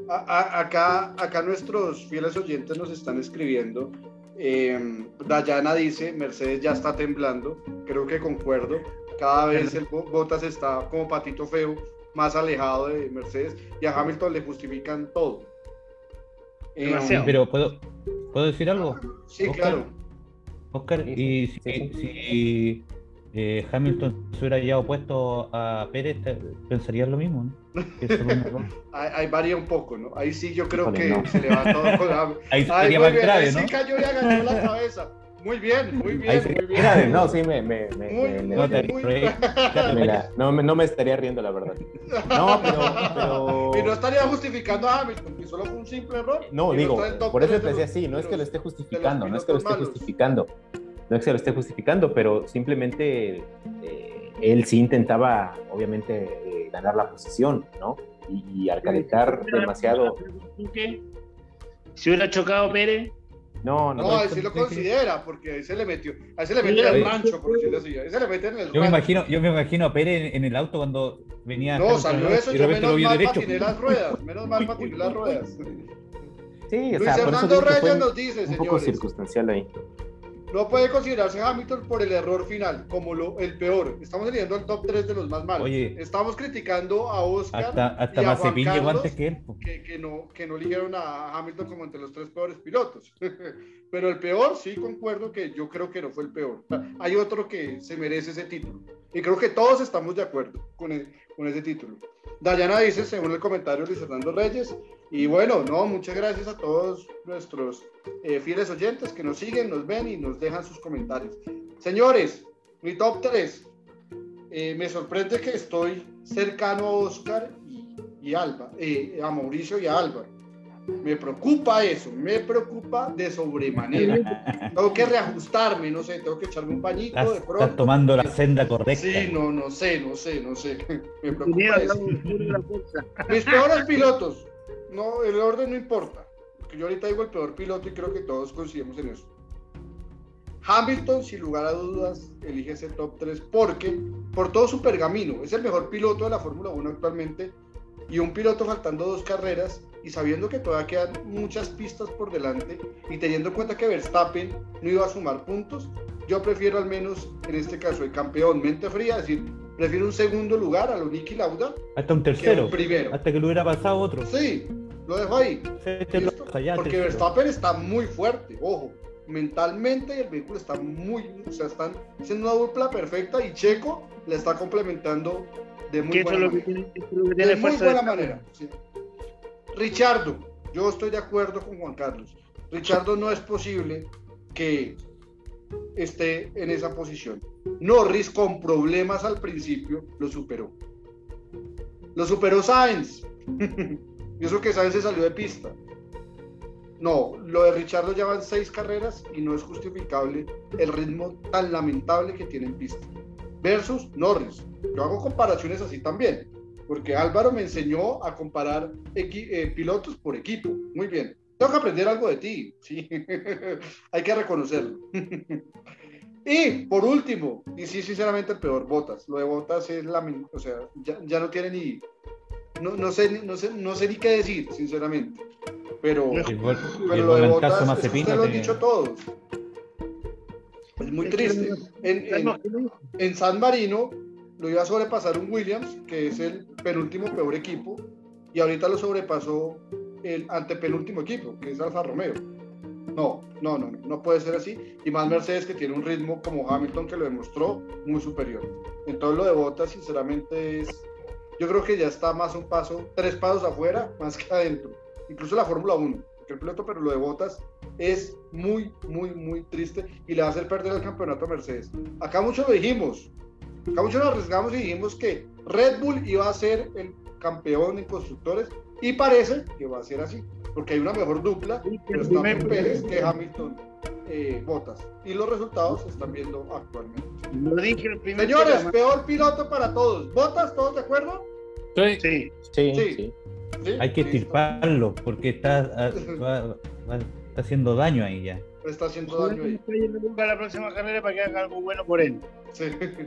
acá, 0.08 1.14
acá 1.18 1.42
nuestros 1.42 2.06
fieles 2.06 2.36
oyentes 2.36 2.76
nos 2.78 2.90
están 2.90 3.18
escribiendo. 3.18 3.90
Eh, 4.38 5.06
Dayana 5.26 5.74
dice, 5.74 6.12
Mercedes 6.12 6.60
ya 6.60 6.72
está 6.72 6.94
temblando, 6.94 7.62
creo 7.86 8.06
que 8.06 8.18
concuerdo. 8.18 8.80
Cada 9.18 9.46
vez 9.46 9.74
el 9.74 9.84
Botas 9.84 10.42
está 10.42 10.86
como 10.90 11.08
patito 11.08 11.46
feo, 11.46 11.74
más 12.14 12.36
alejado 12.36 12.88
de 12.88 13.08
Mercedes, 13.10 13.56
y 13.80 13.86
a 13.86 13.98
Hamilton 13.98 14.34
le 14.34 14.42
justifican 14.42 15.10
todo. 15.12 15.40
Eh, 16.74 16.94
pero 17.24 17.48
¿puedo, 17.48 17.80
¿puedo 18.36 18.48
decir 18.48 18.68
algo? 18.68 19.00
Sí, 19.28 19.48
claro. 19.48 19.86
Oscar, 20.72 21.08
y 21.08 21.46
si, 21.46 22.84
eh, 23.32 23.66
Hamilton 23.72 24.28
se 24.32 24.40
hubiera 24.40 24.58
ya 24.58 24.76
opuesto 24.76 25.48
a 25.54 25.88
Pérez, 25.90 26.18
pensarías 26.68 27.08
lo 27.08 27.16
mismo, 27.16 27.44
¿no? 27.44 27.82
ahí, 28.92 29.26
varía 29.30 29.56
un 29.56 29.64
poco, 29.64 29.96
¿no? 29.96 30.14
Ahí 30.14 30.34
sí 30.34 30.52
yo 30.52 30.68
creo 30.68 30.92
que 30.92 31.14
se 31.28 31.40
le 31.40 31.48
va 31.48 31.72
todo 31.72 31.96
con 31.96 32.08
la... 32.08 32.34
Ahí 32.50 32.66
sería 32.66 33.00
más 33.00 33.14
grave, 33.14 33.46
ahí 33.46 33.54
¿no? 33.54 33.60
sí 33.60 33.66
cayó 33.70 33.98
y 33.98 34.04
agarró 34.04 34.42
la 34.42 34.60
cabeza. 34.60 35.10
Muy 35.46 35.60
bien, 35.60 35.96
muy 35.96 36.16
bien, 36.16 36.42
muy 36.44 36.66
bien. 36.66 37.12
No, 37.12 37.28
sí, 37.28 37.42
me, 37.44 37.62
me, 37.62 37.88
me, 37.96 38.10
muy, 38.10 38.28
me, 38.30 38.56
muy, 38.56 39.30
no, 40.36 40.50
no, 40.50 40.74
me 40.74 40.84
estaría 40.84 41.16
riendo, 41.16 41.40
la 41.40 41.52
verdad. 41.52 41.74
No, 42.28 42.60
pero, 42.62 43.72
Y 43.78 43.82
no 43.84 43.92
estaría 43.92 44.22
justificando 44.22 44.88
a 44.88 45.02
Hamilton, 45.02 45.36
que 45.36 45.46
solo 45.46 45.64
fue 45.64 45.76
un 45.76 45.86
simple 45.86 46.18
error. 46.18 46.40
No, 46.50 46.72
digo, 46.72 47.00
por 47.30 47.44
eso 47.44 47.60
te 47.60 47.68
decía 47.68 47.84
así, 47.84 48.08
no 48.08 48.18
es 48.18 48.26
que 48.26 48.36
lo 48.36 48.42
esté 48.42 48.58
justificando, 48.58 49.28
no 49.28 49.36
es 49.36 49.44
que 49.44 49.52
lo 49.52 49.58
esté 49.58 49.74
justificando 49.74 50.48
no 51.08 51.16
es 51.16 51.24
que 51.24 51.30
lo 51.30 51.36
esté 51.36 51.52
justificando, 51.52 52.12
pero 52.12 52.48
simplemente 52.48 53.36
eh, 53.82 54.32
él 54.40 54.64
sí 54.64 54.78
intentaba, 54.78 55.54
obviamente, 55.70 56.24
eh, 56.24 56.68
ganar 56.72 56.96
la 56.96 57.10
posición, 57.10 57.64
¿no? 57.80 57.96
Y, 58.28 58.68
al 58.70 58.82
calentar 58.82 59.44
demasiado. 59.44 60.16
Si 61.94 62.10
hubiera 62.10 62.28
chocado 62.28 62.72
Pérez. 62.72 63.12
No, 63.66 63.92
no, 63.92 64.00
no, 64.04 64.16
ahí 64.18 64.28
sí 64.32 64.40
lo 64.40 64.52
considera, 64.52 65.24
porque 65.24 65.54
ahí 65.54 65.64
se 65.64 65.74
le 65.74 65.84
metió, 65.84 66.14
ahí 66.36 66.46
se 66.46 66.54
le 66.54 66.62
metió 66.62 66.86
en 66.86 66.94
el 66.94 67.04
rancho, 67.04 67.42
por 67.42 67.54
decirlo 67.54 67.78
así, 67.78 67.98
ahí 67.98 68.08
se 68.08 68.20
le 68.20 68.28
metió 68.28 68.48
en 68.50 68.58
el 68.60 68.72
yo 68.72 68.80
Me 68.80 68.86
imagino, 68.86 69.26
yo 69.26 69.40
me 69.40 69.48
imagino 69.48 69.86
a 69.86 69.92
Pérez 69.92 70.36
en, 70.36 70.44
el 70.44 70.54
auto 70.54 70.78
cuando 70.78 71.18
venía. 71.44 71.76
No, 71.76 71.98
salió 71.98 72.28
eso, 72.28 72.54
y 72.54 72.58
yo 72.58 72.68
menos 72.68 72.96
mal 73.00 73.18
derecho. 73.18 73.40
patiné 73.40 73.58
las 73.58 73.76
ruedas, 73.76 74.22
menos 74.22 74.46
mal 74.46 74.66
patiné 74.68 74.96
las 74.96 75.12
ruedas. 75.12 75.48
Sí, 76.70 76.94
o 76.94 76.98
sea, 77.00 77.16
Luis 77.16 77.24
Fernando 77.24 77.60
Reyes 77.60 77.96
nos 77.96 78.14
dice, 78.14 78.46
un 78.46 78.56
poco 78.56 78.78
circunstancial 78.78 79.50
ahí. 79.50 79.66
No 80.56 80.70
puede 80.70 80.88
considerarse 80.88 81.38
Hamilton 81.38 81.86
por 81.86 82.00
el 82.00 82.10
error 82.12 82.46
final, 82.46 82.86
como 82.88 83.14
lo, 83.14 83.38
el 83.40 83.58
peor. 83.58 83.98
Estamos 84.00 84.26
eligiendo 84.26 84.56
el 84.56 84.64
top 84.64 84.86
3 84.86 85.06
de 85.06 85.14
los 85.14 85.28
más 85.28 85.44
malos. 85.44 85.66
Oye, 85.66 85.94
Estamos 86.00 86.34
criticando 86.34 87.10
a 87.10 87.20
Oscar 87.20 87.62
hasta, 87.62 87.88
hasta 87.88 88.22
y 88.22 88.24
a 88.24 88.36
Juan 88.36 88.64
Carlos, 88.64 89.02
que, 89.02 89.26
él. 89.26 89.44
Que, 89.84 89.98
no, 89.98 90.28
que 90.32 90.46
no 90.46 90.56
eligieron 90.56 90.94
a 90.94 91.36
Hamilton 91.36 91.66
como 91.66 91.84
entre 91.84 92.00
los 92.00 92.10
tres 92.10 92.30
peores 92.30 92.56
pilotos. 92.56 93.12
Pero 93.90 94.08
el 94.08 94.18
peor, 94.18 94.56
sí 94.56 94.76
concuerdo 94.76 95.30
que 95.30 95.52
yo 95.52 95.68
creo 95.68 95.90
que 95.90 96.00
no 96.00 96.08
fue 96.08 96.24
el 96.24 96.32
peor. 96.32 96.64
Hay 97.00 97.16
otro 97.16 97.48
que 97.48 97.82
se 97.82 97.98
merece 97.98 98.30
ese 98.30 98.44
título. 98.44 98.80
Y 99.12 99.20
creo 99.20 99.36
que 99.36 99.50
todos 99.50 99.82
estamos 99.82 100.16
de 100.16 100.22
acuerdo 100.22 100.70
con, 100.76 100.90
el, 100.90 101.12
con 101.36 101.46
ese 101.48 101.60
título. 101.60 101.98
Dayana 102.40 102.80
dice, 102.80 103.04
según 103.04 103.32
el 103.32 103.40
comentario 103.40 103.84
de 103.84 103.90
Luis 103.90 104.00
Fernando 104.00 104.32
Reyes, 104.32 104.74
y 105.10 105.26
bueno, 105.26 105.62
no, 105.62 105.86
muchas 105.86 106.16
gracias 106.16 106.48
a 106.48 106.56
todos 106.56 107.06
nuestros 107.24 107.84
eh, 108.24 108.40
fieles 108.40 108.70
oyentes 108.70 109.12
que 109.12 109.22
nos 109.22 109.38
siguen, 109.38 109.70
nos 109.70 109.86
ven 109.86 110.08
y 110.08 110.16
nos 110.16 110.40
dejan 110.40 110.64
sus 110.64 110.78
comentarios. 110.80 111.36
Señores, 111.78 112.44
mi 112.82 112.94
top 112.94 113.20
3. 113.20 113.66
Eh, 114.50 114.74
me 114.76 114.88
sorprende 114.88 115.40
que 115.40 115.50
estoy 115.50 116.04
cercano 116.24 116.86
a 116.86 116.90
Oscar 116.90 117.50
y, 118.22 118.34
Alba, 118.34 118.72
eh, 118.78 119.20
a 119.22 119.30
Mauricio 119.30 119.78
y 119.78 119.86
a 119.86 119.98
Alba. 119.98 120.24
Me 120.86 121.16
preocupa 121.16 121.84
eso, 121.84 122.12
me 122.12 122.38
preocupa 122.40 123.12
de 123.16 123.30
sobremanera. 123.30 124.70
tengo 124.74 124.94
que 124.94 125.04
reajustarme, 125.04 125.90
no 125.90 126.02
sé, 126.02 126.20
tengo 126.20 126.38
que 126.38 126.46
echarme 126.46 126.74
un 126.74 126.82
bañito 126.82 127.32
de 127.32 127.40
pronto. 127.40 127.64
Estás 127.64 127.76
tomando 127.76 128.16
la 128.16 128.30
senda 128.30 128.68
correcta. 128.68 129.02
Sí, 129.02 129.30
no, 129.32 129.50
no 129.50 129.70
sé, 129.70 130.00
no 130.00 130.14
sé, 130.14 130.40
no 130.40 130.54
sé. 130.54 130.78
Me 131.22 131.32
preocupa 131.32 131.76
eso. 131.76 132.00
Mis 133.28 133.44
peores 133.44 133.84
pilotos, 133.86 134.46
no, 134.96 135.22
el 135.22 135.38
orden 135.38 135.70
no 135.70 135.76
importa. 135.76 136.26
Porque 136.58 136.78
yo 136.78 136.86
ahorita 136.86 137.06
digo 137.06 137.22
el 137.22 137.30
peor 137.30 137.54
piloto 137.54 137.88
y 137.88 137.92
creo 137.92 138.12
que 138.12 138.20
todos 138.20 138.52
coincidimos 138.52 138.98
en 138.98 139.10
eso. 139.10 139.26
Hamilton, 140.66 141.22
sin 141.22 141.40
lugar 141.40 141.66
a 141.66 141.72
dudas, 141.72 142.32
elige 142.42 142.72
ese 142.72 142.88
top 142.88 143.16
3 143.18 143.40
porque, 143.52 143.96
por 144.34 144.50
todo 144.50 144.66
su 144.66 144.82
pergamino, 144.82 145.44
es 145.44 145.52
el 145.52 145.62
mejor 145.62 145.90
piloto 145.90 146.24
de 146.24 146.30
la 146.30 146.40
Fórmula 146.40 146.70
1 146.70 146.90
actualmente 146.90 147.52
y 148.08 148.18
un 148.18 148.32
piloto 148.32 148.64
faltando 148.64 149.06
dos 149.06 149.22
carreras 149.22 149.80
y 150.02 150.10
sabiendo 150.10 150.48
que 150.48 150.58
todavía 150.58 150.86
quedan 150.86 151.12
muchas 151.24 151.68
pistas 151.68 152.10
por 152.10 152.32
delante 152.32 152.78
y 153.10 153.18
teniendo 153.18 153.50
en 153.50 153.54
cuenta 153.54 153.76
que 153.76 153.86
Verstappen 153.86 154.56
no 154.82 154.90
iba 154.90 155.06
a 155.06 155.08
sumar 155.08 155.44
puntos, 155.44 155.88
yo 156.28 156.42
prefiero 156.42 156.78
al 156.78 156.86
menos 156.86 157.28
en 157.48 157.54
este 157.54 157.78
caso 157.78 158.02
el 158.02 158.10
campeón 158.10 158.60
mente 158.60 158.90
fría, 158.90 159.18
es 159.18 159.22
decir, 159.22 159.44
prefiero 159.76 160.06
un 160.06 160.12
segundo 160.12 160.56
lugar 160.56 160.90
a 160.90 160.96
lo 160.96 161.06
Niki 161.06 161.36
Lauda. 161.36 161.74
Hasta 161.96 162.12
un 162.12 162.22
tercero. 162.22 162.68
primero. 162.70 163.14
Hasta 163.14 163.32
que 163.32 163.38
lo 163.38 163.46
hubiera 163.46 163.64
pasado 163.64 163.98
otro. 163.98 164.26
Sí, 164.26 164.66
lo 165.06 165.16
dejo 165.16 165.36
ahí. 165.36 165.62
Porque 166.76 167.00
Verstappen 167.00 167.46
está 167.46 167.72
muy 167.72 168.06
fuerte, 168.06 168.58
ojo. 168.60 168.92
Mentalmente 169.26 170.16
y 170.16 170.20
el 170.20 170.28
vehículo 170.28 170.58
está 170.58 170.74
muy, 170.74 171.24
o 171.48 171.50
sea, 171.50 171.66
están 171.66 171.92
siendo 172.22 172.48
una 172.48 172.60
dupla 172.60 172.90
perfecta 172.90 173.44
y 173.44 173.52
Checo 173.54 174.06
le 174.26 174.36
está 174.36 174.54
complementando 174.54 175.44
de 175.90 176.02
muy 176.02 176.22
buena 176.22 176.48
manera. 176.48 176.64
de 177.36 177.56
muy 177.56 177.76
buena 177.76 178.02
manera. 178.02 178.42
Sí. 178.52 178.68
Richardo, 179.76 180.36
yo 180.72 180.88
estoy 180.88 181.10
de 181.10 181.16
acuerdo 181.18 181.60
con 181.60 181.78
Juan 181.78 181.94
Carlos. 181.94 182.36
Richardo 182.70 183.16
no 183.16 183.30
es 183.30 183.40
posible 183.40 184.06
que 184.54 184.96
esté 185.96 186.52
en 186.54 186.70
esa 186.70 186.94
posición. 186.94 187.42
Norris 187.80 188.30
con 188.30 188.60
problemas 188.60 189.24
al 189.24 189.40
principio 189.40 190.04
lo 190.20 190.28
superó. 190.28 190.70
Lo 192.14 192.26
superó 192.26 192.62
Sainz. 192.62 193.26
y 194.40 194.46
eso 194.46 194.60
que 194.60 194.72
Sainz 194.72 194.94
se 194.94 195.02
salió 195.02 195.22
de 195.22 195.30
pista. 195.30 195.72
No, 197.00 197.36
lo 197.44 197.64
de 197.64 197.72
Richardo 197.72 198.12
ya 198.12 198.24
van 198.24 198.42
seis 198.42 198.70
carreras 198.70 199.22
y 199.34 199.42
no 199.42 199.54
es 199.54 199.62
justificable 199.62 200.46
el 200.78 200.92
ritmo 200.92 201.34
tan 201.52 201.70
lamentable 201.70 202.34
que 202.34 202.46
tiene 202.46 202.66
en 202.66 202.74
pista. 202.74 203.06
Versus 203.62 204.08
Norris. 204.16 204.64
Yo 204.94 205.04
hago 205.04 205.20
comparaciones 205.20 205.82
así 205.82 205.98
también, 205.98 206.48
porque 206.86 207.14
Álvaro 207.14 207.52
me 207.52 207.62
enseñó 207.62 208.24
a 208.24 208.34
comparar 208.34 208.92
eh, 209.14 209.72
pilotos 209.74 210.16
por 210.16 210.36
equipo. 210.36 210.70
Muy 210.94 211.08
bien. 211.08 211.36
Tengo 211.58 211.72
que 211.72 211.78
aprender 211.78 212.08
algo 212.08 212.28
de 212.28 212.36
ti, 212.36 212.74
sí. 212.80 213.08
Hay 214.12 214.22
que 214.22 214.34
reconocerlo. 214.34 214.98
y 216.44 216.84
por 216.86 217.04
último, 217.04 217.64
y 217.76 217.86
sí, 217.86 218.02
sinceramente, 218.02 218.52
el 218.52 218.58
peor, 218.58 218.86
Botas. 218.86 219.28
Lo 219.28 219.38
de 219.38 219.44
Botas 219.44 219.88
es 219.88 220.04
la. 220.04 220.20
O 220.52 220.58
sea, 220.58 220.80
ya, 221.02 221.40
no 221.40 221.50
tiene 221.50 221.70
ni. 221.70 222.00
No, 222.80 222.96
no, 222.96 223.12
sé, 223.12 223.42
no, 223.42 223.56
sé, 223.56 223.70
no 223.72 223.94
sé 223.94 224.08
ni 224.08 224.16
qué 224.16 224.38
decir, 224.38 224.68
sinceramente. 224.72 225.40
Pero, 226.02 226.30
pero 227.08 227.26
lo 227.26 227.36
de 227.36 227.48
Botas, 227.48 228.04
es 228.04 228.10
que 228.10 228.34
lo 228.34 228.42
han 228.42 228.52
dicho 228.52 228.76
todos. 228.76 229.10
Es 231.00 231.12
muy 231.12 231.28
triste. 231.28 231.70
En, 232.02 232.48
en, 233.18 233.34
San 233.34 233.60
Marino 233.60 234.10
lo 234.58 234.70
iba 234.70 234.82
a 234.82 234.86
sobrepasar 234.86 235.38
un 235.38 235.50
Williams, 235.52 235.96
que 236.06 236.28
es 236.28 236.38
el 236.38 236.66
penúltimo 236.82 237.26
peor 237.34 237.54
equipo, 237.54 237.96
y 238.54 238.60
ahorita 238.60 238.88
lo 238.88 238.98
sobrepasó 238.98 239.76
el 240.22 240.46
antepenúltimo 240.48 241.20
equipo, 241.20 241.58
que 241.60 241.72
es 241.72 241.80
Alfa 241.80 242.02
Romeo. 242.02 242.34
No, 243.14 243.42
no, 243.62 243.78
no, 243.78 243.90
no 243.90 244.22
puede 244.22 244.40
ser 244.40 244.54
así. 244.56 244.78
Y 245.04 245.10
más 245.10 245.28
Mercedes 245.28 245.66
que 245.66 245.74
tiene 245.74 245.94
un 245.94 246.02
ritmo 246.02 246.40
como 246.42 246.68
Hamilton 246.70 247.06
que 247.06 247.16
lo 247.16 247.24
demostró 247.24 247.82
muy 248.04 248.20
superior. 248.20 248.62
Entonces 249.06 249.38
lo 249.38 249.44
de 249.44 249.52
Bottas 249.52 249.90
sinceramente 249.90 250.80
es, 250.80 251.05
yo 251.58 251.68
creo 251.68 251.82
que 251.84 251.96
ya 251.96 252.08
está 252.08 252.32
más 252.32 252.54
un 252.54 252.68
paso, 252.68 253.08
tres 253.14 253.36
pasos 253.36 253.64
afuera, 253.64 254.12
más 254.20 254.36
que 254.36 254.52
adentro. 254.52 254.90
Incluso 255.28 255.56
la 255.56 255.64
Fórmula 255.64 255.94
1, 255.94 256.22
el 256.48 256.58
piloto, 256.58 256.84
pero 256.84 257.00
lo 257.00 257.10
de 257.10 257.16
Bottas 257.16 257.58
es 257.98 258.36
muy, 258.52 258.92
muy, 259.08 259.30
muy 259.32 259.62
triste 259.64 260.06
y 260.26 260.34
le 260.34 260.42
va 260.42 260.48
a 260.48 260.50
hacer 260.50 260.68
perder 260.68 260.94
el 260.94 261.02
campeonato 261.02 261.44
a 261.44 261.48
Mercedes. 261.48 261.90
Acá 262.20 262.40
muchos 262.40 262.66
lo 262.68 262.74
dijimos, 262.74 263.30
acá 263.90 264.02
muchos 264.02 264.22
nos 264.22 264.32
arriesgamos 264.32 264.72
y 264.74 264.76
dijimos 264.76 265.14
que 265.14 265.46
Red 265.66 266.00
Bull 266.00 266.26
iba 266.28 266.48
a 266.48 266.54
ser 266.54 266.90
el 266.94 267.14
campeón 267.40 267.98
en 267.98 268.04
constructores 268.04 268.68
y 269.02 269.12
parece 269.12 269.64
que 269.78 269.86
va 269.86 269.98
a 269.98 270.02
ser 270.02 270.20
así, 270.20 270.42
porque 270.74 270.94
hay 270.94 271.00
una 271.00 271.12
mejor 271.12 271.42
dupla, 271.42 271.82
Verstappen 272.08 272.68
Pérez 272.68 273.02
que 273.02 273.22
Hamilton 273.22 273.76
eh, 274.28 274.62
Botas. 274.64 275.06
Y 275.24 275.34
los 275.34 275.48
resultados 275.48 276.02
se 276.02 276.08
están 276.08 276.32
viendo 276.32 276.66
actualmente. 276.74 277.22
Lo 277.54 277.76
dije 277.76 278.08
el 278.08 278.20
primer 278.20 278.46
Señores, 278.46 278.84
peor 278.90 279.24
piloto 279.24 279.68
para 279.68 279.92
todos. 279.94 280.32
¿Botas? 280.34 280.74
¿Todos 280.74 280.96
de 280.96 281.00
acuerdo? 281.02 281.44
Sí. 281.94 282.50
Sí. 282.72 282.92
sí. 282.94 283.32
Hay 284.00 284.12
que 284.12 284.22
estirparlo 284.22 285.14
porque 285.14 285.50
está, 285.50 285.90
ah, 285.96 286.08
está 287.48 287.60
haciendo 287.60 287.94
daño 287.94 288.24
ahí 288.24 288.42
ya. 288.42 288.60
Está 288.86 289.06
haciendo 289.06 289.48
daño 289.48 289.64
ahí. 289.64 289.80
la 290.36 290.56
próxima 290.56 290.94
carrera 290.94 291.20
para 291.20 291.34
que 291.34 291.40
haga 291.42 291.60
algo 291.60 291.80
bueno 291.80 292.04
por 292.04 292.20
él. 292.20 292.40
Sí. 292.72 292.84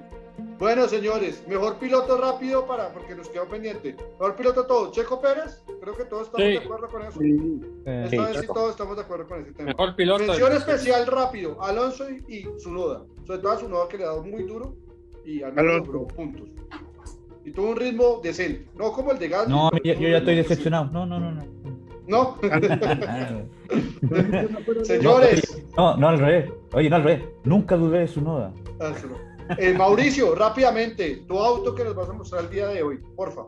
Bueno, 0.58 0.88
señores, 0.88 1.44
mejor 1.48 1.80
piloto 1.80 2.18
rápido 2.18 2.66
para, 2.66 2.94
porque 2.94 3.16
nos 3.16 3.30
quedó 3.30 3.48
pendiente. 3.48 3.96
Mejor 4.20 4.36
piloto 4.36 4.66
todo, 4.66 4.92
Checo 4.92 5.22
Pérez, 5.22 5.64
creo 5.82 5.96
que 5.96 6.06
todos 6.06 6.28
estamos 6.28 6.48
de 6.48 6.58
acuerdo 6.58 6.88
con 6.90 7.02
eso. 7.02 7.20
Sí. 7.20 7.62
Esta 7.86 8.28
vez 8.28 8.42
sí 8.42 8.48
todos 8.48 8.72
estamos 8.72 8.96
de 8.98 9.02
acuerdo 9.02 9.28
con 9.28 9.42
ese 9.42 9.54
tema. 9.54 9.70
Mejor 9.70 9.96
piloto. 9.96 10.26
Mención 10.26 10.54
especial 10.54 11.08
rápido, 11.08 11.62
Alonso 11.62 12.10
y, 12.10 12.24
y 12.28 12.48
Zunoda. 12.60 13.06
Sobre 13.26 13.40
todo 13.40 13.52
a 13.52 13.58
Zunoda 13.58 13.88
que 13.88 13.98
le 13.98 14.04
ha 14.04 14.08
dado 14.08 14.24
muy 14.24 14.44
duro 14.44 14.76
y 15.26 15.44
al 15.44 15.54
menos 15.54 15.88
logró 15.88 16.08
puntos. 16.08 16.50
Y 17.46 17.52
tuvo 17.52 17.70
un 17.70 17.78
ritmo 17.78 18.20
decente, 18.22 18.68
no 18.76 18.92
como 18.92 19.12
el 19.12 19.20
de 19.20 19.30
Gasly. 19.30 19.54
No, 19.54 19.72
yo, 19.84 19.94
ya 19.94 20.18
estoy 20.18 20.36
decepcionado. 20.36 20.86
No, 20.92 21.06
no, 21.06 21.20
no, 21.20 21.32
no. 21.32 21.69
¿No? 22.10 22.38
Señores. 24.84 25.64
No, 25.78 25.96
no 25.96 26.10
al 26.10 26.18
revés. 26.18 26.50
Oye, 26.74 26.90
no 26.90 26.96
al 26.96 27.04
revés. 27.04 27.24
Nunca 27.44 27.78
dudé 27.78 28.00
de 28.00 28.08
su 28.08 28.20
noda. 28.20 28.52
Eh, 29.60 29.74
Mauricio, 29.74 30.34
rápidamente, 30.34 31.18
tu 31.28 31.38
auto 31.38 31.76
que 31.76 31.84
nos 31.84 31.96
vas 31.96 32.10
a 32.10 32.14
mostrar 32.14 32.46
el 32.46 32.50
día 32.50 32.68
de 32.68 32.82
hoy, 32.82 32.98
porfa. 33.16 33.44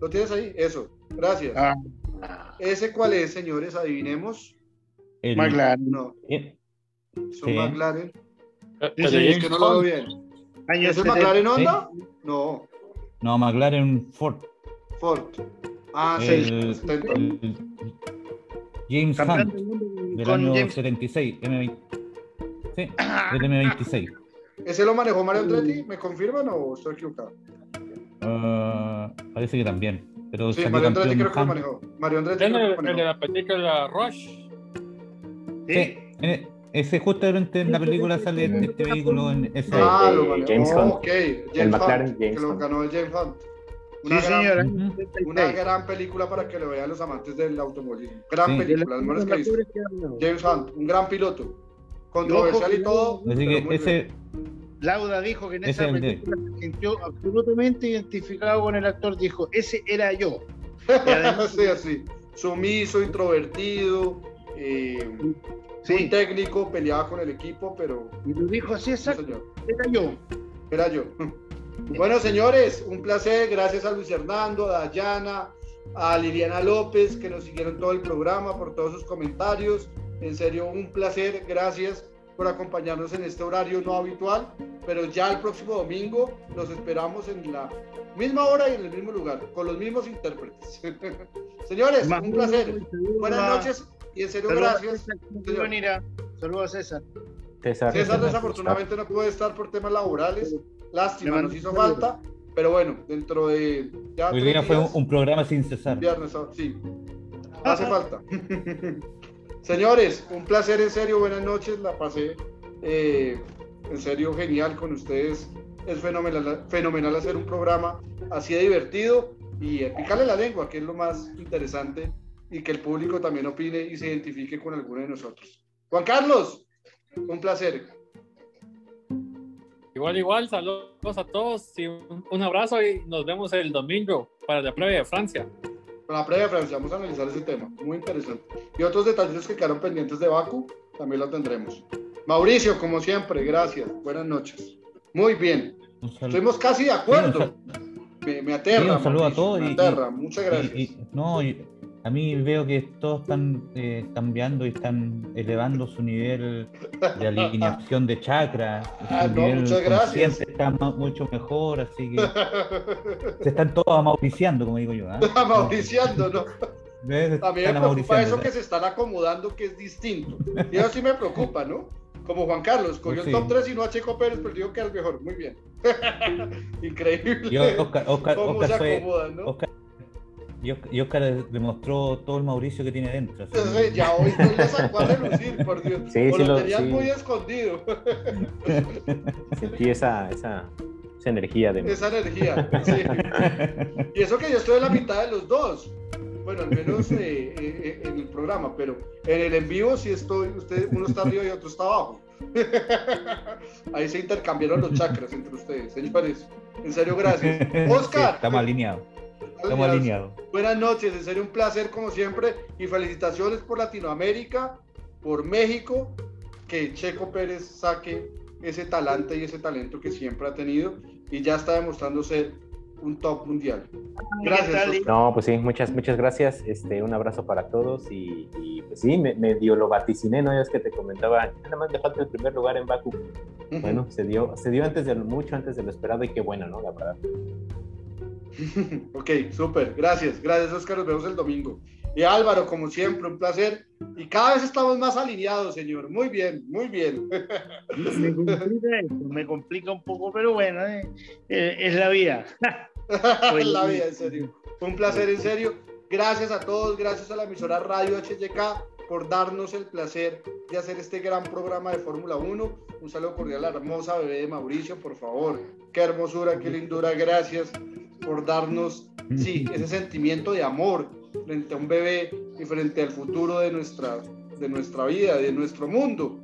¿Lo 0.00 0.08
tienes 0.08 0.30
ahí? 0.30 0.54
Eso, 0.56 0.88
gracias. 1.10 1.52
Ah. 1.54 1.74
¿Ese 2.58 2.94
cuál 2.94 3.12
es, 3.12 3.34
señores? 3.34 3.74
Adivinemos. 3.74 4.56
El... 5.20 5.36
McLaren. 5.36 5.90
No. 5.90 6.14
¿Son 7.32 7.54
McLaren? 7.54 8.10
es 8.96 9.38
que 9.38 9.50
no 9.50 9.58
lo 9.58 9.80
veo 9.80 9.82
bien. 9.82 10.06
¿Es 10.82 10.96
el 10.96 11.04
McLaren 11.04 11.46
Honda? 11.46 11.90
No. 12.24 12.66
No, 13.20 13.36
McLaren 13.36 14.06
Ford. 14.12 14.36
Ford. 14.98 15.20
Ah, 15.98 16.18
sí. 16.20 16.26
El, 16.26 16.76
James 18.90 19.18
Hunt, 19.18 19.54
del 20.14 20.30
año 20.30 20.54
76, 20.70 21.40
M20. 21.40 21.76
Sí, 22.76 22.82
del 23.32 23.42
M26. 23.42 24.12
¿Ese 24.66 24.84
lo 24.84 24.94
manejó 24.94 25.24
Mario 25.24 25.42
Andretti? 25.42 25.84
¿Me 25.84 25.96
confirman 25.96 26.48
o 26.50 26.74
estoy 26.74 26.92
equivocado? 26.92 27.32
Uh, 28.20 29.32
parece 29.32 29.56
que 29.56 29.64
también. 29.64 30.06
Pero 30.30 30.52
sí, 30.52 30.68
Mario 30.68 30.88
Andretti 30.88 31.16
creo 31.16 31.32
que 31.32 31.40
lo 31.40 31.46
manejó. 31.46 31.80
Mario 31.98 32.18
Andretti 32.18 32.44
¿En 32.44 32.56
el, 32.56 32.76
de 32.76 33.04
la 33.04 33.18
película 33.18 33.88
Rush? 33.88 34.48
Sí. 35.66 35.98
sí. 36.20 36.46
Ese 36.74 36.98
justamente 36.98 37.62
en 37.62 37.72
la 37.72 37.78
película 37.80 38.18
sale 38.18 38.44
este 38.44 38.84
vehículo 38.84 39.30
en 39.30 39.50
ese. 39.54 39.70
Ah, 39.72 40.12
lo 40.14 40.26
manejó. 40.26 40.46
James 40.46 40.70
Hunt. 40.76 40.92
Ok, 40.92 41.06
James 41.06 41.56
el 41.56 41.68
McLaren, 41.70 42.08
Hunt, 42.08 42.18
James 42.20 42.34
que 42.34 42.42
lo 42.42 42.58
ganó 42.58 42.82
el 42.82 42.90
James 42.90 43.12
Hunt. 43.14 43.55
Una, 44.06 44.20
sí, 44.20 44.32
gran, 44.32 44.94
una 45.24 45.52
gran 45.52 45.84
película 45.84 46.30
para 46.30 46.46
que 46.46 46.60
lo 46.60 46.68
vean 46.68 46.88
los 46.88 47.00
amantes 47.00 47.36
del 47.36 47.58
automovilismo. 47.58 48.22
Gran 48.30 48.56
película, 48.56 48.98
las 48.98 49.24
que 49.26 49.52
James 50.20 50.44
Hunt, 50.44 50.70
un 50.76 50.86
gran 50.86 51.08
piloto. 51.08 51.54
Controversial 52.10 52.72
y 52.72 52.82
todo. 52.82 53.22
Así 53.28 53.46
que 53.46 53.66
ese, 53.74 54.08
Lauda 54.80 55.20
dijo 55.20 55.48
que 55.48 55.56
en 55.56 55.64
esa 55.64 55.90
película 55.90 56.36
se 56.54 56.60
sintió 56.60 57.04
absolutamente 57.04 57.88
identificado 57.88 58.62
con 58.62 58.76
el 58.76 58.86
actor, 58.86 59.16
dijo, 59.16 59.48
ese 59.52 59.82
era 59.86 60.12
yo. 60.12 60.40
sí, 61.56 61.66
así. 61.66 62.04
Sumiso, 62.34 63.02
introvertido, 63.02 64.20
eh, 64.56 65.08
muy 65.88 66.08
técnico, 66.08 66.70
peleaba 66.70 67.08
con 67.08 67.20
el 67.20 67.30
equipo, 67.30 67.74
pero... 67.76 68.10
Y 68.24 68.34
lo 68.34 68.46
dijo 68.46 68.74
así, 68.74 68.90
exacto. 68.90 69.42
era 69.66 69.90
yo. 69.90 70.14
Era 70.70 70.88
yo. 70.88 71.04
Bueno, 71.78 72.18
señores, 72.18 72.84
un 72.86 73.02
placer. 73.02 73.48
Gracias 73.50 73.84
a 73.84 73.92
Luis 73.92 74.10
Hernando, 74.10 74.66
a 74.66 74.80
Dayana, 74.86 75.50
a 75.94 76.18
Liliana 76.18 76.60
López, 76.60 77.16
que 77.16 77.30
nos 77.30 77.44
siguieron 77.44 77.78
todo 77.78 77.92
el 77.92 78.00
programa, 78.00 78.56
por 78.56 78.74
todos 78.74 78.92
sus 78.92 79.04
comentarios. 79.04 79.88
En 80.20 80.34
serio, 80.34 80.66
un 80.66 80.92
placer. 80.92 81.44
Gracias 81.46 82.04
por 82.36 82.46
acompañarnos 82.46 83.12
en 83.12 83.24
este 83.24 83.42
horario 83.42 83.80
no 83.80 83.94
habitual, 83.94 84.52
pero 84.84 85.06
ya 85.06 85.32
el 85.32 85.40
próximo 85.40 85.74
domingo 85.74 86.38
los 86.54 86.70
esperamos 86.70 87.28
en 87.28 87.50
la 87.50 87.70
misma 88.16 88.44
hora 88.44 88.68
y 88.68 88.74
en 88.74 88.84
el 88.84 88.90
mismo 88.90 89.12
lugar, 89.12 89.40
con 89.54 89.66
los 89.66 89.78
mismos 89.78 90.06
intérpretes. 90.06 90.80
Señores, 91.68 92.08
un 92.08 92.32
placer. 92.32 92.80
Buenas 93.18 93.56
noches 93.56 93.88
y 94.14 94.22
en 94.22 94.28
serio, 94.28 94.50
gracias. 94.50 95.06
Saludos 96.40 96.74
a 96.74 96.78
César. 96.78 97.02
César, 97.62 97.92
César 97.92 98.20
desafortunadamente 98.20 98.96
no 98.96 99.06
puede 99.06 99.30
estar 99.30 99.54
por 99.54 99.70
temas 99.70 99.92
laborales. 99.92 100.54
Lástima, 100.96 101.42
nos 101.42 101.54
hizo 101.54 101.74
falta. 101.74 102.18
Pero 102.54 102.70
bueno, 102.70 102.96
dentro 103.06 103.48
de. 103.48 103.90
Ya 104.16 104.30
Hoy 104.30 104.42
día 104.42 104.62
fue 104.62 104.78
un, 104.78 105.06
programa 105.06 105.44
sin 105.44 105.62
cesar. 105.62 105.98
Viernes, 105.98 106.32
sí. 106.54 106.74
Hace 107.64 107.84
falta. 107.84 108.22
Señores, 109.60 110.26
un 110.30 110.46
placer 110.46 110.80
en 110.80 110.88
serio. 110.88 111.18
Buenas 111.18 111.42
noches. 111.42 111.78
La 111.80 111.98
pasé 111.98 112.34
eh, 112.80 113.38
en 113.90 113.98
serio 113.98 114.32
genial 114.32 114.74
con 114.76 114.92
ustedes. 114.92 115.50
Es 115.86 115.98
fenomenal, 116.00 116.64
fenomenal 116.70 117.14
hacer 117.14 117.36
un 117.36 117.44
programa 117.44 118.00
así 118.30 118.54
de 118.54 118.60
divertido 118.60 119.36
y 119.60 119.84
picarle 119.84 120.24
la 120.24 120.34
lengua, 120.34 120.70
que 120.70 120.78
es 120.78 120.84
lo 120.84 120.94
más 120.94 121.30
interesante, 121.36 122.10
y 122.50 122.62
que 122.62 122.72
el 122.72 122.80
público 122.80 123.20
también 123.20 123.44
opine 123.44 123.80
y 123.80 123.98
se 123.98 124.06
identifique 124.06 124.58
con 124.58 124.72
alguno 124.72 125.02
de 125.02 125.08
nosotros. 125.08 125.62
Juan 125.90 126.04
Carlos, 126.04 126.66
un 127.16 127.38
placer. 127.38 127.95
Igual, 129.96 130.18
igual, 130.18 130.46
saludos 130.46 131.16
a 131.16 131.24
todos 131.24 131.72
y 131.78 131.86
un, 131.86 132.42
abrazo 132.42 132.82
y 132.82 133.00
nos 133.06 133.24
vemos 133.24 133.50
el 133.54 133.72
domingo 133.72 134.28
para 134.46 134.60
la 134.60 134.74
previa 134.74 134.98
de 134.98 135.04
Francia. 135.06 135.48
Para 136.06 136.18
la 136.18 136.26
previa 136.26 136.42
de 136.44 136.50
Francia, 136.50 136.76
vamos 136.76 136.92
a 136.92 136.96
analizar 136.96 137.26
ese 137.28 137.40
tema, 137.40 137.70
muy 137.82 137.96
interesante. 137.96 138.44
Y 138.78 138.82
otros 138.82 139.06
detalles 139.06 139.46
que 139.46 139.56
quedaron 139.56 139.80
pendientes 139.80 140.18
de 140.18 140.28
Baku, 140.28 140.66
también 140.98 141.20
lo 141.20 141.30
tendremos. 141.30 141.82
Mauricio, 142.26 142.78
como 142.78 143.00
siempre, 143.00 143.42
gracias. 143.44 143.90
Buenas 144.04 144.26
noches. 144.26 144.76
Muy 145.14 145.34
bien. 145.34 145.78
Estuvimos 146.02 146.58
casi 146.58 146.84
de 146.84 146.92
acuerdo. 146.92 147.54
Me, 148.20 148.52
aterra. 148.52 148.98
un 148.98 149.02
saludo 149.02 149.24
a 149.24 149.32
todos. 149.32 149.60
Me 149.60 149.72
aterra. 149.72 150.10
Muchas 150.10 150.44
gracias. 150.44 150.90
no, 151.12 151.40
a 152.06 152.10
mí 152.10 152.36
veo 152.36 152.64
que 152.64 152.82
todos 153.00 153.22
están 153.22 153.68
eh, 153.74 154.06
cambiando 154.14 154.64
y 154.64 154.68
están 154.68 155.32
elevando 155.34 155.88
su 155.88 156.04
nivel 156.04 156.68
de 157.18 157.26
alineación 157.26 158.06
de 158.06 158.20
chakra. 158.20 158.82
Ah, 159.08 159.28
no, 159.32 159.42
muchas 159.48 159.82
gracias. 159.82 160.40
Está 160.40 160.70
mucho 160.70 161.28
mejor, 161.32 161.80
así 161.80 162.10
que 162.10 162.20
se 163.42 163.48
están 163.48 163.72
todos 163.72 163.98
amauriciando, 163.98 164.64
como 164.64 164.78
digo 164.78 164.92
yo. 164.92 165.06
¿eh? 165.06 165.18
Amauriciando, 165.34 166.28
¿no? 166.28 166.40
A 166.40 167.52
mí 167.52 167.62
me 167.62 167.72
preocupa 167.72 168.22
eso 168.22 168.38
que 168.38 168.50
se 168.50 168.60
están 168.60 168.84
acomodando, 168.84 169.54
que 169.56 169.66
es 169.66 169.76
distinto. 169.76 170.36
Y 170.70 170.76
eso 170.76 170.88
sí 170.90 171.02
me 171.02 171.14
preocupa, 171.14 171.64
¿no? 171.64 171.88
Como 172.26 172.46
Juan 172.46 172.62
Carlos, 172.62 172.98
cogió 172.98 173.22
el 173.22 173.32
top 173.32 173.48
3 173.48 173.68
y 173.70 173.74
no 173.74 173.82
a 173.82 173.90
Checo 173.90 174.18
Pérez, 174.18 174.38
pero 174.42 174.54
digo 174.54 174.72
que 174.72 174.80
es 174.80 174.86
el 174.86 174.92
mejor. 174.92 175.20
Muy 175.22 175.34
bien. 175.34 175.56
Increíble. 176.82 177.50
Yo, 177.50 177.62
Oscar, 177.82 178.04
Oscar, 178.06 178.38
Oscar, 178.38 178.78
se 178.78 178.96
acomodan, 178.96 179.36
¿no? 179.36 179.46
Oscar 179.46 179.70
y 180.62 181.00
Oscar 181.00 181.48
demostró 181.50 182.18
todo 182.18 182.38
el 182.38 182.44
Mauricio 182.44 182.84
que 182.84 182.92
tiene 182.92 183.12
dentro. 183.12 183.46
Ya 183.92 184.12
hoy 184.14 184.32
no 184.38 184.52
le 184.56 184.68
sacó 184.68 185.00
a 185.00 185.06
relucir, 185.06 185.64
por 185.64 185.82
Dios. 185.82 186.00
Sí, 186.12 186.32
sí, 186.32 186.44
lo, 186.44 186.56
tenías 186.56 186.82
muy 186.82 187.10
escondido. 187.10 187.82
Sentí 189.60 189.90
esa, 189.90 190.30
esa, 190.30 190.64
esa 191.18 191.30
energía 191.30 191.72
de 191.72 191.92
Esa 191.92 192.08
energía, 192.08 192.68
sí. 192.84 192.92
Y 194.14 194.22
eso 194.22 194.38
que 194.38 194.50
yo 194.50 194.58
estoy 194.58 194.76
en 194.76 194.82
la 194.82 194.90
mitad 194.90 195.24
de 195.24 195.30
los 195.30 195.46
dos. 195.46 195.90
Bueno, 196.44 196.62
al 196.62 196.70
menos 196.70 197.10
eh, 197.10 197.16
eh, 197.18 197.54
eh, 197.58 198.00
en 198.04 198.20
el 198.20 198.28
programa, 198.28 198.76
pero 198.76 198.96
en 199.26 199.40
el 199.40 199.54
en 199.54 199.68
vivo 199.68 199.96
sí 199.96 200.10
estoy, 200.10 200.48
usted, 200.56 200.88
uno 200.92 201.06
está 201.08 201.22
arriba 201.22 201.42
y 201.42 201.48
otro 201.48 201.68
está 201.68 201.82
abajo. 201.82 202.20
Ahí 203.92 204.08
se 204.08 204.20
intercambiaron 204.20 204.80
los 204.80 204.94
chakras 204.94 205.32
entre 205.32 205.52
ustedes, 205.52 205.92
señores. 205.92 206.46
En 206.84 206.92
serio, 206.92 207.16
gracias. 207.16 207.66
Oscar. 207.90 208.36
estamos 208.36 208.60
alineados. 208.60 209.15
Estamos 209.62 209.88
alineados. 209.88 210.32
Buenas 210.52 210.76
noches, 210.78 211.14
en 211.14 211.24
serio 211.24 211.42
un 211.42 211.48
placer 211.48 211.90
como 211.90 212.10
siempre 212.10 212.54
y 212.78 212.86
felicitaciones 212.86 213.60
por 213.60 213.78
Latinoamérica, 213.78 214.78
por 215.22 215.44
México, 215.44 216.08
que 216.68 216.94
Checo 216.94 217.30
Pérez 217.30 217.64
saque 217.64 218.30
ese 218.62 218.84
talante 218.84 219.36
y 219.36 219.44
ese 219.44 219.58
talento 219.58 220.00
que 220.00 220.10
siempre 220.10 220.48
ha 220.48 220.54
tenido 220.54 220.94
y 221.30 221.42
ya 221.42 221.56
está 221.56 221.74
demostrando 221.74 222.22
ser 222.22 222.52
un 223.02 223.16
top 223.16 223.46
mundial. 223.46 223.84
Gracias. 224.42 225.06
No, 225.06 225.30
pues 225.34 225.46
sí, 225.46 225.58
muchas, 225.58 225.90
muchas 225.90 226.16
gracias. 226.16 226.62
Este, 226.66 227.02
un 227.02 227.12
abrazo 227.12 227.44
para 227.44 227.68
todos 227.68 228.10
y, 228.10 228.48
pues 228.88 229.00
sí, 229.00 229.18
me, 229.18 229.54
dio 229.56 229.76
lo 229.76 229.88
vaticiné, 229.88 230.42
¿no? 230.42 230.58
Es 230.58 230.70
que 230.70 230.80
te 230.80 230.90
comentaba, 230.90 231.52
nada 231.64 231.76
más 231.76 231.92
le 231.92 231.98
falta 232.00 232.22
el 232.22 232.28
primer 232.28 232.54
lugar 232.54 232.76
en 232.76 232.86
Baku. 232.86 233.12
Bueno, 233.80 234.06
se 234.08 234.24
dio, 234.24 234.56
se 234.56 234.70
dio 234.70 234.84
antes 234.84 235.06
de 235.06 235.14
mucho 235.14 235.56
antes 235.56 235.76
de 235.76 235.82
lo 235.82 235.90
esperado 235.90 236.24
y 236.24 236.28
qué 236.28 236.40
bueno, 236.40 236.66
¿no? 236.68 236.80
La 236.80 236.92
verdad. 236.92 237.16
ok, 239.14 239.30
súper, 239.52 239.94
gracias, 239.94 240.40
gracias 240.40 240.72
Oscar, 240.72 240.98
nos 240.98 241.06
vemos 241.06 241.24
el 241.24 241.36
domingo. 241.36 241.80
Y 242.14 242.22
Álvaro, 242.22 242.66
como 242.66 242.90
siempre, 242.90 243.28
un 243.28 243.38
placer. 243.38 243.86
Y 244.16 244.26
cada 244.26 244.54
vez 244.54 244.64
estamos 244.64 244.98
más 244.98 245.18
alineados, 245.18 245.74
señor. 245.74 246.08
Muy 246.08 246.30
bien, 246.30 246.64
muy 246.66 246.88
bien. 246.88 247.28
me, 247.28 248.34
complica 248.34 249.02
me 249.10 249.46
complica 249.46 249.92
un 249.92 250.02
poco, 250.02 250.32
pero 250.32 250.54
bueno, 250.54 250.80
eh, 250.86 251.06
eh, 251.50 251.76
es 251.78 251.94
la 251.94 252.08
vida. 252.08 252.46
es 253.58 253.66
la 253.66 253.84
vida, 253.84 254.06
en 254.06 254.14
serio. 254.14 254.54
Un 254.80 254.96
placer, 254.96 255.28
en 255.28 255.40
serio. 255.40 255.74
Gracias 256.08 256.50
a 256.50 256.60
todos, 256.60 256.96
gracias 256.96 257.30
a 257.30 257.36
la 257.36 257.44
emisora 257.44 257.80
Radio 257.80 258.16
HYK 258.16 258.95
por 259.08 259.28
darnos 259.28 259.74
el 259.74 259.86
placer 259.86 260.42
de 260.70 260.78
hacer 260.78 260.98
este 260.98 261.20
gran 261.20 261.44
programa 261.44 261.92
de 261.92 261.98
Fórmula 261.98 262.36
1. 262.36 262.72
Un 263.00 263.10
saludo 263.10 263.36
cordial 263.36 263.64
a 263.64 263.70
la 263.70 263.76
hermosa 263.76 264.18
bebé 264.18 264.40
de 264.40 264.48
Mauricio, 264.48 264.96
por 264.96 265.14
favor. 265.16 265.60
Qué 265.92 266.02
hermosura, 266.02 266.58
qué 266.58 266.70
lindura, 266.70 267.12
gracias 267.12 267.70
por 268.24 268.44
darnos, 268.44 269.08
sí, 269.36 269.64
ese 269.72 269.86
sentimiento 269.86 270.52
de 270.52 270.62
amor 270.62 271.06
frente 271.44 271.74
a 271.74 271.76
un 271.76 271.88
bebé 271.88 272.30
y 272.58 272.64
frente 272.64 273.02
al 273.02 273.10
futuro 273.10 273.60
de 273.60 273.70
nuestra, 273.70 274.18
de 274.58 274.68
nuestra 274.68 275.06
vida, 275.06 275.36
de 275.36 275.52
nuestro 275.52 275.86
mundo. 275.86 276.40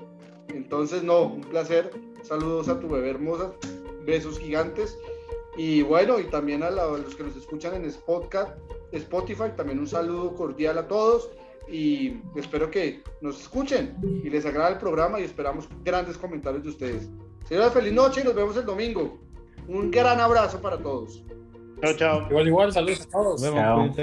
Entonces, 0.48 1.02
no, 1.02 1.22
un 1.22 1.40
placer. 1.42 1.90
Saludos 2.22 2.68
a 2.68 2.78
tu 2.78 2.88
bebé 2.88 3.10
hermosa, 3.10 3.52
besos 4.04 4.38
gigantes. 4.38 4.96
Y 5.56 5.82
bueno, 5.82 6.20
y 6.20 6.24
también 6.24 6.62
a, 6.62 6.70
los 6.70 7.14
que 7.16 7.24
nos 7.24 7.36
escuchan 7.36 7.74
en 7.74 7.84
Spotify, 7.84 9.50
también 9.56 9.80
un 9.80 9.88
saludo 9.88 10.34
cordial 10.34 10.78
a 10.78 10.86
todos 10.86 11.30
y 11.68 12.20
espero 12.36 12.70
que 12.70 13.02
nos 13.20 13.40
escuchen 13.40 13.96
y 14.24 14.28
les 14.28 14.44
agrade 14.44 14.74
el 14.74 14.78
programa 14.78 15.20
y 15.20 15.24
esperamos 15.24 15.68
grandes 15.84 16.18
comentarios 16.18 16.62
de 16.62 16.68
ustedes. 16.68 17.10
Señora, 17.48 17.70
feliz 17.70 17.92
noche 17.92 18.20
y 18.20 18.24
nos 18.24 18.34
vemos 18.34 18.56
el 18.56 18.64
domingo. 18.64 19.18
Un 19.68 19.90
gran 19.90 20.20
abrazo 20.20 20.60
para 20.60 20.78
todos. 20.78 21.24
Chao, 21.80 21.96
chao. 21.96 22.26
Igual, 22.30 22.48
igual, 22.48 22.72
saludos 22.72 23.00
a 23.02 23.10
todos. 23.10 23.42
Nos 23.42 23.54
vemos, 23.54 23.96